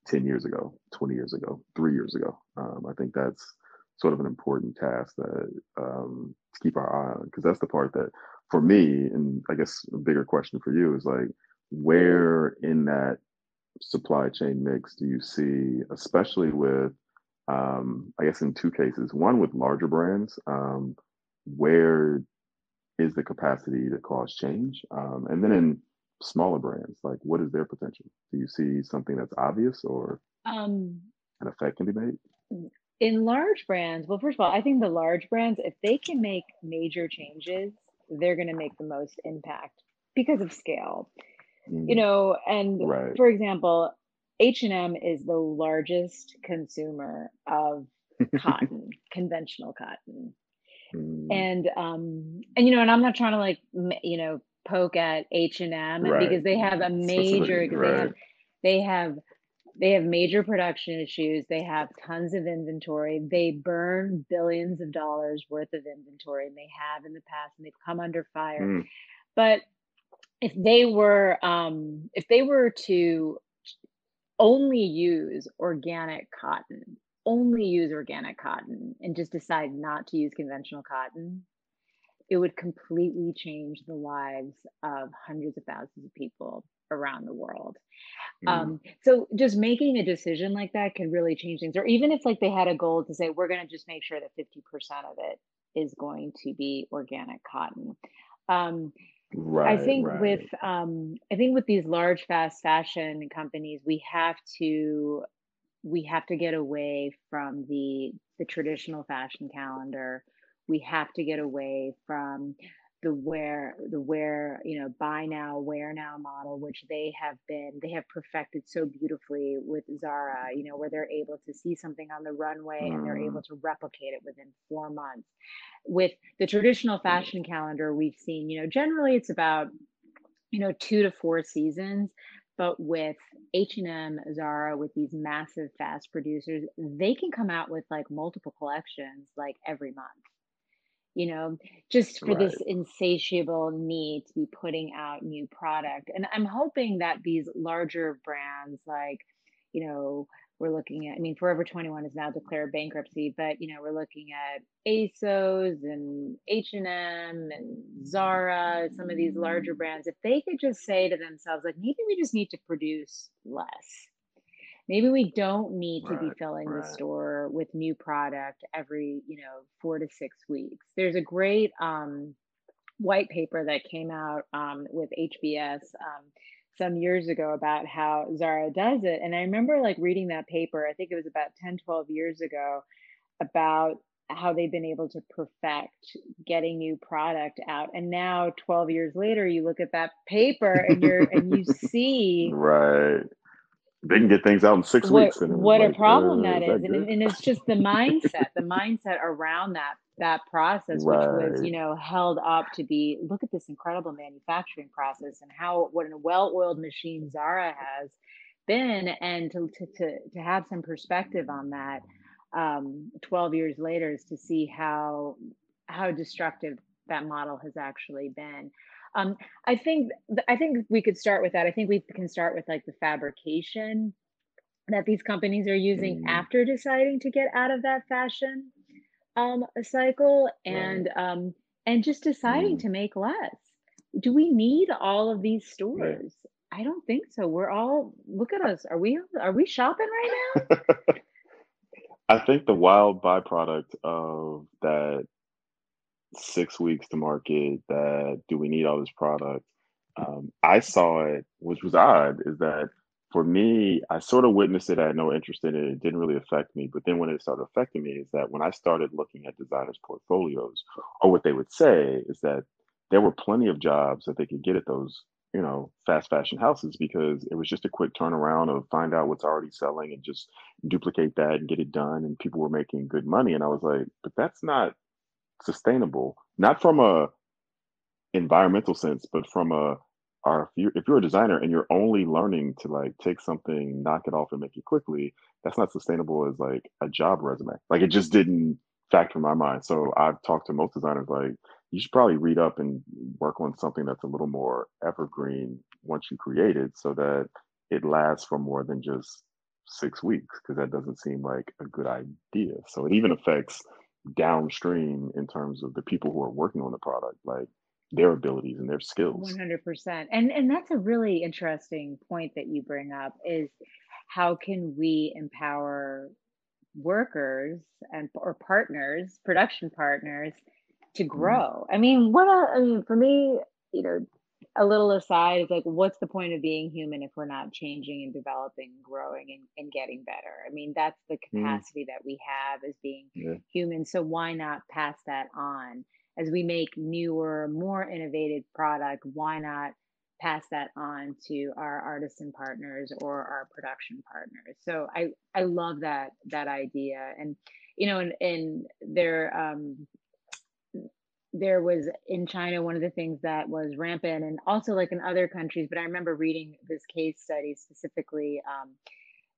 10 0.07 0.25
years 0.25 0.45
ago, 0.45 0.73
20 0.93 1.13
years 1.13 1.33
ago, 1.33 1.61
three 1.75 1.93
years 1.93 2.15
ago. 2.15 2.37
Um, 2.55 2.85
I 2.89 2.93
think 2.93 3.13
that's 3.13 3.45
sort 3.97 4.13
of 4.13 4.19
an 4.19 4.25
important 4.25 4.75
task 4.75 5.13
that 5.17 5.49
um, 5.77 6.35
to 6.53 6.59
keep 6.61 6.77
our 6.77 6.95
eye 6.95 7.13
on 7.19 7.25
because 7.25 7.43
that's 7.43 7.59
the 7.59 7.67
part 7.67 7.93
that 7.93 8.09
for 8.49 8.61
me, 8.61 8.83
and 8.83 9.43
I 9.49 9.55
guess 9.55 9.85
a 9.93 9.97
bigger 9.97 10.23
question 10.23 10.59
for 10.63 10.73
you 10.73 10.95
is 10.95 11.05
like, 11.05 11.27
where 11.69 12.55
in 12.61 12.85
that 12.85 13.17
supply 13.81 14.29
chain 14.29 14.63
mix 14.63 14.95
do 14.95 15.05
you 15.05 15.21
see, 15.21 15.81
especially 15.91 16.51
with, 16.51 16.93
um, 17.47 18.13
I 18.19 18.25
guess 18.25 18.41
in 18.41 18.53
two 18.53 18.71
cases, 18.71 19.13
one 19.13 19.39
with 19.39 19.53
larger 19.53 19.87
brands, 19.87 20.39
um, 20.47 20.95
where 21.45 22.23
is 22.99 23.13
the 23.13 23.23
capacity 23.23 23.89
to 23.89 23.97
cause 23.97 24.35
change? 24.35 24.81
Um, 24.91 25.27
and 25.29 25.43
then 25.43 25.51
in 25.51 25.77
smaller 26.23 26.59
brands, 26.59 26.99
like 27.03 27.19
what 27.23 27.41
is 27.41 27.51
their 27.51 27.65
potential? 27.65 28.05
Do 28.31 28.39
you 28.39 28.47
see 28.47 28.81
something 28.83 29.15
that's 29.15 29.33
obvious 29.37 29.83
or 29.83 30.19
um, 30.45 31.01
an 31.41 31.47
effect 31.47 31.77
can 31.77 31.85
be 31.85 31.91
made? 31.91 32.17
In 32.99 33.25
large 33.25 33.67
brands, 33.67 34.07
well, 34.07 34.19
first 34.19 34.35
of 34.35 34.39
all, 34.39 34.51
I 34.51 34.61
think 34.61 34.81
the 34.81 34.89
large 34.89 35.29
brands, 35.29 35.59
if 35.63 35.73
they 35.83 35.99
can 35.99 36.21
make 36.21 36.43
major 36.63 37.07
changes, 37.07 37.73
they're 38.09 38.35
going 38.35 38.47
to 38.47 38.55
make 38.55 38.75
the 38.77 38.85
most 38.85 39.19
impact 39.23 39.81
because 40.15 40.41
of 40.41 40.51
scale. 40.51 41.09
Mm. 41.71 41.89
You 41.89 41.95
know, 41.95 42.37
and 42.47 42.87
right. 42.87 43.15
for 43.15 43.27
example, 43.27 43.91
H&M 44.39 44.95
is 44.95 45.23
the 45.23 45.37
largest 45.37 46.35
consumer 46.43 47.31
of 47.45 47.85
cotton, 48.41 48.89
conventional 49.11 49.73
cotton. 49.73 50.33
Mm. 50.95 51.27
And 51.31 51.69
um 51.75 52.41
and 52.55 52.67
you 52.67 52.75
know, 52.75 52.81
and 52.81 52.89
I'm 52.89 53.01
not 53.01 53.15
trying 53.15 53.33
to 53.33 53.37
like 53.37 53.59
you 54.03 54.17
know 54.17 54.39
poke 54.67 54.95
at 54.95 55.25
H&M 55.31 56.03
right. 56.03 56.19
because 56.19 56.43
they 56.43 56.57
have 56.57 56.81
a 56.81 56.89
major 56.89 57.67
right. 57.71 57.71
they 57.71 57.99
have 57.99 58.13
they 58.63 58.81
have 58.81 59.17
they 59.79 59.91
have 59.91 60.03
major 60.03 60.43
production 60.43 60.99
issues. 60.99 61.45
They 61.49 61.63
have 61.63 61.89
tons 62.05 62.33
of 62.33 62.47
inventory. 62.47 63.21
They 63.29 63.51
burn 63.51 64.25
billions 64.29 64.81
of 64.81 64.91
dollars 64.91 65.45
worth 65.49 65.71
of 65.73 65.85
inventory, 65.85 66.47
and 66.47 66.57
they 66.57 66.69
have 66.79 67.05
in 67.05 67.13
the 67.13 67.21
past, 67.21 67.53
and 67.57 67.65
they've 67.65 67.73
come 67.85 67.99
under 67.99 68.27
fire. 68.33 68.61
Mm. 68.61 68.87
But 69.35 69.61
if 70.41 70.53
they 70.55 70.85
were, 70.85 71.43
um, 71.45 72.09
if 72.13 72.27
they 72.27 72.41
were 72.41 72.71
to 72.85 73.37
only 74.39 74.81
use 74.81 75.47
organic 75.59 76.27
cotton, 76.31 76.97
only 77.25 77.65
use 77.65 77.91
organic 77.91 78.37
cotton, 78.37 78.95
and 79.01 79.15
just 79.15 79.31
decide 79.31 79.73
not 79.73 80.07
to 80.07 80.17
use 80.17 80.31
conventional 80.35 80.83
cotton, 80.83 81.43
it 82.29 82.37
would 82.37 82.55
completely 82.57 83.33
change 83.35 83.81
the 83.87 83.93
lives 83.93 84.55
of 84.83 85.09
hundreds 85.25 85.57
of 85.57 85.63
thousands 85.65 86.05
of 86.05 86.13
people 86.13 86.63
around 86.91 87.25
the 87.25 87.33
world. 87.33 87.77
Mm. 88.45 88.51
Um, 88.51 88.79
so 89.03 89.27
just 89.35 89.57
making 89.57 89.97
a 89.97 90.05
decision 90.05 90.53
like 90.53 90.73
that 90.73 90.95
can 90.95 91.11
really 91.11 91.35
change 91.35 91.59
things. 91.59 91.75
Or 91.75 91.85
even 91.85 92.11
if 92.11 92.25
like 92.25 92.39
they 92.39 92.49
had 92.49 92.67
a 92.67 92.75
goal 92.75 93.03
to 93.05 93.13
say, 93.13 93.29
we're 93.29 93.47
going 93.47 93.61
to 93.61 93.67
just 93.67 93.87
make 93.87 94.03
sure 94.03 94.19
that 94.19 94.31
50% 94.39 94.51
of 95.09 95.17
it 95.17 95.39
is 95.79 95.93
going 95.99 96.33
to 96.43 96.53
be 96.53 96.87
organic 96.91 97.41
cotton. 97.43 97.95
Um, 98.49 98.93
right, 99.35 99.79
I 99.79 99.83
think 99.83 100.07
right. 100.07 100.21
with 100.21 100.45
um, 100.61 101.15
I 101.31 101.35
think 101.35 101.53
with 101.53 101.65
these 101.65 101.85
large 101.85 102.25
fast 102.27 102.61
fashion 102.61 103.27
companies, 103.33 103.81
we 103.85 104.03
have 104.11 104.37
to 104.59 105.23
we 105.83 106.03
have 106.03 106.25
to 106.27 106.35
get 106.35 106.53
away 106.53 107.11
from 107.29 107.65
the 107.67 108.13
the 108.39 108.45
traditional 108.45 109.03
fashion 109.03 109.49
calendar 109.53 110.23
we 110.67 110.79
have 110.79 111.11
to 111.13 111.23
get 111.23 111.39
away 111.39 111.93
from 112.05 112.55
the 113.03 113.13
where 113.13 113.75
the 113.91 113.99
where 113.99 114.59
you 114.65 114.79
know 114.79 114.89
buy 114.99 115.25
now 115.25 115.59
wear 115.59 115.93
now 115.93 116.15
model 116.17 116.59
which 116.59 116.83
they 116.89 117.13
have 117.19 117.37
been 117.47 117.71
they 117.81 117.91
have 117.91 118.03
perfected 118.07 118.63
so 118.65 118.85
beautifully 118.85 119.57
with 119.61 119.83
zara 119.99 120.47
you 120.55 120.63
know 120.63 120.75
where 120.75 120.89
they're 120.89 121.09
able 121.09 121.39
to 121.45 121.53
see 121.53 121.75
something 121.75 122.07
on 122.15 122.23
the 122.23 122.31
runway 122.31 122.79
and 122.81 123.05
they're 123.05 123.17
able 123.17 123.39
mm. 123.39 123.45
to 123.45 123.59
replicate 123.61 124.13
it 124.13 124.21
within 124.25 124.47
four 124.67 124.89
months 124.89 125.27
with 125.85 126.11
the 126.39 126.47
traditional 126.47 126.99
fashion 126.99 127.43
calendar 127.43 127.93
we've 127.93 128.17
seen 128.17 128.49
you 128.49 128.61
know 128.61 128.67
generally 128.67 129.15
it's 129.15 129.29
about 129.29 129.67
you 130.49 130.59
know 130.59 130.71
two 130.79 131.03
to 131.03 131.11
four 131.11 131.43
seasons 131.43 132.09
but 132.57 132.79
with 132.79 133.15
h&m 133.53 134.19
zara 134.33 134.75
with 134.75 134.91
these 134.95 135.13
massive 135.13 135.69
fast 135.77 136.11
producers 136.11 136.63
they 136.77 137.13
can 137.13 137.29
come 137.29 137.51
out 137.51 137.69
with 137.69 137.83
like 137.91 138.09
multiple 138.09 138.55
collections 138.57 139.27
like 139.37 139.55
every 139.67 139.91
month 139.91 140.07
you 141.17 141.25
know, 141.25 141.57
just 141.91 142.19
for 142.19 142.27
right. 142.27 142.37
this 142.37 142.61
insatiable 142.67 143.71
need 143.71 144.23
to 144.27 144.33
be 144.35 144.45
putting 144.45 144.93
out 144.95 145.23
new 145.23 145.47
product. 145.47 146.11
And 146.13 146.27
I'm 146.31 146.45
hoping 146.45 146.99
that 146.99 147.23
these 147.23 147.49
larger 147.55 148.19
brands 148.23 148.79
like, 148.85 149.17
you 149.73 149.87
know, 149.87 150.27
we're 150.59 150.75
looking 150.75 151.07
at, 151.07 151.15
I 151.15 151.19
mean, 151.19 151.35
Forever 151.35 151.63
21 151.63 152.05
is 152.05 152.13
now 152.13 152.29
declared 152.29 152.71
bankruptcy, 152.71 153.33
but 153.35 153.59
you 153.59 153.73
know, 153.73 153.81
we're 153.81 153.99
looking 153.99 154.27
at 154.31 154.61
ASOS 154.87 155.81
and 155.81 156.35
H&M 156.47 156.85
and 156.85 158.05
Zara, 158.05 158.87
some 158.95 159.09
of 159.09 159.17
these 159.17 159.35
larger 159.35 159.73
brands. 159.73 160.05
If 160.05 160.15
they 160.23 160.43
could 160.47 160.59
just 160.61 160.81
say 160.81 161.09
to 161.09 161.17
themselves, 161.17 161.63
like, 161.65 161.77
maybe 161.79 161.97
we 162.05 162.15
just 162.15 162.35
need 162.35 162.51
to 162.51 162.59
produce 162.67 163.31
less 163.43 163.65
maybe 164.87 165.09
we 165.09 165.31
don't 165.31 165.73
need 165.73 166.05
to 166.05 166.17
be 166.17 166.29
filling 166.37 166.67
right. 166.67 166.83
the 166.83 166.89
store 166.89 167.49
with 167.51 167.73
new 167.73 167.93
product 167.95 168.63
every 168.73 169.21
you 169.27 169.37
know 169.37 169.63
four 169.81 169.99
to 169.99 170.07
six 170.09 170.37
weeks 170.47 170.85
there's 170.95 171.15
a 171.15 171.21
great 171.21 171.71
um, 171.81 172.33
white 172.97 173.29
paper 173.29 173.63
that 173.65 173.83
came 173.83 174.11
out 174.11 174.43
um, 174.53 174.87
with 174.89 175.09
hbs 175.17 175.81
um, 175.99 176.23
some 176.77 176.95
years 176.95 177.27
ago 177.27 177.53
about 177.53 177.85
how 177.85 178.27
zara 178.37 178.69
does 178.71 179.01
it 179.03 179.19
and 179.23 179.35
i 179.35 179.39
remember 179.39 179.81
like 179.81 179.97
reading 179.99 180.27
that 180.27 180.47
paper 180.47 180.87
i 180.87 180.93
think 180.93 181.11
it 181.11 181.15
was 181.15 181.27
about 181.27 181.47
10 181.61 181.77
12 181.83 182.09
years 182.09 182.41
ago 182.41 182.81
about 183.41 183.97
how 184.29 184.51
they've 184.51 184.71
been 184.71 184.85
able 184.85 185.07
to 185.07 185.21
perfect 185.29 186.17
getting 186.45 186.77
new 186.77 186.97
product 187.01 187.59
out 187.69 187.89
and 187.93 188.09
now 188.09 188.51
12 188.65 188.89
years 188.89 189.15
later 189.15 189.47
you 189.47 189.63
look 189.63 189.79
at 189.79 189.91
that 189.93 190.11
paper 190.27 190.73
and 190.73 191.01
you're 191.01 191.21
and 191.31 191.57
you 191.57 191.63
see 191.73 192.49
right 192.53 193.23
they 194.07 194.17
can 194.17 194.27
get 194.27 194.43
things 194.43 194.63
out 194.63 194.75
in 194.75 194.83
six 194.83 195.09
what, 195.09 195.25
weeks. 195.25 195.41
And 195.41 195.57
what 195.57 195.81
like, 195.81 195.91
a 195.91 195.93
problem 195.93 196.39
uh, 196.39 196.43
that 196.43 196.63
is, 196.63 196.81
that 196.81 196.91
and, 196.91 197.09
and, 197.09 197.23
it's 197.23 197.39
just 197.41 197.61
the 197.65 197.73
mindset, 197.73 198.47
the 198.55 198.61
mindset 198.61 199.21
around 199.23 199.73
that 199.73 199.95
that 200.19 200.41
process, 200.49 201.03
right. 201.03 201.43
which 201.43 201.51
was 201.51 201.63
you 201.63 201.71
know 201.71 201.95
held 201.95 202.39
up 202.43 202.65
to 202.73 202.83
be 202.83 203.19
look 203.29 203.43
at 203.43 203.51
this 203.51 203.69
incredible 203.69 204.11
manufacturing 204.11 204.89
process 204.89 205.41
and 205.41 205.51
how 205.55 205.89
what 205.91 206.05
a 206.11 206.17
well-oiled 206.17 206.79
machine 206.79 207.29
Zara 207.29 207.73
has 207.77 208.09
been, 208.65 209.09
and 209.21 209.51
to 209.51 209.69
to 209.77 209.85
to, 209.97 210.19
to 210.33 210.39
have 210.39 210.65
some 210.67 210.81
perspective 210.81 211.49
on 211.49 211.71
that 211.71 212.01
um, 212.53 213.11
12 213.21 213.53
years 213.53 213.75
later 213.77 214.11
is 214.11 214.23
to 214.25 214.37
see 214.37 214.65
how 214.65 215.35
how 215.87 216.11
destructive 216.11 216.77
that 217.07 217.25
model 217.25 217.57
has 217.57 217.77
actually 217.77 218.29
been. 218.29 218.71
Um, 219.15 219.35
I 219.65 219.75
think 219.75 220.11
I 220.47 220.55
think 220.55 220.85
we 220.89 221.01
could 221.01 221.17
start 221.17 221.41
with 221.41 221.53
that. 221.53 221.67
I 221.67 221.71
think 221.71 221.89
we 221.89 222.03
can 222.13 222.27
start 222.27 222.55
with 222.55 222.65
like 222.67 222.85
the 222.85 222.93
fabrication 222.99 224.13
that 224.89 225.05
these 225.05 225.21
companies 225.21 225.67
are 225.67 225.75
using 225.75 226.23
mm. 226.23 226.29
after 226.29 226.63
deciding 226.63 227.19
to 227.21 227.31
get 227.31 227.47
out 227.53 227.71
of 227.71 227.81
that 227.81 228.07
fashion 228.07 228.71
um, 229.35 229.65
cycle 229.83 230.49
and 230.65 231.09
right. 231.15 231.31
um, 231.31 231.53
and 231.85 232.03
just 232.03 232.23
deciding 232.23 232.77
mm. 232.77 232.81
to 232.81 232.89
make 232.89 233.15
less. 233.15 233.55
Do 234.19 234.33
we 234.33 234.49
need 234.49 234.89
all 234.89 235.31
of 235.31 235.41
these 235.41 235.67
stores? 235.67 236.33
Right. 236.71 236.79
I 236.79 236.83
don't 236.83 237.05
think 237.05 237.25
so. 237.31 237.47
We're 237.47 237.69
all 237.69 238.13
look 238.27 238.51
at 238.53 238.61
us. 238.61 238.85
Are 238.89 238.97
we 238.97 239.19
are 239.39 239.51
we 239.51 239.65
shopping 239.65 240.07
right 240.07 240.67
now? 240.69 240.77
I 242.29 242.39
think 242.39 242.65
the 242.65 242.73
wild 242.73 243.21
byproduct 243.21 243.95
of 244.03 244.67
that 244.81 245.27
six 246.35 246.79
weeks 246.79 247.07
to 247.09 247.17
market, 247.17 247.81
that 247.89 248.41
do 248.47 248.57
we 248.57 248.69
need 248.69 248.85
all 248.85 248.99
this 248.99 249.11
product? 249.15 249.63
Um, 250.17 250.51
I 250.63 250.79
saw 250.79 251.25
it, 251.25 251.45
which 251.59 251.83
was 251.83 251.95
odd, 251.95 252.41
is 252.45 252.57
that 252.59 252.89
for 253.31 253.43
me, 253.43 254.01
I 254.09 254.19
sort 254.19 254.45
of 254.45 254.53
witnessed 254.53 254.89
it. 254.89 254.99
I 254.99 255.07
had 255.07 255.15
no 255.15 255.33
interest 255.33 255.63
in 255.63 255.75
it. 255.75 255.83
It 255.83 255.99
didn't 255.99 256.19
really 256.19 256.37
affect 256.37 256.75
me. 256.75 256.89
But 256.91 257.03
then 257.05 257.17
when 257.17 257.29
it 257.29 257.41
started 257.41 257.63
affecting 257.63 258.03
me, 258.03 258.11
is 258.11 258.27
that 258.33 258.49
when 258.49 258.61
I 258.61 258.71
started 258.71 259.11
looking 259.13 259.45
at 259.45 259.57
designers' 259.57 259.99
portfolios, 260.03 260.83
or 261.21 261.31
what 261.31 261.43
they 261.43 261.51
would 261.51 261.71
say 261.71 262.23
is 262.27 262.39
that 262.41 262.63
there 263.11 263.21
were 263.21 263.31
plenty 263.31 263.67
of 263.67 263.79
jobs 263.79 264.25
that 264.25 264.37
they 264.37 264.45
could 264.45 264.63
get 264.63 264.75
at 264.75 264.85
those, 264.85 265.23
you 265.53 265.61
know, 265.61 265.91
fast 266.05 266.29
fashion 266.29 266.57
houses 266.57 266.95
because 266.97 267.45
it 267.51 267.55
was 267.55 267.69
just 267.69 267.85
a 267.85 267.89
quick 267.89 268.13
turnaround 268.13 268.69
of 268.69 268.87
find 268.89 269.13
out 269.13 269.27
what's 269.27 269.43
already 269.43 269.71
selling 269.71 270.13
and 270.13 270.23
just 270.23 270.49
duplicate 270.87 271.35
that 271.35 271.55
and 271.55 271.69
get 271.69 271.79
it 271.79 271.91
done. 271.91 272.23
And 272.23 272.39
people 272.39 272.61
were 272.61 272.69
making 272.69 273.07
good 273.07 273.25
money. 273.25 273.53
And 273.53 273.63
I 273.63 273.67
was 273.67 273.83
like, 273.83 274.07
but 274.23 274.33
that's 274.37 274.63
not 274.63 274.95
sustainable, 275.63 276.35
not 276.57 276.81
from 276.81 276.99
a 276.99 277.27
environmental 278.33 278.95
sense, 278.95 279.25
but 279.31 279.49
from 279.49 279.71
a 279.71 279.97
are 280.43 280.63
if 280.63 280.69
you're, 280.75 280.91
if 280.95 281.07
you're 281.07 281.17
a 281.17 281.21
designer 281.21 281.57
and 281.59 281.71
you're 281.71 281.87
only 281.89 282.25
learning 282.25 282.75
to 282.79 282.87
like 282.87 283.13
take 283.21 283.41
something, 283.41 284.01
knock 284.03 284.23
it 284.27 284.33
off, 284.33 284.51
and 284.51 284.61
make 284.61 284.77
it 284.77 284.85
quickly, 284.85 285.33
that's 285.63 285.77
not 285.77 285.91
sustainable 285.91 286.47
as 286.47 286.57
like 286.59 286.89
a 287.01 287.09
job 287.09 287.39
resume. 287.41 287.73
Like 287.89 288.01
it 288.01 288.07
just 288.07 288.31
didn't 288.31 288.79
factor 289.11 289.39
in 289.39 289.43
my 289.43 289.53
mind. 289.53 289.85
So 289.85 290.13
I've 290.15 290.41
talked 290.45 290.67
to 290.67 290.73
most 290.73 290.93
designers 290.93 291.27
like 291.29 291.51
you 291.91 291.99
should 291.99 292.11
probably 292.11 292.37
read 292.37 292.57
up 292.57 292.79
and 292.79 293.01
work 293.39 293.59
on 293.61 293.77
something 293.77 294.05
that's 294.05 294.23
a 294.23 294.27
little 294.27 294.47
more 294.47 294.87
evergreen 295.05 295.79
once 296.03 296.27
you 296.29 296.37
create 296.37 296.77
it 296.77 296.91
so 296.97 297.13
that 297.13 297.47
it 297.89 298.03
lasts 298.03 298.45
for 298.47 298.59
more 298.59 298.83
than 298.83 299.01
just 299.01 299.43
six 299.87 300.21
weeks 300.21 300.59
because 300.61 300.77
that 300.77 300.91
doesn't 300.91 301.19
seem 301.19 301.41
like 301.41 301.73
a 301.81 301.85
good 301.85 302.07
idea. 302.07 302.73
So 302.87 303.05
it 303.05 303.13
even 303.13 303.31
affects 303.31 303.81
downstream 304.35 305.31
in 305.35 305.47
terms 305.47 305.83
of 305.83 305.93
the 305.93 306.01
people 306.01 306.31
who 306.31 306.43
are 306.43 306.49
working 306.49 306.81
on 306.81 306.91
the 306.91 306.99
product. 306.99 307.37
Like 307.45 307.67
their 308.11 308.31
abilities 308.31 308.79
and 308.79 308.89
their 308.89 308.99
skills. 308.99 309.59
100%. 309.59 310.27
And 310.31 310.51
and 310.51 310.69
that's 310.69 310.91
a 310.91 310.97
really 310.97 311.43
interesting 311.43 312.17
point 312.29 312.53
that 312.55 312.67
you 312.67 312.81
bring 312.81 313.11
up 313.11 313.33
is 313.45 313.69
how 314.27 314.55
can 314.55 314.95
we 314.97 315.33
empower 315.35 316.29
workers 316.95 317.79
and 318.11 318.29
or 318.33 318.53
partners, 318.55 319.39
production 319.45 319.89
partners 319.89 320.53
to 321.15 321.23
Mm, 321.35 321.63
grow? 321.63 321.85
I 321.91 321.97
mean, 321.97 322.31
what 322.31 322.47
a, 322.47 322.77
I 322.77 322.79
mean, 322.79 323.03
for 323.03 323.15
me, 323.15 323.59
you 323.91 324.03
know, 324.03 324.25
a 324.77 324.85
little 324.85 325.11
aside 325.11 325.61
is 325.61 325.69
like, 325.69 325.83
what's 325.83 326.19
the 326.19 326.27
point 326.27 326.53
of 326.53 326.61
being 326.61 326.91
human 326.91 327.23
if 327.23 327.31
we're 327.35 327.45
not 327.45 327.73
changing 327.73 328.23
and 328.23 328.33
developing, 328.33 328.91
growing 329.03 329.47
and, 329.49 329.67
and 329.77 329.91
getting 329.91 330.23
better? 330.23 330.53
I 330.67 330.71
mean, 330.71 330.93
that's 330.95 331.19
the 331.29 331.35
mm, 331.35 331.39
capacity 331.49 332.05
that 332.07 332.23
we 332.23 332.39
have 332.47 332.81
as 332.87 332.95
being 333.01 333.27
yeah, 333.33 333.55
human. 333.71 334.05
So 334.05 334.21
why 334.21 334.53
not 334.53 334.81
pass 334.89 335.15
that 335.25 335.47
on? 335.55 336.05
As 336.37 336.51
we 336.51 336.61
make 336.61 336.89
newer, 336.95 337.67
more 337.67 338.07
innovative 338.07 338.63
product, 338.75 339.23
why 339.25 339.59
not 339.59 339.93
pass 340.39 340.63
that 340.69 340.89
on 340.95 341.35
to 341.47 341.71
our 341.75 341.99
artisan 342.01 342.51
partners 342.51 343.11
or 343.21 343.39
our 343.39 343.67
production 343.73 344.23
partners? 344.31 344.77
So 344.81 345.07
I 345.15 345.29
I 345.55 345.63
love 345.63 346.01
that 346.01 346.29
that 346.51 346.67
idea. 346.67 347.33
And 347.39 347.55
you 347.97 348.05
know, 348.05 348.19
and, 348.19 348.33
and 348.39 348.85
there 349.01 349.55
um 349.57 350.07
there 351.59 351.81
was 351.81 352.07
in 352.27 352.47
China 352.47 352.81
one 352.81 352.95
of 352.95 353.01
the 353.01 353.09
things 353.09 353.41
that 353.41 353.67
was 353.67 353.95
rampant 353.97 354.43
and 354.43 354.59
also 354.65 354.93
like 354.93 355.11
in 355.11 355.21
other 355.21 355.47
countries, 355.47 355.87
but 355.89 355.97
I 355.97 356.03
remember 356.03 356.35
reading 356.35 356.77
this 356.87 357.05
case 357.05 357.39
study 357.39 357.75
specifically 357.75 358.61
um, 358.67 358.91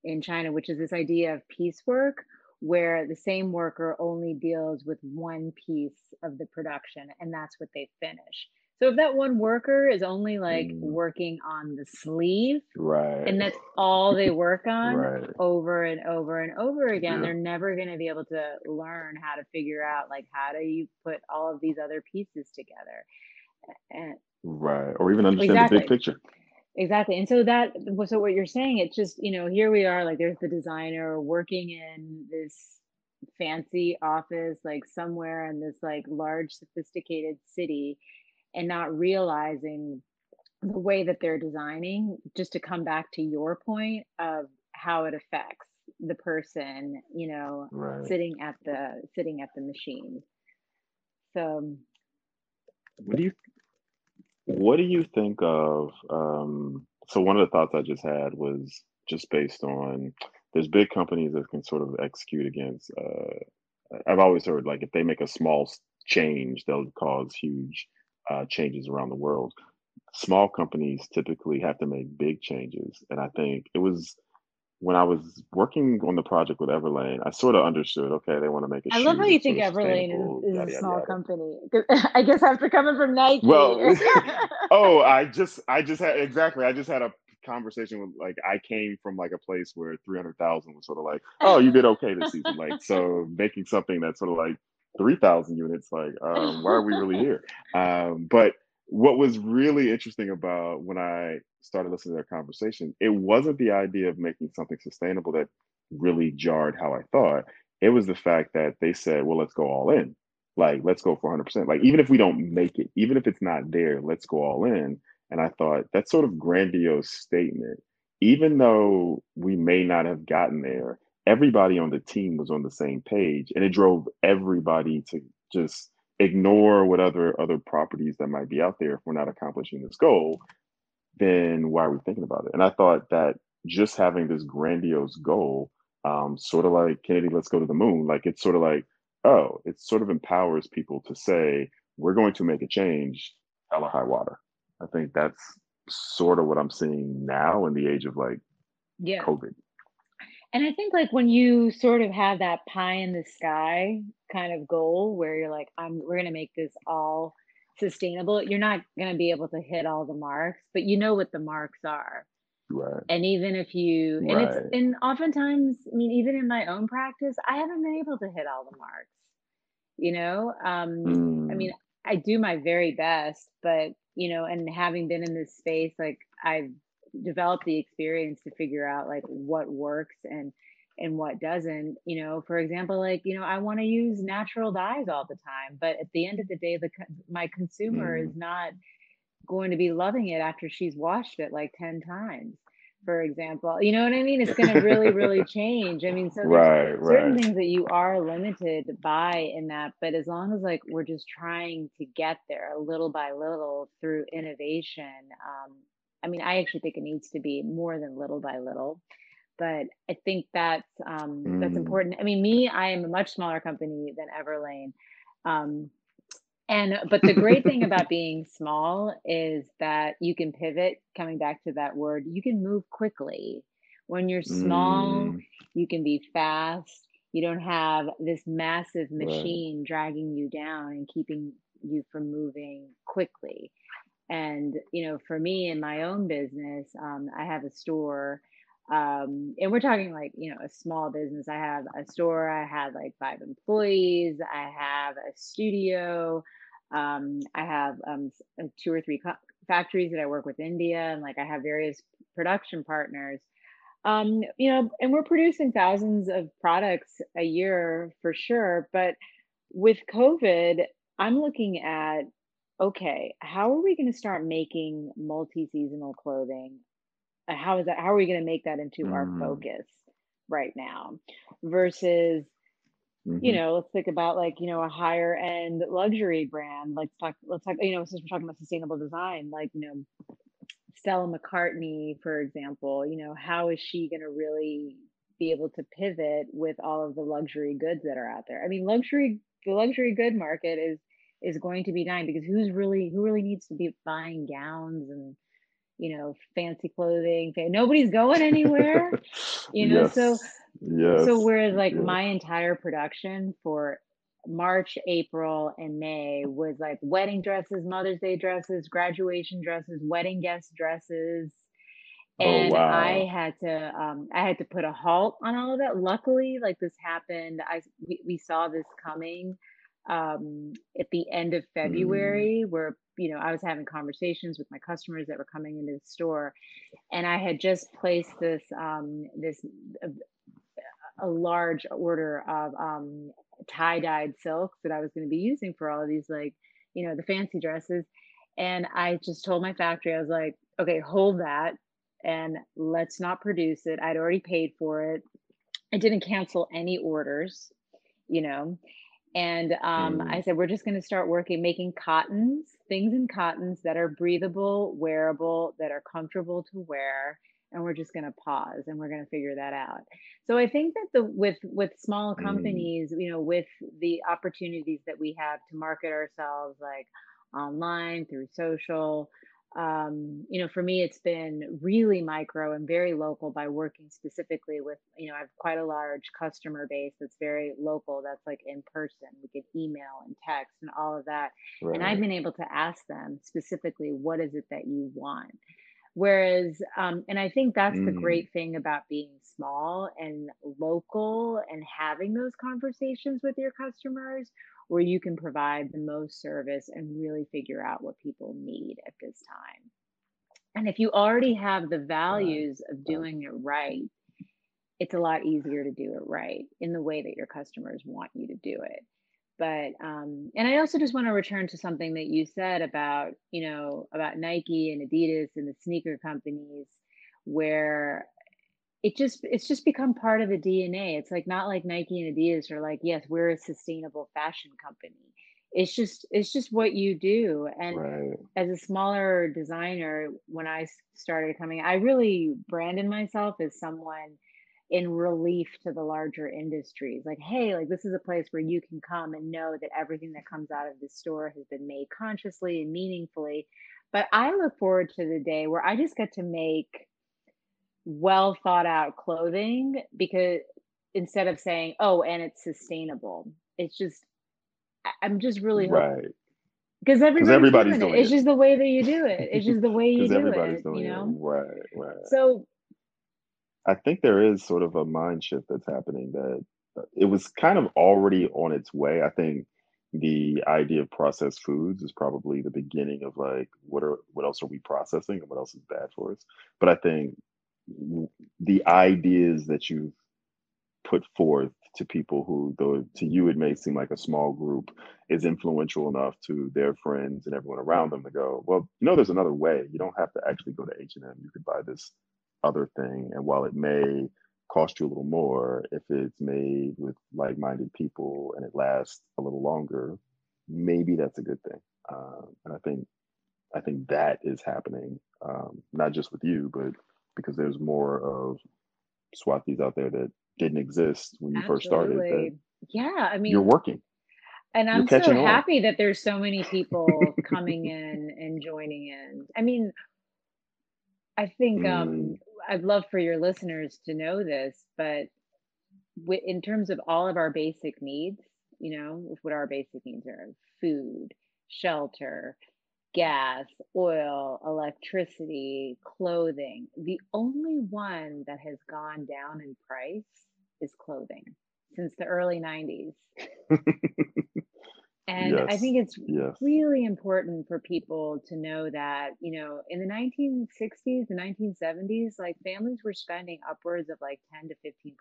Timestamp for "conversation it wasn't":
102.40-103.60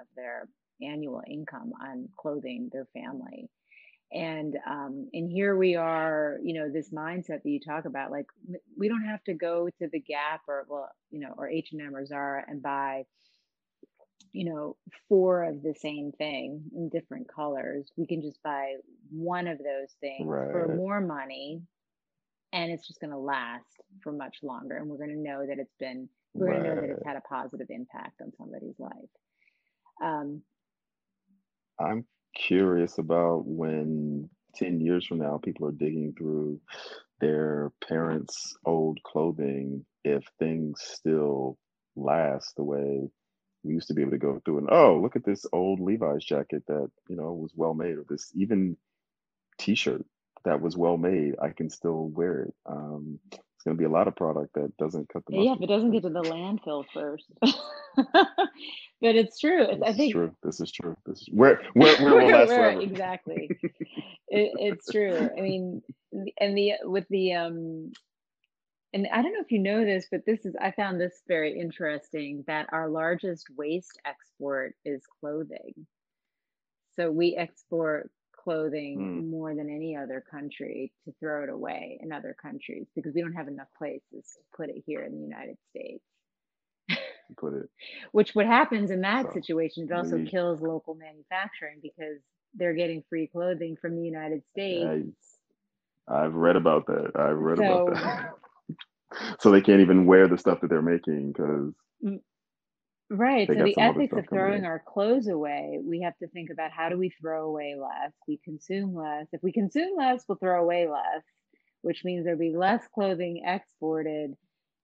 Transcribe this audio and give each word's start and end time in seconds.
of 0.00 0.08
their 0.16 0.48
annual 0.82 1.22
income 1.30 1.72
on 1.80 2.08
clothing 2.18 2.70
their 2.72 2.88
family. 2.92 3.48
And 4.14 4.56
um 4.68 5.08
and 5.12 5.30
here 5.30 5.56
we 5.56 5.76
are, 5.76 6.38
you 6.42 6.54
know, 6.54 6.70
this 6.70 6.90
mindset 6.90 7.42
that 7.42 7.50
you 7.50 7.60
talk 7.60 7.84
about 7.84 8.10
like 8.10 8.26
we 8.76 8.88
don't 8.88 9.04
have 9.04 9.22
to 9.24 9.34
go 9.34 9.68
to 9.78 9.88
the 9.88 10.00
Gap 10.00 10.42
or 10.48 10.66
well, 10.68 10.90
you 11.10 11.20
know, 11.20 11.34
or 11.36 11.48
H&M 11.48 11.94
or 11.94 12.04
Zara 12.04 12.44
and 12.46 12.62
buy 12.62 13.04
you 14.32 14.50
know, 14.50 14.76
four 15.08 15.44
of 15.44 15.62
the 15.62 15.74
same 15.74 16.10
thing 16.12 16.62
in 16.74 16.88
different 16.88 17.28
colors. 17.28 17.92
We 17.96 18.06
can 18.06 18.22
just 18.22 18.42
buy 18.42 18.76
one 19.10 19.46
of 19.46 19.58
those 19.58 19.94
things 20.00 20.24
for 20.26 20.74
more 20.74 21.00
money 21.00 21.60
and 22.52 22.70
it's 22.70 22.86
just 22.86 23.00
going 23.00 23.10
to 23.10 23.18
last 23.18 23.64
for 24.02 24.12
much 24.12 24.38
longer. 24.42 24.76
And 24.76 24.88
we're 24.88 24.98
going 24.98 25.10
to 25.10 25.18
know 25.18 25.46
that 25.46 25.58
it's 25.58 25.74
been, 25.78 26.08
we're 26.34 26.48
going 26.48 26.62
to 26.62 26.68
know 26.68 26.80
that 26.80 26.90
it's 26.90 27.06
had 27.06 27.16
a 27.16 27.20
positive 27.22 27.68
impact 27.70 28.20
on 28.20 28.32
somebody's 28.38 28.78
life. 28.78 28.92
Um, 30.02 30.42
I'm 31.78 32.04
curious 32.34 32.98
about 32.98 33.46
when 33.46 34.28
10 34.56 34.80
years 34.80 35.06
from 35.06 35.18
now 35.18 35.38
people 35.42 35.66
are 35.66 35.72
digging 35.72 36.14
through 36.16 36.60
their 37.20 37.70
parents' 37.86 38.56
old 38.64 38.98
clothing 39.04 39.84
if 40.04 40.24
things 40.38 40.80
still 40.82 41.56
last 41.96 42.54
the 42.56 42.64
way 42.64 43.08
we 43.62 43.74
used 43.74 43.88
to 43.88 43.94
be 43.94 44.02
able 44.02 44.10
to 44.10 44.18
go 44.18 44.40
through. 44.44 44.58
And 44.58 44.68
oh 44.70 44.98
look 45.00 45.16
at 45.16 45.24
this 45.24 45.46
old 45.52 45.80
levi's 45.80 46.24
jacket 46.24 46.64
that 46.66 46.90
you 47.08 47.16
know 47.16 47.32
was 47.32 47.52
well 47.54 47.74
made 47.74 47.96
or 47.96 48.04
this 48.08 48.32
even 48.34 48.76
t-shirt 49.58 50.04
that 50.44 50.60
was 50.60 50.76
well 50.76 50.96
made. 50.96 51.34
I 51.40 51.50
can 51.50 51.70
still 51.70 52.08
wear 52.08 52.42
it. 52.42 52.54
Um 52.66 53.20
it's 53.62 53.66
going 53.66 53.76
to 53.76 53.80
be 53.80 53.86
a 53.86 53.92
lot 53.92 54.08
of 54.08 54.16
product 54.16 54.54
that 54.54 54.76
doesn't 54.76 55.08
cut 55.08 55.24
the 55.26 55.36
yeah, 55.36 55.54
if 55.54 55.62
it 55.62 55.68
doesn't 55.68 55.92
get 55.92 56.02
to 56.02 56.10
the 56.10 56.22
landfill 56.22 56.84
first. 56.92 57.26
But 59.02 59.16
it's 59.16 59.38
true. 59.38 59.64
It's, 59.64 59.82
I 59.82 59.92
this 59.92 59.98
is 59.98 59.98
think 59.98 60.12
true 60.12 60.36
this 60.42 60.60
is 60.60 60.72
true 60.72 60.96
this 61.06 61.22
is 61.22 61.28
where 61.32 61.60
where 61.74 61.96
where 62.02 62.16
will 62.16 62.30
last 62.30 62.54
forever 62.54 62.80
exactly. 62.80 63.52
It, 64.28 64.52
it's 64.56 64.90
true. 64.90 65.30
I 65.38 65.40
mean, 65.42 65.82
and 66.40 66.56
the 66.58 66.74
with 66.84 67.06
the 67.10 67.34
um 67.34 67.92
And 68.92 69.08
I 69.12 69.22
don't 69.22 69.34
know 69.34 69.42
if 69.42 69.52
you 69.52 69.60
know 69.60 69.84
this, 69.84 70.08
but 70.10 70.26
this 70.26 70.44
is, 70.46 70.56
I 70.60 70.72
found 70.72 71.00
this 71.00 71.22
very 71.28 71.58
interesting 71.58 72.44
that 72.46 72.68
our 72.72 72.88
largest 72.90 73.46
waste 73.56 74.00
export 74.04 74.74
is 74.84 75.02
clothing. 75.20 75.86
So 76.96 77.10
we 77.10 77.36
export 77.36 78.10
clothing 78.42 78.98
mm, 78.98 79.30
more 79.30 79.54
than 79.54 79.68
any 79.68 79.96
other 79.96 80.24
country 80.30 80.92
to 81.04 81.14
throw 81.20 81.42
it 81.44 81.48
away 81.48 81.98
in 82.02 82.12
other 82.12 82.34
countries 82.40 82.86
because 82.94 83.14
we 83.14 83.20
don't 83.20 83.34
have 83.34 83.48
enough 83.48 83.68
places 83.76 84.02
to 84.10 84.40
put 84.56 84.68
it 84.68 84.82
here 84.86 85.02
in 85.02 85.12
the 85.12 85.20
United 85.20 85.56
States. 85.70 86.04
put 87.36 87.54
it. 87.54 87.70
Which 88.12 88.34
what 88.34 88.46
happens 88.46 88.90
in 88.90 89.00
that 89.02 89.26
so 89.26 89.32
situation, 89.32 89.88
it 89.90 89.92
also 89.92 90.24
kills 90.24 90.60
local 90.60 90.94
manufacturing 90.94 91.78
because 91.82 92.18
they're 92.54 92.74
getting 92.74 93.02
free 93.08 93.26
clothing 93.26 93.76
from 93.80 93.96
the 93.96 94.02
United 94.02 94.42
States. 94.50 95.16
I, 96.08 96.24
i've 96.24 96.34
read 96.34 96.56
about 96.56 96.86
that. 96.86 97.12
I've 97.14 97.38
read 97.38 97.58
about 97.58 97.94
that. 97.94 98.30
So 99.40 99.50
they 99.50 99.60
can't 99.60 99.82
even 99.82 100.06
wear 100.06 100.26
the 100.26 100.38
stuff 100.38 100.62
that 100.62 100.70
they're 100.70 100.80
making 100.80 101.32
because 101.32 101.74
mm, 102.02 102.20
Right. 103.14 103.46
So 103.46 103.54
the 103.54 103.78
ethics 103.78 104.12
of 104.16 104.26
throwing 104.28 104.60
in 104.60 104.64
our 104.64 104.82
clothes 104.86 105.28
away, 105.28 105.78
we 105.84 106.00
have 106.00 106.16
to 106.18 106.28
think 106.28 106.48
about 106.50 106.70
how 106.70 106.88
do 106.88 106.96
we 106.96 107.10
throw 107.10 107.46
away 107.46 107.76
less? 107.78 108.12
We 108.26 108.40
consume 108.42 108.94
less. 108.94 109.26
If 109.32 109.42
we 109.42 109.52
consume 109.52 109.96
less, 109.98 110.24
we'll 110.26 110.38
throw 110.38 110.62
away 110.62 110.88
less, 110.88 111.22
which 111.82 112.04
means 112.04 112.24
there'll 112.24 112.38
be 112.38 112.56
less 112.56 112.82
clothing 112.94 113.42
exported 113.46 114.34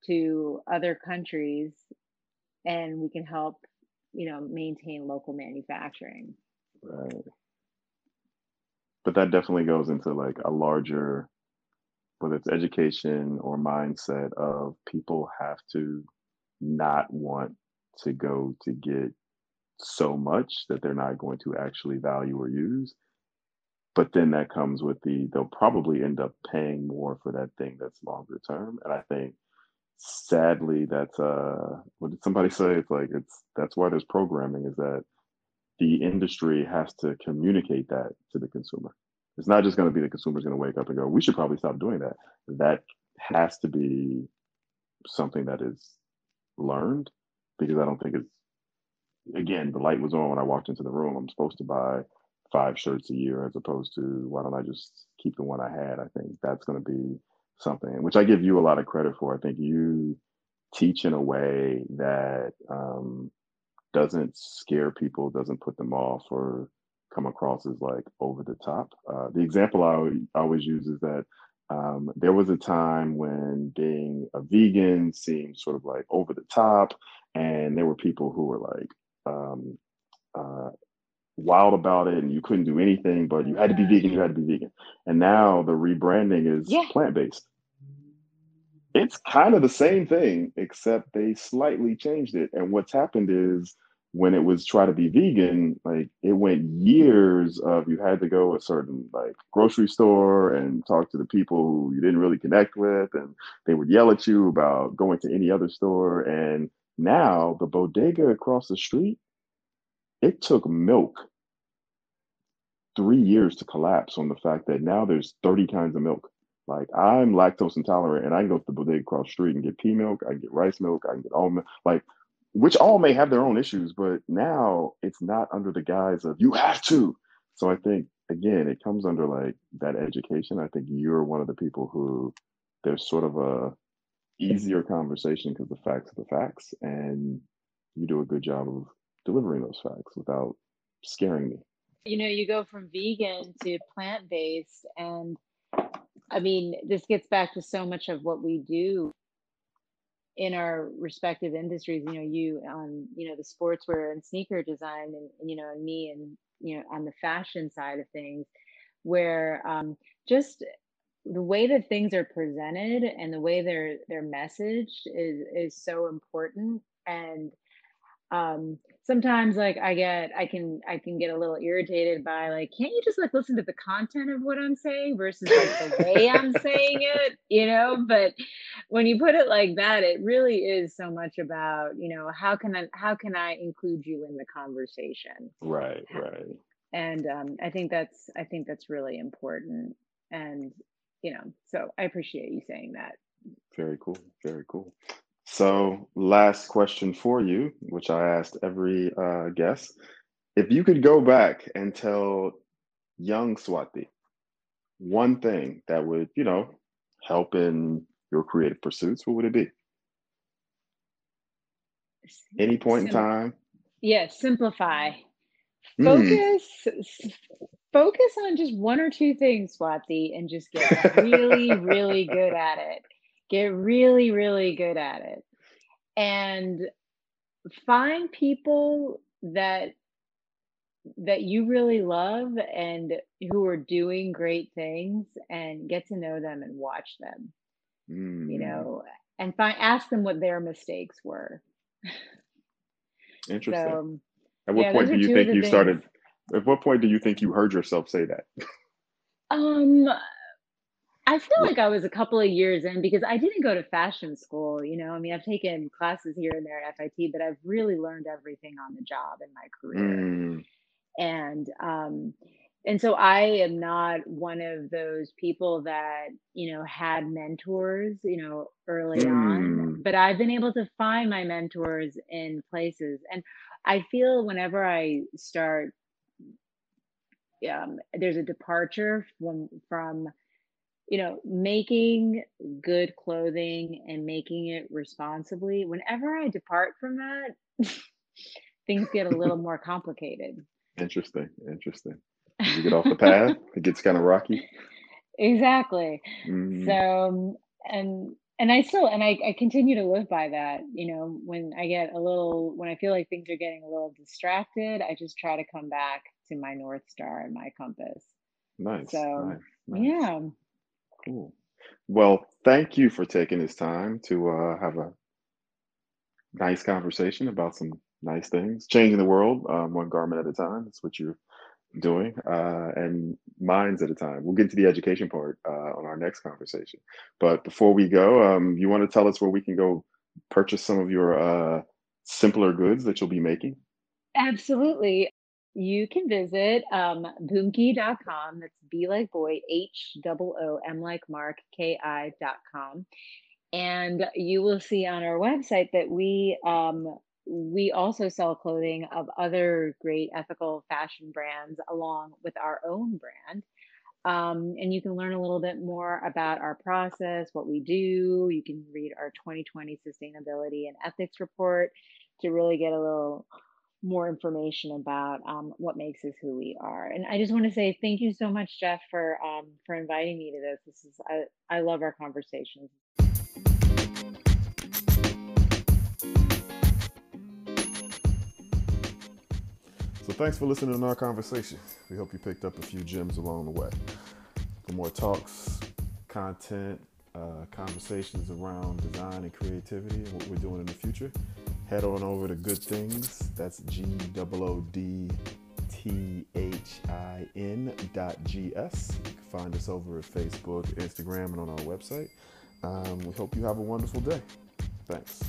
to 0.06 0.60
other 0.70 0.94
countries 0.94 1.72
and 2.66 2.98
we 2.98 3.08
can 3.08 3.24
help, 3.24 3.56
you 4.12 4.30
know, 4.30 4.40
maintain 4.40 5.06
local 5.06 5.32
manufacturing. 5.32 6.34
right 6.82 7.24
but 9.08 9.14
that 9.14 9.30
definitely 9.30 9.64
goes 9.64 9.88
into 9.88 10.12
like 10.12 10.36
a 10.44 10.50
larger 10.50 11.30
whether 12.18 12.34
it's 12.34 12.48
education 12.50 13.38
or 13.40 13.56
mindset 13.56 14.34
of 14.34 14.74
people 14.86 15.30
have 15.40 15.56
to 15.72 16.04
not 16.60 17.10
want 17.10 17.56
to 18.04 18.12
go 18.12 18.54
to 18.62 18.72
get 18.72 19.12
so 19.80 20.16
much 20.16 20.66
that 20.68 20.82
they're 20.82 20.94
not 20.94 21.18
going 21.18 21.38
to 21.38 21.56
actually 21.56 21.98
value 21.98 22.40
or 22.40 22.48
use. 22.48 22.94
But 23.94 24.12
then 24.12 24.30
that 24.32 24.50
comes 24.50 24.82
with 24.82 25.00
the 25.02 25.28
they'll 25.32 25.44
probably 25.44 26.02
end 26.02 26.20
up 26.20 26.32
paying 26.52 26.86
more 26.86 27.18
for 27.22 27.32
that 27.32 27.50
thing 27.58 27.78
that's 27.80 27.98
longer 28.04 28.40
term. 28.46 28.78
And 28.84 28.92
i 28.92 29.02
think 29.08 29.34
sadly 30.00 30.84
that's 30.84 31.18
uh 31.18 31.80
what 31.98 32.10
did 32.10 32.22
somebody 32.22 32.50
say? 32.60 32.74
It's 32.74 32.90
like 32.90 33.10
it's 33.12 33.42
that's 33.56 33.76
why 33.76 33.88
there's 33.88 34.04
programming 34.04 34.66
is 34.66 34.76
that 34.76 35.04
the 35.78 35.96
industry 35.96 36.64
has 36.64 36.92
to 36.94 37.16
communicate 37.24 37.88
that 37.88 38.10
to 38.32 38.38
the 38.38 38.48
consumer. 38.48 38.94
It's 39.36 39.48
not 39.48 39.62
just 39.62 39.76
going 39.76 39.88
to 39.88 39.94
be 39.94 40.00
the 40.00 40.08
consumer's 40.08 40.44
going 40.44 40.56
to 40.56 40.60
wake 40.60 40.78
up 40.78 40.88
and 40.88 40.98
go 40.98 41.06
we 41.06 41.22
should 41.22 41.34
probably 41.34 41.58
stop 41.58 41.78
doing 41.78 42.00
that. 42.00 42.16
That 42.48 42.82
has 43.18 43.58
to 43.58 43.68
be 43.68 44.28
something 45.06 45.46
that 45.46 45.60
is 45.60 45.84
learned 46.56 47.10
because 47.58 47.78
i 47.78 47.84
don't 47.84 48.00
think 48.02 48.14
it's 48.16 48.28
again, 49.34 49.72
the 49.72 49.78
light 49.78 50.00
was 50.00 50.14
on 50.14 50.30
when 50.30 50.38
I 50.38 50.42
walked 50.42 50.68
into 50.68 50.82
the 50.82 50.90
room. 50.90 51.16
I'm 51.16 51.28
supposed 51.28 51.58
to 51.58 51.64
buy 51.64 52.00
five 52.52 52.78
shirts 52.78 53.10
a 53.10 53.14
year 53.14 53.46
as 53.46 53.56
opposed 53.56 53.94
to 53.96 54.00
why 54.28 54.42
don't 54.42 54.54
I 54.54 54.62
just 54.62 55.06
keep 55.22 55.36
the 55.36 55.42
one 55.42 55.60
I 55.60 55.70
had? 55.70 55.98
I 55.98 56.06
think 56.16 56.32
that's 56.42 56.64
going 56.64 56.82
to 56.82 56.90
be 56.90 57.18
something, 57.58 58.02
which 58.02 58.16
I 58.16 58.24
give 58.24 58.42
you 58.42 58.58
a 58.58 58.62
lot 58.62 58.78
of 58.78 58.86
credit 58.86 59.14
for. 59.18 59.36
I 59.36 59.40
think 59.40 59.58
you 59.58 60.16
teach 60.74 61.04
in 61.04 61.12
a 61.12 61.20
way 61.20 61.84
that 61.96 62.52
um, 62.70 63.30
doesn't 63.92 64.36
scare 64.36 64.90
people, 64.90 65.30
doesn't 65.30 65.60
put 65.60 65.76
them 65.76 65.92
off, 65.92 66.24
or 66.30 66.68
come 67.14 67.26
across 67.26 67.66
as 67.66 67.80
like 67.80 68.04
over 68.20 68.42
the 68.42 68.56
top. 68.64 68.92
Uh, 69.10 69.28
the 69.34 69.40
example 69.40 69.82
I 69.82 70.38
always 70.38 70.64
use 70.64 70.86
is 70.86 71.00
that 71.00 71.24
um, 71.70 72.10
there 72.16 72.32
was 72.32 72.48
a 72.48 72.56
time 72.56 73.16
when 73.16 73.72
being 73.76 74.28
a 74.34 74.40
vegan 74.40 75.12
seemed 75.12 75.58
sort 75.58 75.76
of 75.76 75.84
like 75.84 76.06
over 76.10 76.32
the 76.32 76.46
top, 76.52 76.94
and 77.34 77.76
there 77.76 77.86
were 77.86 77.94
people 77.94 78.32
who 78.32 78.44
were 78.46 78.58
like 78.58 78.90
um, 79.26 79.78
uh, 80.34 80.70
wild 81.36 81.74
about 81.74 82.08
it, 82.08 82.18
and 82.18 82.32
you 82.32 82.40
couldn't 82.40 82.64
do 82.64 82.78
anything, 82.78 83.28
but 83.28 83.46
you 83.46 83.56
had 83.56 83.70
to 83.70 83.76
be 83.76 83.84
vegan. 83.84 84.12
You 84.12 84.20
had 84.20 84.34
to 84.34 84.40
be 84.40 84.52
vegan, 84.52 84.72
and 85.06 85.18
now 85.18 85.62
the 85.62 85.72
rebranding 85.72 86.60
is 86.60 86.68
Yeah. 86.70 86.84
plant 86.90 87.14
based 87.14 87.46
it's 88.94 89.18
kind 89.18 89.54
of 89.54 89.62
the 89.62 89.68
same 89.68 90.06
thing, 90.06 90.52
except 90.56 91.12
they 91.12 91.34
slightly 91.34 91.94
changed 91.94 92.34
it. 92.34 92.50
And 92.52 92.72
what's 92.72 92.92
happened 92.92 93.28
is 93.30 93.76
when 94.12 94.34
it 94.34 94.42
was 94.42 94.64
try 94.64 94.86
to 94.86 94.92
be 94.92 95.08
vegan, 95.08 95.78
like 95.84 96.08
it 96.22 96.32
went 96.32 96.64
years 96.64 97.60
of 97.60 97.88
you 97.88 97.98
had 97.98 98.20
to 98.20 98.28
go 98.28 98.56
a 98.56 98.60
certain 98.60 99.08
like 99.12 99.34
grocery 99.52 99.86
store 99.86 100.54
and 100.54 100.84
talk 100.86 101.10
to 101.10 101.18
the 101.18 101.26
people 101.26 101.58
who 101.58 101.92
you 101.94 102.00
didn't 102.00 102.18
really 102.18 102.38
connect 102.38 102.76
with, 102.76 103.10
and 103.14 103.34
they 103.66 103.74
would 103.74 103.90
yell 103.90 104.10
at 104.10 104.26
you 104.26 104.48
about 104.48 104.96
going 104.96 105.18
to 105.20 105.32
any 105.32 105.50
other 105.50 105.68
store. 105.68 106.22
And 106.22 106.70
now 106.98 107.56
the 107.60 107.66
bodega 107.66 108.26
across 108.26 108.68
the 108.68 108.76
street 108.76 109.18
it 110.20 110.42
took 110.42 110.68
milk 110.68 111.20
three 112.96 113.22
years 113.22 113.54
to 113.56 113.64
collapse 113.64 114.18
on 114.18 114.28
the 114.28 114.34
fact 114.36 114.66
that 114.66 114.82
now 114.82 115.04
there's 115.04 115.34
30 115.44 115.68
kinds 115.68 115.94
of 115.94 116.02
milk. 116.02 116.28
Like 116.66 116.88
I'm 116.94 117.32
lactose 117.32 117.76
intolerant 117.76 118.26
and 118.26 118.34
I 118.34 118.40
can 118.40 118.48
go 118.48 118.58
to 118.58 118.64
the 118.66 118.72
bodega 118.72 119.00
across 119.00 119.26
the 119.26 119.32
street 119.32 119.54
and 119.54 119.64
get 119.64 119.78
pea 119.78 119.94
milk, 119.94 120.22
I 120.26 120.32
can 120.32 120.40
get 120.40 120.52
rice 120.52 120.80
milk, 120.80 121.04
I 121.08 121.12
can 121.12 121.22
get 121.22 121.32
almond 121.32 121.66
like 121.84 122.02
which 122.52 122.76
all 122.76 122.98
may 122.98 123.12
have 123.12 123.30
their 123.30 123.44
own 123.44 123.56
issues, 123.56 123.92
but 123.92 124.18
now 124.26 124.92
it's 125.02 125.22
not 125.22 125.48
under 125.52 125.70
the 125.70 125.82
guise 125.82 126.24
of 126.24 126.36
you 126.40 126.52
have 126.52 126.82
to. 126.82 127.16
So 127.54 127.70
I 127.70 127.76
think 127.76 128.06
again, 128.30 128.68
it 128.68 128.82
comes 128.82 129.06
under 129.06 129.26
like 129.26 129.54
that 129.80 129.96
education. 129.96 130.58
I 130.58 130.66
think 130.68 130.86
you're 130.88 131.24
one 131.24 131.40
of 131.40 131.46
the 131.46 131.54
people 131.54 131.88
who 131.92 132.34
there's 132.84 133.08
sort 133.08 133.24
of 133.24 133.36
a 133.36 133.72
easier 134.40 134.82
conversation 134.82 135.52
because 135.52 135.68
the 135.68 135.76
facts 135.76 136.10
are 136.10 136.22
the 136.22 136.28
facts, 136.28 136.74
and 136.82 137.40
you 137.94 138.06
do 138.06 138.20
a 138.20 138.26
good 138.26 138.42
job 138.42 138.68
of 138.68 138.86
delivering 139.24 139.62
those 139.62 139.80
facts 139.82 140.16
without 140.16 140.54
scaring 141.04 141.50
me. 141.50 141.56
You 142.04 142.18
know, 142.18 142.26
you 142.26 142.46
go 142.46 142.64
from 142.64 142.88
vegan 142.92 143.54
to 143.64 143.78
plant 143.94 144.30
based, 144.30 144.86
and 144.96 145.36
I 146.30 146.40
mean, 146.40 146.74
this 146.86 147.04
gets 147.06 147.26
back 147.26 147.54
to 147.54 147.62
so 147.62 147.84
much 147.84 148.08
of 148.08 148.22
what 148.22 148.42
we 148.42 148.58
do 148.58 149.12
in 150.36 150.54
our 150.54 150.88
respective 150.98 151.54
industries. 151.54 152.04
You 152.06 152.14
know, 152.14 152.22
you 152.22 152.62
on 152.68 153.06
you 153.16 153.28
know 153.28 153.36
the 153.36 153.42
sportswear 153.42 154.12
and 154.12 154.24
sneaker 154.24 154.62
design, 154.62 155.08
and, 155.08 155.30
and 155.40 155.50
you 155.50 155.56
know, 155.56 155.70
and 155.72 155.84
me 155.84 156.10
and 156.10 156.36
you 156.60 156.78
know 156.78 156.84
on 156.92 157.04
the 157.04 157.12
fashion 157.20 157.70
side 157.70 157.98
of 157.98 158.08
things 158.10 158.46
where 159.02 159.62
um, 159.66 159.96
just 160.28 160.64
the 161.32 161.42
way 161.42 161.66
that 161.68 161.88
things 161.88 162.14
are 162.14 162.24
presented 162.24 163.02
and 163.02 163.32
the 163.32 163.40
way 163.40 163.62
they're 163.62 163.96
they're 164.08 164.22
messaged 164.22 165.06
is 165.06 165.46
is 165.54 165.76
so 165.76 166.08
important. 166.08 166.82
And 167.06 167.52
um 168.30 168.78
sometimes 169.04 169.56
like 169.56 169.78
i 169.78 169.94
get 169.94 170.30
i 170.36 170.44
can 170.44 170.80
i 170.86 170.98
can 170.98 171.18
get 171.18 171.30
a 171.30 171.36
little 171.36 171.56
irritated 171.56 172.22
by 172.22 172.50
like 172.50 172.70
can't 172.76 172.92
you 172.92 173.00
just 173.02 173.18
like 173.18 173.32
listen 173.32 173.56
to 173.56 173.62
the 173.62 173.72
content 173.72 174.30
of 174.30 174.42
what 174.42 174.58
i'm 174.58 174.76
saying 174.76 175.16
versus 175.16 175.48
like 175.48 175.96
the 175.96 176.04
way 176.04 176.28
i'm 176.28 176.52
saying 176.62 176.98
it? 177.00 177.38
You 177.48 177.66
know? 177.66 178.04
But 178.06 178.34
when 178.90 179.06
you 179.06 179.18
put 179.18 179.34
it 179.34 179.48
like 179.48 179.76
that 179.76 180.02
it 180.02 180.20
really 180.22 180.56
is 180.56 180.94
so 180.94 181.10
much 181.10 181.38
about 181.38 181.92
you 181.98 182.14
know 182.14 182.30
how 182.38 182.56
can 182.56 182.76
i 182.76 182.84
how 182.92 183.14
can 183.14 183.34
i 183.34 183.54
include 183.54 184.04
you 184.04 184.26
in 184.28 184.36
the 184.36 184.44
conversation? 184.44 185.50
Right 185.62 186.04
right. 186.14 186.46
And 186.92 187.26
um 187.26 187.56
i 187.62 187.70
think 187.70 187.90
that's 187.90 188.28
i 188.36 188.44
think 188.44 188.66
that's 188.66 188.90
really 188.90 189.18
important. 189.18 189.96
And 190.30 190.72
you 191.22 191.32
know 191.32 191.52
so 191.66 191.88
i 191.98 192.02
appreciate 192.02 192.50
you 192.50 192.60
saying 192.66 192.92
that 192.92 193.12
very 193.76 193.98
cool 194.00 194.16
very 194.44 194.64
cool 194.68 194.94
so, 195.50 196.08
last 196.14 196.68
question 196.68 197.14
for 197.14 197.40
you, 197.40 197.72
which 197.80 198.10
I 198.10 198.36
asked 198.36 198.58
every 198.62 199.10
uh, 199.16 199.48
guest. 199.48 199.98
If 200.56 200.70
you 200.70 200.84
could 200.84 201.02
go 201.02 201.22
back 201.22 201.66
and 201.74 201.94
tell 201.94 202.52
young 203.16 203.56
Swati 203.56 204.08
one 204.98 205.40
thing 205.40 205.82
that 205.88 206.04
would, 206.04 206.28
you 206.36 206.44
know, 206.44 206.74
help 207.26 207.54
in 207.54 208.06
your 208.30 208.44
creative 208.44 208.82
pursuits, 208.82 209.26
what 209.26 209.36
would 209.36 209.46
it 209.46 209.54
be? 209.54 209.70
Any 212.58 212.76
point 212.76 213.06
in 213.06 213.10
time? 213.10 213.54
Yeah, 214.02 214.28
simplify. 214.28 215.12
Hmm. 215.96 216.04
Focus 216.04 216.86
mm. 216.86 217.32
Focus 217.92 218.32
on 218.44 218.56
just 218.56 218.76
one 218.76 219.00
or 219.00 219.10
two 219.10 219.34
things, 219.34 219.76
Swati, 219.76 220.36
and 220.36 220.48
just 220.48 220.70
get 220.70 221.16
really, 221.16 221.72
really 221.74 222.24
good 222.24 222.54
at 222.54 222.78
it 222.78 223.02
get 223.50 223.72
really 223.74 224.30
really 224.30 224.74
good 224.74 224.96
at 224.96 225.22
it 225.22 225.44
and 226.16 226.82
find 227.86 228.30
people 228.30 229.20
that 229.42 229.90
that 231.16 231.42
you 231.42 231.66
really 231.66 232.02
love 232.02 232.52
and 232.74 233.14
who 233.50 233.64
are 233.66 233.76
doing 233.76 234.32
great 234.32 234.70
things 234.74 235.26
and 235.48 235.88
get 235.88 236.06
to 236.06 236.16
know 236.16 236.40
them 236.40 236.62
and 236.62 236.76
watch 236.76 237.16
them 237.20 237.52
mm. 238.10 238.50
you 238.50 238.58
know 238.58 239.02
and 239.38 239.54
find 239.56 239.76
ask 239.78 240.10
them 240.10 240.22
what 240.22 240.40
their 240.40 240.60
mistakes 240.60 241.16
were 241.24 241.62
interesting 243.48 243.72
so, 243.72 244.20
at 244.66 244.74
what 244.74 244.82
yeah, 244.82 244.92
point 244.92 245.08
do 245.08 245.16
you 245.16 245.32
think 245.32 245.46
you 245.48 245.62
things. 245.62 245.68
started 245.68 246.02
at 246.54 246.66
what 246.66 246.80
point 246.82 247.00
do 247.00 247.08
you 247.08 247.18
think 247.18 247.40
you 247.40 247.52
heard 247.52 247.72
yourself 247.72 248.08
say 248.08 248.24
that 248.24 248.44
um 249.50 250.08
I 251.28 251.38
feel 251.38 251.60
like 251.60 251.78
I 251.78 251.88
was 251.88 252.04
a 252.04 252.08
couple 252.08 252.40
of 252.40 252.48
years 252.48 252.86
in 252.86 253.02
because 253.02 253.22
I 253.22 253.36
didn't 253.36 253.62
go 253.62 253.74
to 253.74 253.82
fashion 253.82 254.34
school, 254.34 254.82
you 254.82 254.96
know. 254.96 255.10
I 255.10 255.18
mean, 255.18 255.34
I've 255.34 255.44
taken 255.44 255.90
classes 255.90 256.34
here 256.34 256.52
and 256.54 256.64
there 256.64 256.82
at 256.82 256.96
FIT, 256.96 257.32
but 257.32 257.42
I've 257.42 257.58
really 257.64 257.96
learned 257.96 258.24
everything 258.26 258.76
on 258.78 258.94
the 258.94 259.02
job 259.02 259.40
in 259.42 259.48
my 259.52 259.68
career. 259.78 260.16
Mm. 260.16 260.64
And 261.18 261.70
um 261.80 262.34
and 262.86 262.98
so 262.98 263.12
I 263.12 263.40
am 263.40 263.78
not 263.78 264.26
one 264.26 264.62
of 264.62 264.88
those 264.88 265.30
people 265.32 265.82
that, 265.82 266.28
you 266.54 266.72
know, 266.72 266.82
had 266.84 267.26
mentors, 267.26 268.16
you 268.22 268.38
know, 268.38 268.68
early 268.86 269.18
mm. 269.18 269.30
on, 269.30 270.02
but 270.02 270.14
I've 270.14 270.38
been 270.38 270.50
able 270.50 270.72
to 270.72 270.88
find 270.96 271.28
my 271.28 271.44
mentors 271.44 272.16
in 272.30 272.62
places. 272.70 273.20
And 273.30 273.42
I 273.84 274.06
feel 274.10 274.46
whenever 274.46 274.82
I 274.82 275.24
start 275.36 275.92
um, 277.66 277.98
there's 278.14 278.36
a 278.36 278.42
departure 278.42 279.26
from 279.40 279.68
from 279.88 280.28
you 281.08 281.16
know, 281.16 281.38
making 281.44 282.44
good 282.82 283.14
clothing 283.16 284.04
and 284.08 284.26
making 284.26 284.68
it 284.68 284.86
responsibly, 284.90 285.86
whenever 285.86 286.36
I 286.36 286.48
depart 286.48 286.94
from 287.00 287.16
that, 287.16 287.54
things 288.86 289.08
get 289.12 289.26
a 289.26 289.36
little 289.36 289.56
more 289.56 289.78
complicated. 289.78 290.64
Interesting. 290.98 291.48
Interesting. 291.66 292.18
You 292.60 292.82
get 292.82 292.92
off 292.92 293.04
the 293.04 293.16
path, 293.16 293.56
it 293.74 293.82
gets 293.82 294.02
kind 294.02 294.16
of 294.18 294.24
rocky. 294.24 294.68
Exactly. 295.38 296.20
Mm-hmm. 296.46 296.86
So, 296.86 297.56
and 297.86 298.34
and 298.58 298.72
I 298.72 298.82
still 298.82 299.06
and 299.06 299.22
I, 299.22 299.38
I 299.46 299.54
continue 299.56 299.94
to 299.94 300.04
live 300.04 300.28
by 300.28 300.48
that. 300.50 300.80
You 300.92 301.14
know, 301.14 301.40
when 301.46 301.72
I 301.78 301.86
get 301.86 302.12
a 302.12 302.18
little 302.18 302.76
when 302.76 302.88
I 302.88 302.96
feel 302.96 303.12
like 303.12 303.28
things 303.28 303.48
are 303.48 303.56
getting 303.56 303.82
a 303.84 303.88
little 303.88 304.12
distracted, 304.18 305.00
I 305.00 305.16
just 305.16 305.38
try 305.38 305.56
to 305.56 305.70
come 305.72 305.88
back 305.88 306.24
to 306.48 306.56
my 306.56 306.74
north 306.74 307.02
star 307.08 307.40
and 307.40 307.54
my 307.54 307.70
compass. 307.76 308.24
Nice. 308.78 309.10
So 309.10 309.48
nice, 309.48 309.58
nice. 309.86 310.02
yeah. 310.02 310.40
Cool. 311.24 311.52
Well, 312.06 312.46
thank 312.64 312.96
you 312.96 313.10
for 313.10 313.24
taking 313.24 313.58
this 313.58 313.74
time 313.74 314.20
to 314.24 314.48
uh, 314.48 314.78
have 314.80 314.96
a 314.96 315.12
nice 316.54 316.82
conversation 316.82 317.48
about 317.48 317.76
some 317.76 317.92
nice 318.22 318.48
things, 318.48 318.86
changing 318.86 319.18
the 319.18 319.24
world 319.24 319.66
um, 319.68 319.92
one 319.92 320.08
garment 320.08 320.40
at 320.40 320.50
a 320.50 320.52
time. 320.52 320.84
That's 320.84 321.02
what 321.02 321.18
you're 321.18 321.38
doing, 322.00 322.34
uh, 322.46 322.90
and 322.96 323.36
minds 323.60 324.02
at 324.02 324.10
a 324.10 324.14
time. 324.14 324.44
We'll 324.44 324.54
get 324.54 324.70
to 324.70 324.76
the 324.76 324.86
education 324.86 325.28
part 325.28 325.58
uh, 325.68 325.70
on 325.70 326.06
our 326.06 326.16
next 326.16 326.40
conversation. 326.40 327.00
But 327.40 327.64
before 327.64 327.94
we 327.94 328.08
go, 328.08 328.42
um, 328.42 328.76
you 328.76 328.88
want 328.88 329.08
to 329.08 329.12
tell 329.12 329.28
us 329.28 329.40
where 329.40 329.50
we 329.50 329.60
can 329.60 329.76
go 329.76 330.04
purchase 330.50 330.82
some 330.82 330.98
of 330.98 331.10
your 331.10 331.38
uh, 331.38 331.82
simpler 332.24 332.72
goods 332.72 333.04
that 333.04 333.20
you'll 333.20 333.30
be 333.30 333.40
making? 333.40 333.76
Absolutely 334.36 335.32
you 335.78 336.08
can 336.08 336.28
visit 336.28 336.82
um, 336.92 337.24
bhoomki.com. 337.40 338.58
That's 338.60 338.74
B 338.90 339.06
like 339.06 339.30
boy, 339.30 339.60
H 339.70 340.16
O 340.26 340.56
O 340.60 340.80
M 340.84 341.00
like 341.00 341.22
Mark, 341.28 341.58
K 341.76 341.96
I.com. 342.02 343.06
And 343.72 344.26
you 344.34 344.62
will 344.62 344.80
see 344.80 345.06
on 345.06 345.22
our 345.22 345.38
website 345.38 345.90
that 345.92 346.10
we 346.10 346.58
um, 346.66 347.18
we 347.46 347.92
also 347.92 348.28
sell 348.28 348.56
clothing 348.56 349.06
of 349.14 349.30
other 349.38 349.94
great 350.02 350.30
ethical 350.34 350.84
fashion 350.88 351.30
brands 351.32 351.78
along 351.88 352.32
with 352.42 352.56
our 352.56 352.80
own 352.86 353.18
brand. 353.18 353.62
Um, 354.24 354.74
and 354.78 354.92
you 354.92 355.00
can 355.00 355.14
learn 355.14 355.32
a 355.32 355.40
little 355.40 355.60
bit 355.60 355.80
more 355.80 356.20
about 356.26 356.60
our 356.60 356.74
process, 356.74 357.50
what 357.52 357.68
we 357.68 357.78
do. 357.78 358.48
You 358.50 358.62
can 358.66 358.84
read 358.92 359.12
our 359.16 359.30
2020 359.30 360.00
sustainability 360.04 360.88
and 360.88 360.96
ethics 361.06 361.38
report 361.38 361.92
to 362.40 362.50
really 362.50 362.78
get 362.78 362.92
a 362.92 363.00
little 363.00 363.46
more 364.02 364.28
information 364.28 364.92
about 364.92 365.40
um, 365.46 365.72
what 365.78 365.96
makes 365.96 366.24
us 366.24 366.34
who 366.40 366.56
we 366.56 366.76
are. 366.80 367.06
And 367.06 367.26
I 367.26 367.38
just 367.38 367.52
want 367.52 367.64
to 367.64 367.70
say 367.70 367.98
thank 368.00 368.20
you 368.20 368.32
so 368.32 368.48
much, 368.48 368.78
Jeff, 368.78 369.00
for 369.10 369.38
um, 369.44 369.66
for 369.86 369.94
inviting 369.94 370.38
me 370.38 370.52
to 370.52 370.60
this. 370.60 370.78
This 370.86 371.04
is 371.04 371.20
I, 371.28 371.76
I 371.76 371.80
love 371.80 372.02
our 372.02 372.12
conversations. 372.12 372.90
So 380.28 380.34
thanks 380.34 380.58
for 380.58 380.66
listening 380.66 381.00
to 381.00 381.06
our 381.06 381.16
conversation. 381.16 381.78
We 382.10 382.16
hope 382.18 382.34
you 382.34 382.38
picked 382.38 382.64
up 382.64 382.78
a 382.78 382.82
few 382.82 383.00
gems 383.00 383.38
along 383.38 383.64
the 383.64 383.70
way. 383.70 383.88
For 384.86 384.92
more 384.92 385.08
talks, 385.08 385.80
content, 386.28 387.00
uh, 387.34 387.64
conversations 387.70 388.50
around 388.50 389.10
design 389.10 389.44
and 389.44 389.52
creativity 389.52 390.16
and 390.16 390.32
what 390.32 390.46
we're 390.48 390.56
doing 390.56 390.80
in 390.80 390.86
the 390.86 390.92
future, 390.92 391.32
head 391.88 392.04
on 392.04 392.22
over 392.22 392.48
to 392.48 392.54
Good 392.54 392.78
Things. 392.78 393.50
That's 393.56 393.78
G 393.88 394.04
O 394.36 394.48
O 394.52 394.86
D 394.92 395.30
T 395.90 396.44
H 396.54 397.00
I 397.08 397.46
N 397.56 397.92
dot 398.12 398.36
G 398.44 398.72
S. 398.76 399.12
You 399.24 399.32
can 399.32 399.60
find 399.60 399.74
us 399.74 399.88
over 399.88 400.18
at 400.18 400.24
Facebook, 400.24 400.84
Instagram, 400.94 401.46
and 401.46 401.60
on 401.60 401.70
our 401.70 401.76
website. 401.78 402.28
Um, 402.82 403.18
we 403.20 403.32
hope 403.32 403.56
you 403.56 403.64
have 403.64 403.78
a 403.78 403.82
wonderful 403.82 404.20
day. 404.20 404.42
Thanks. 405.06 405.40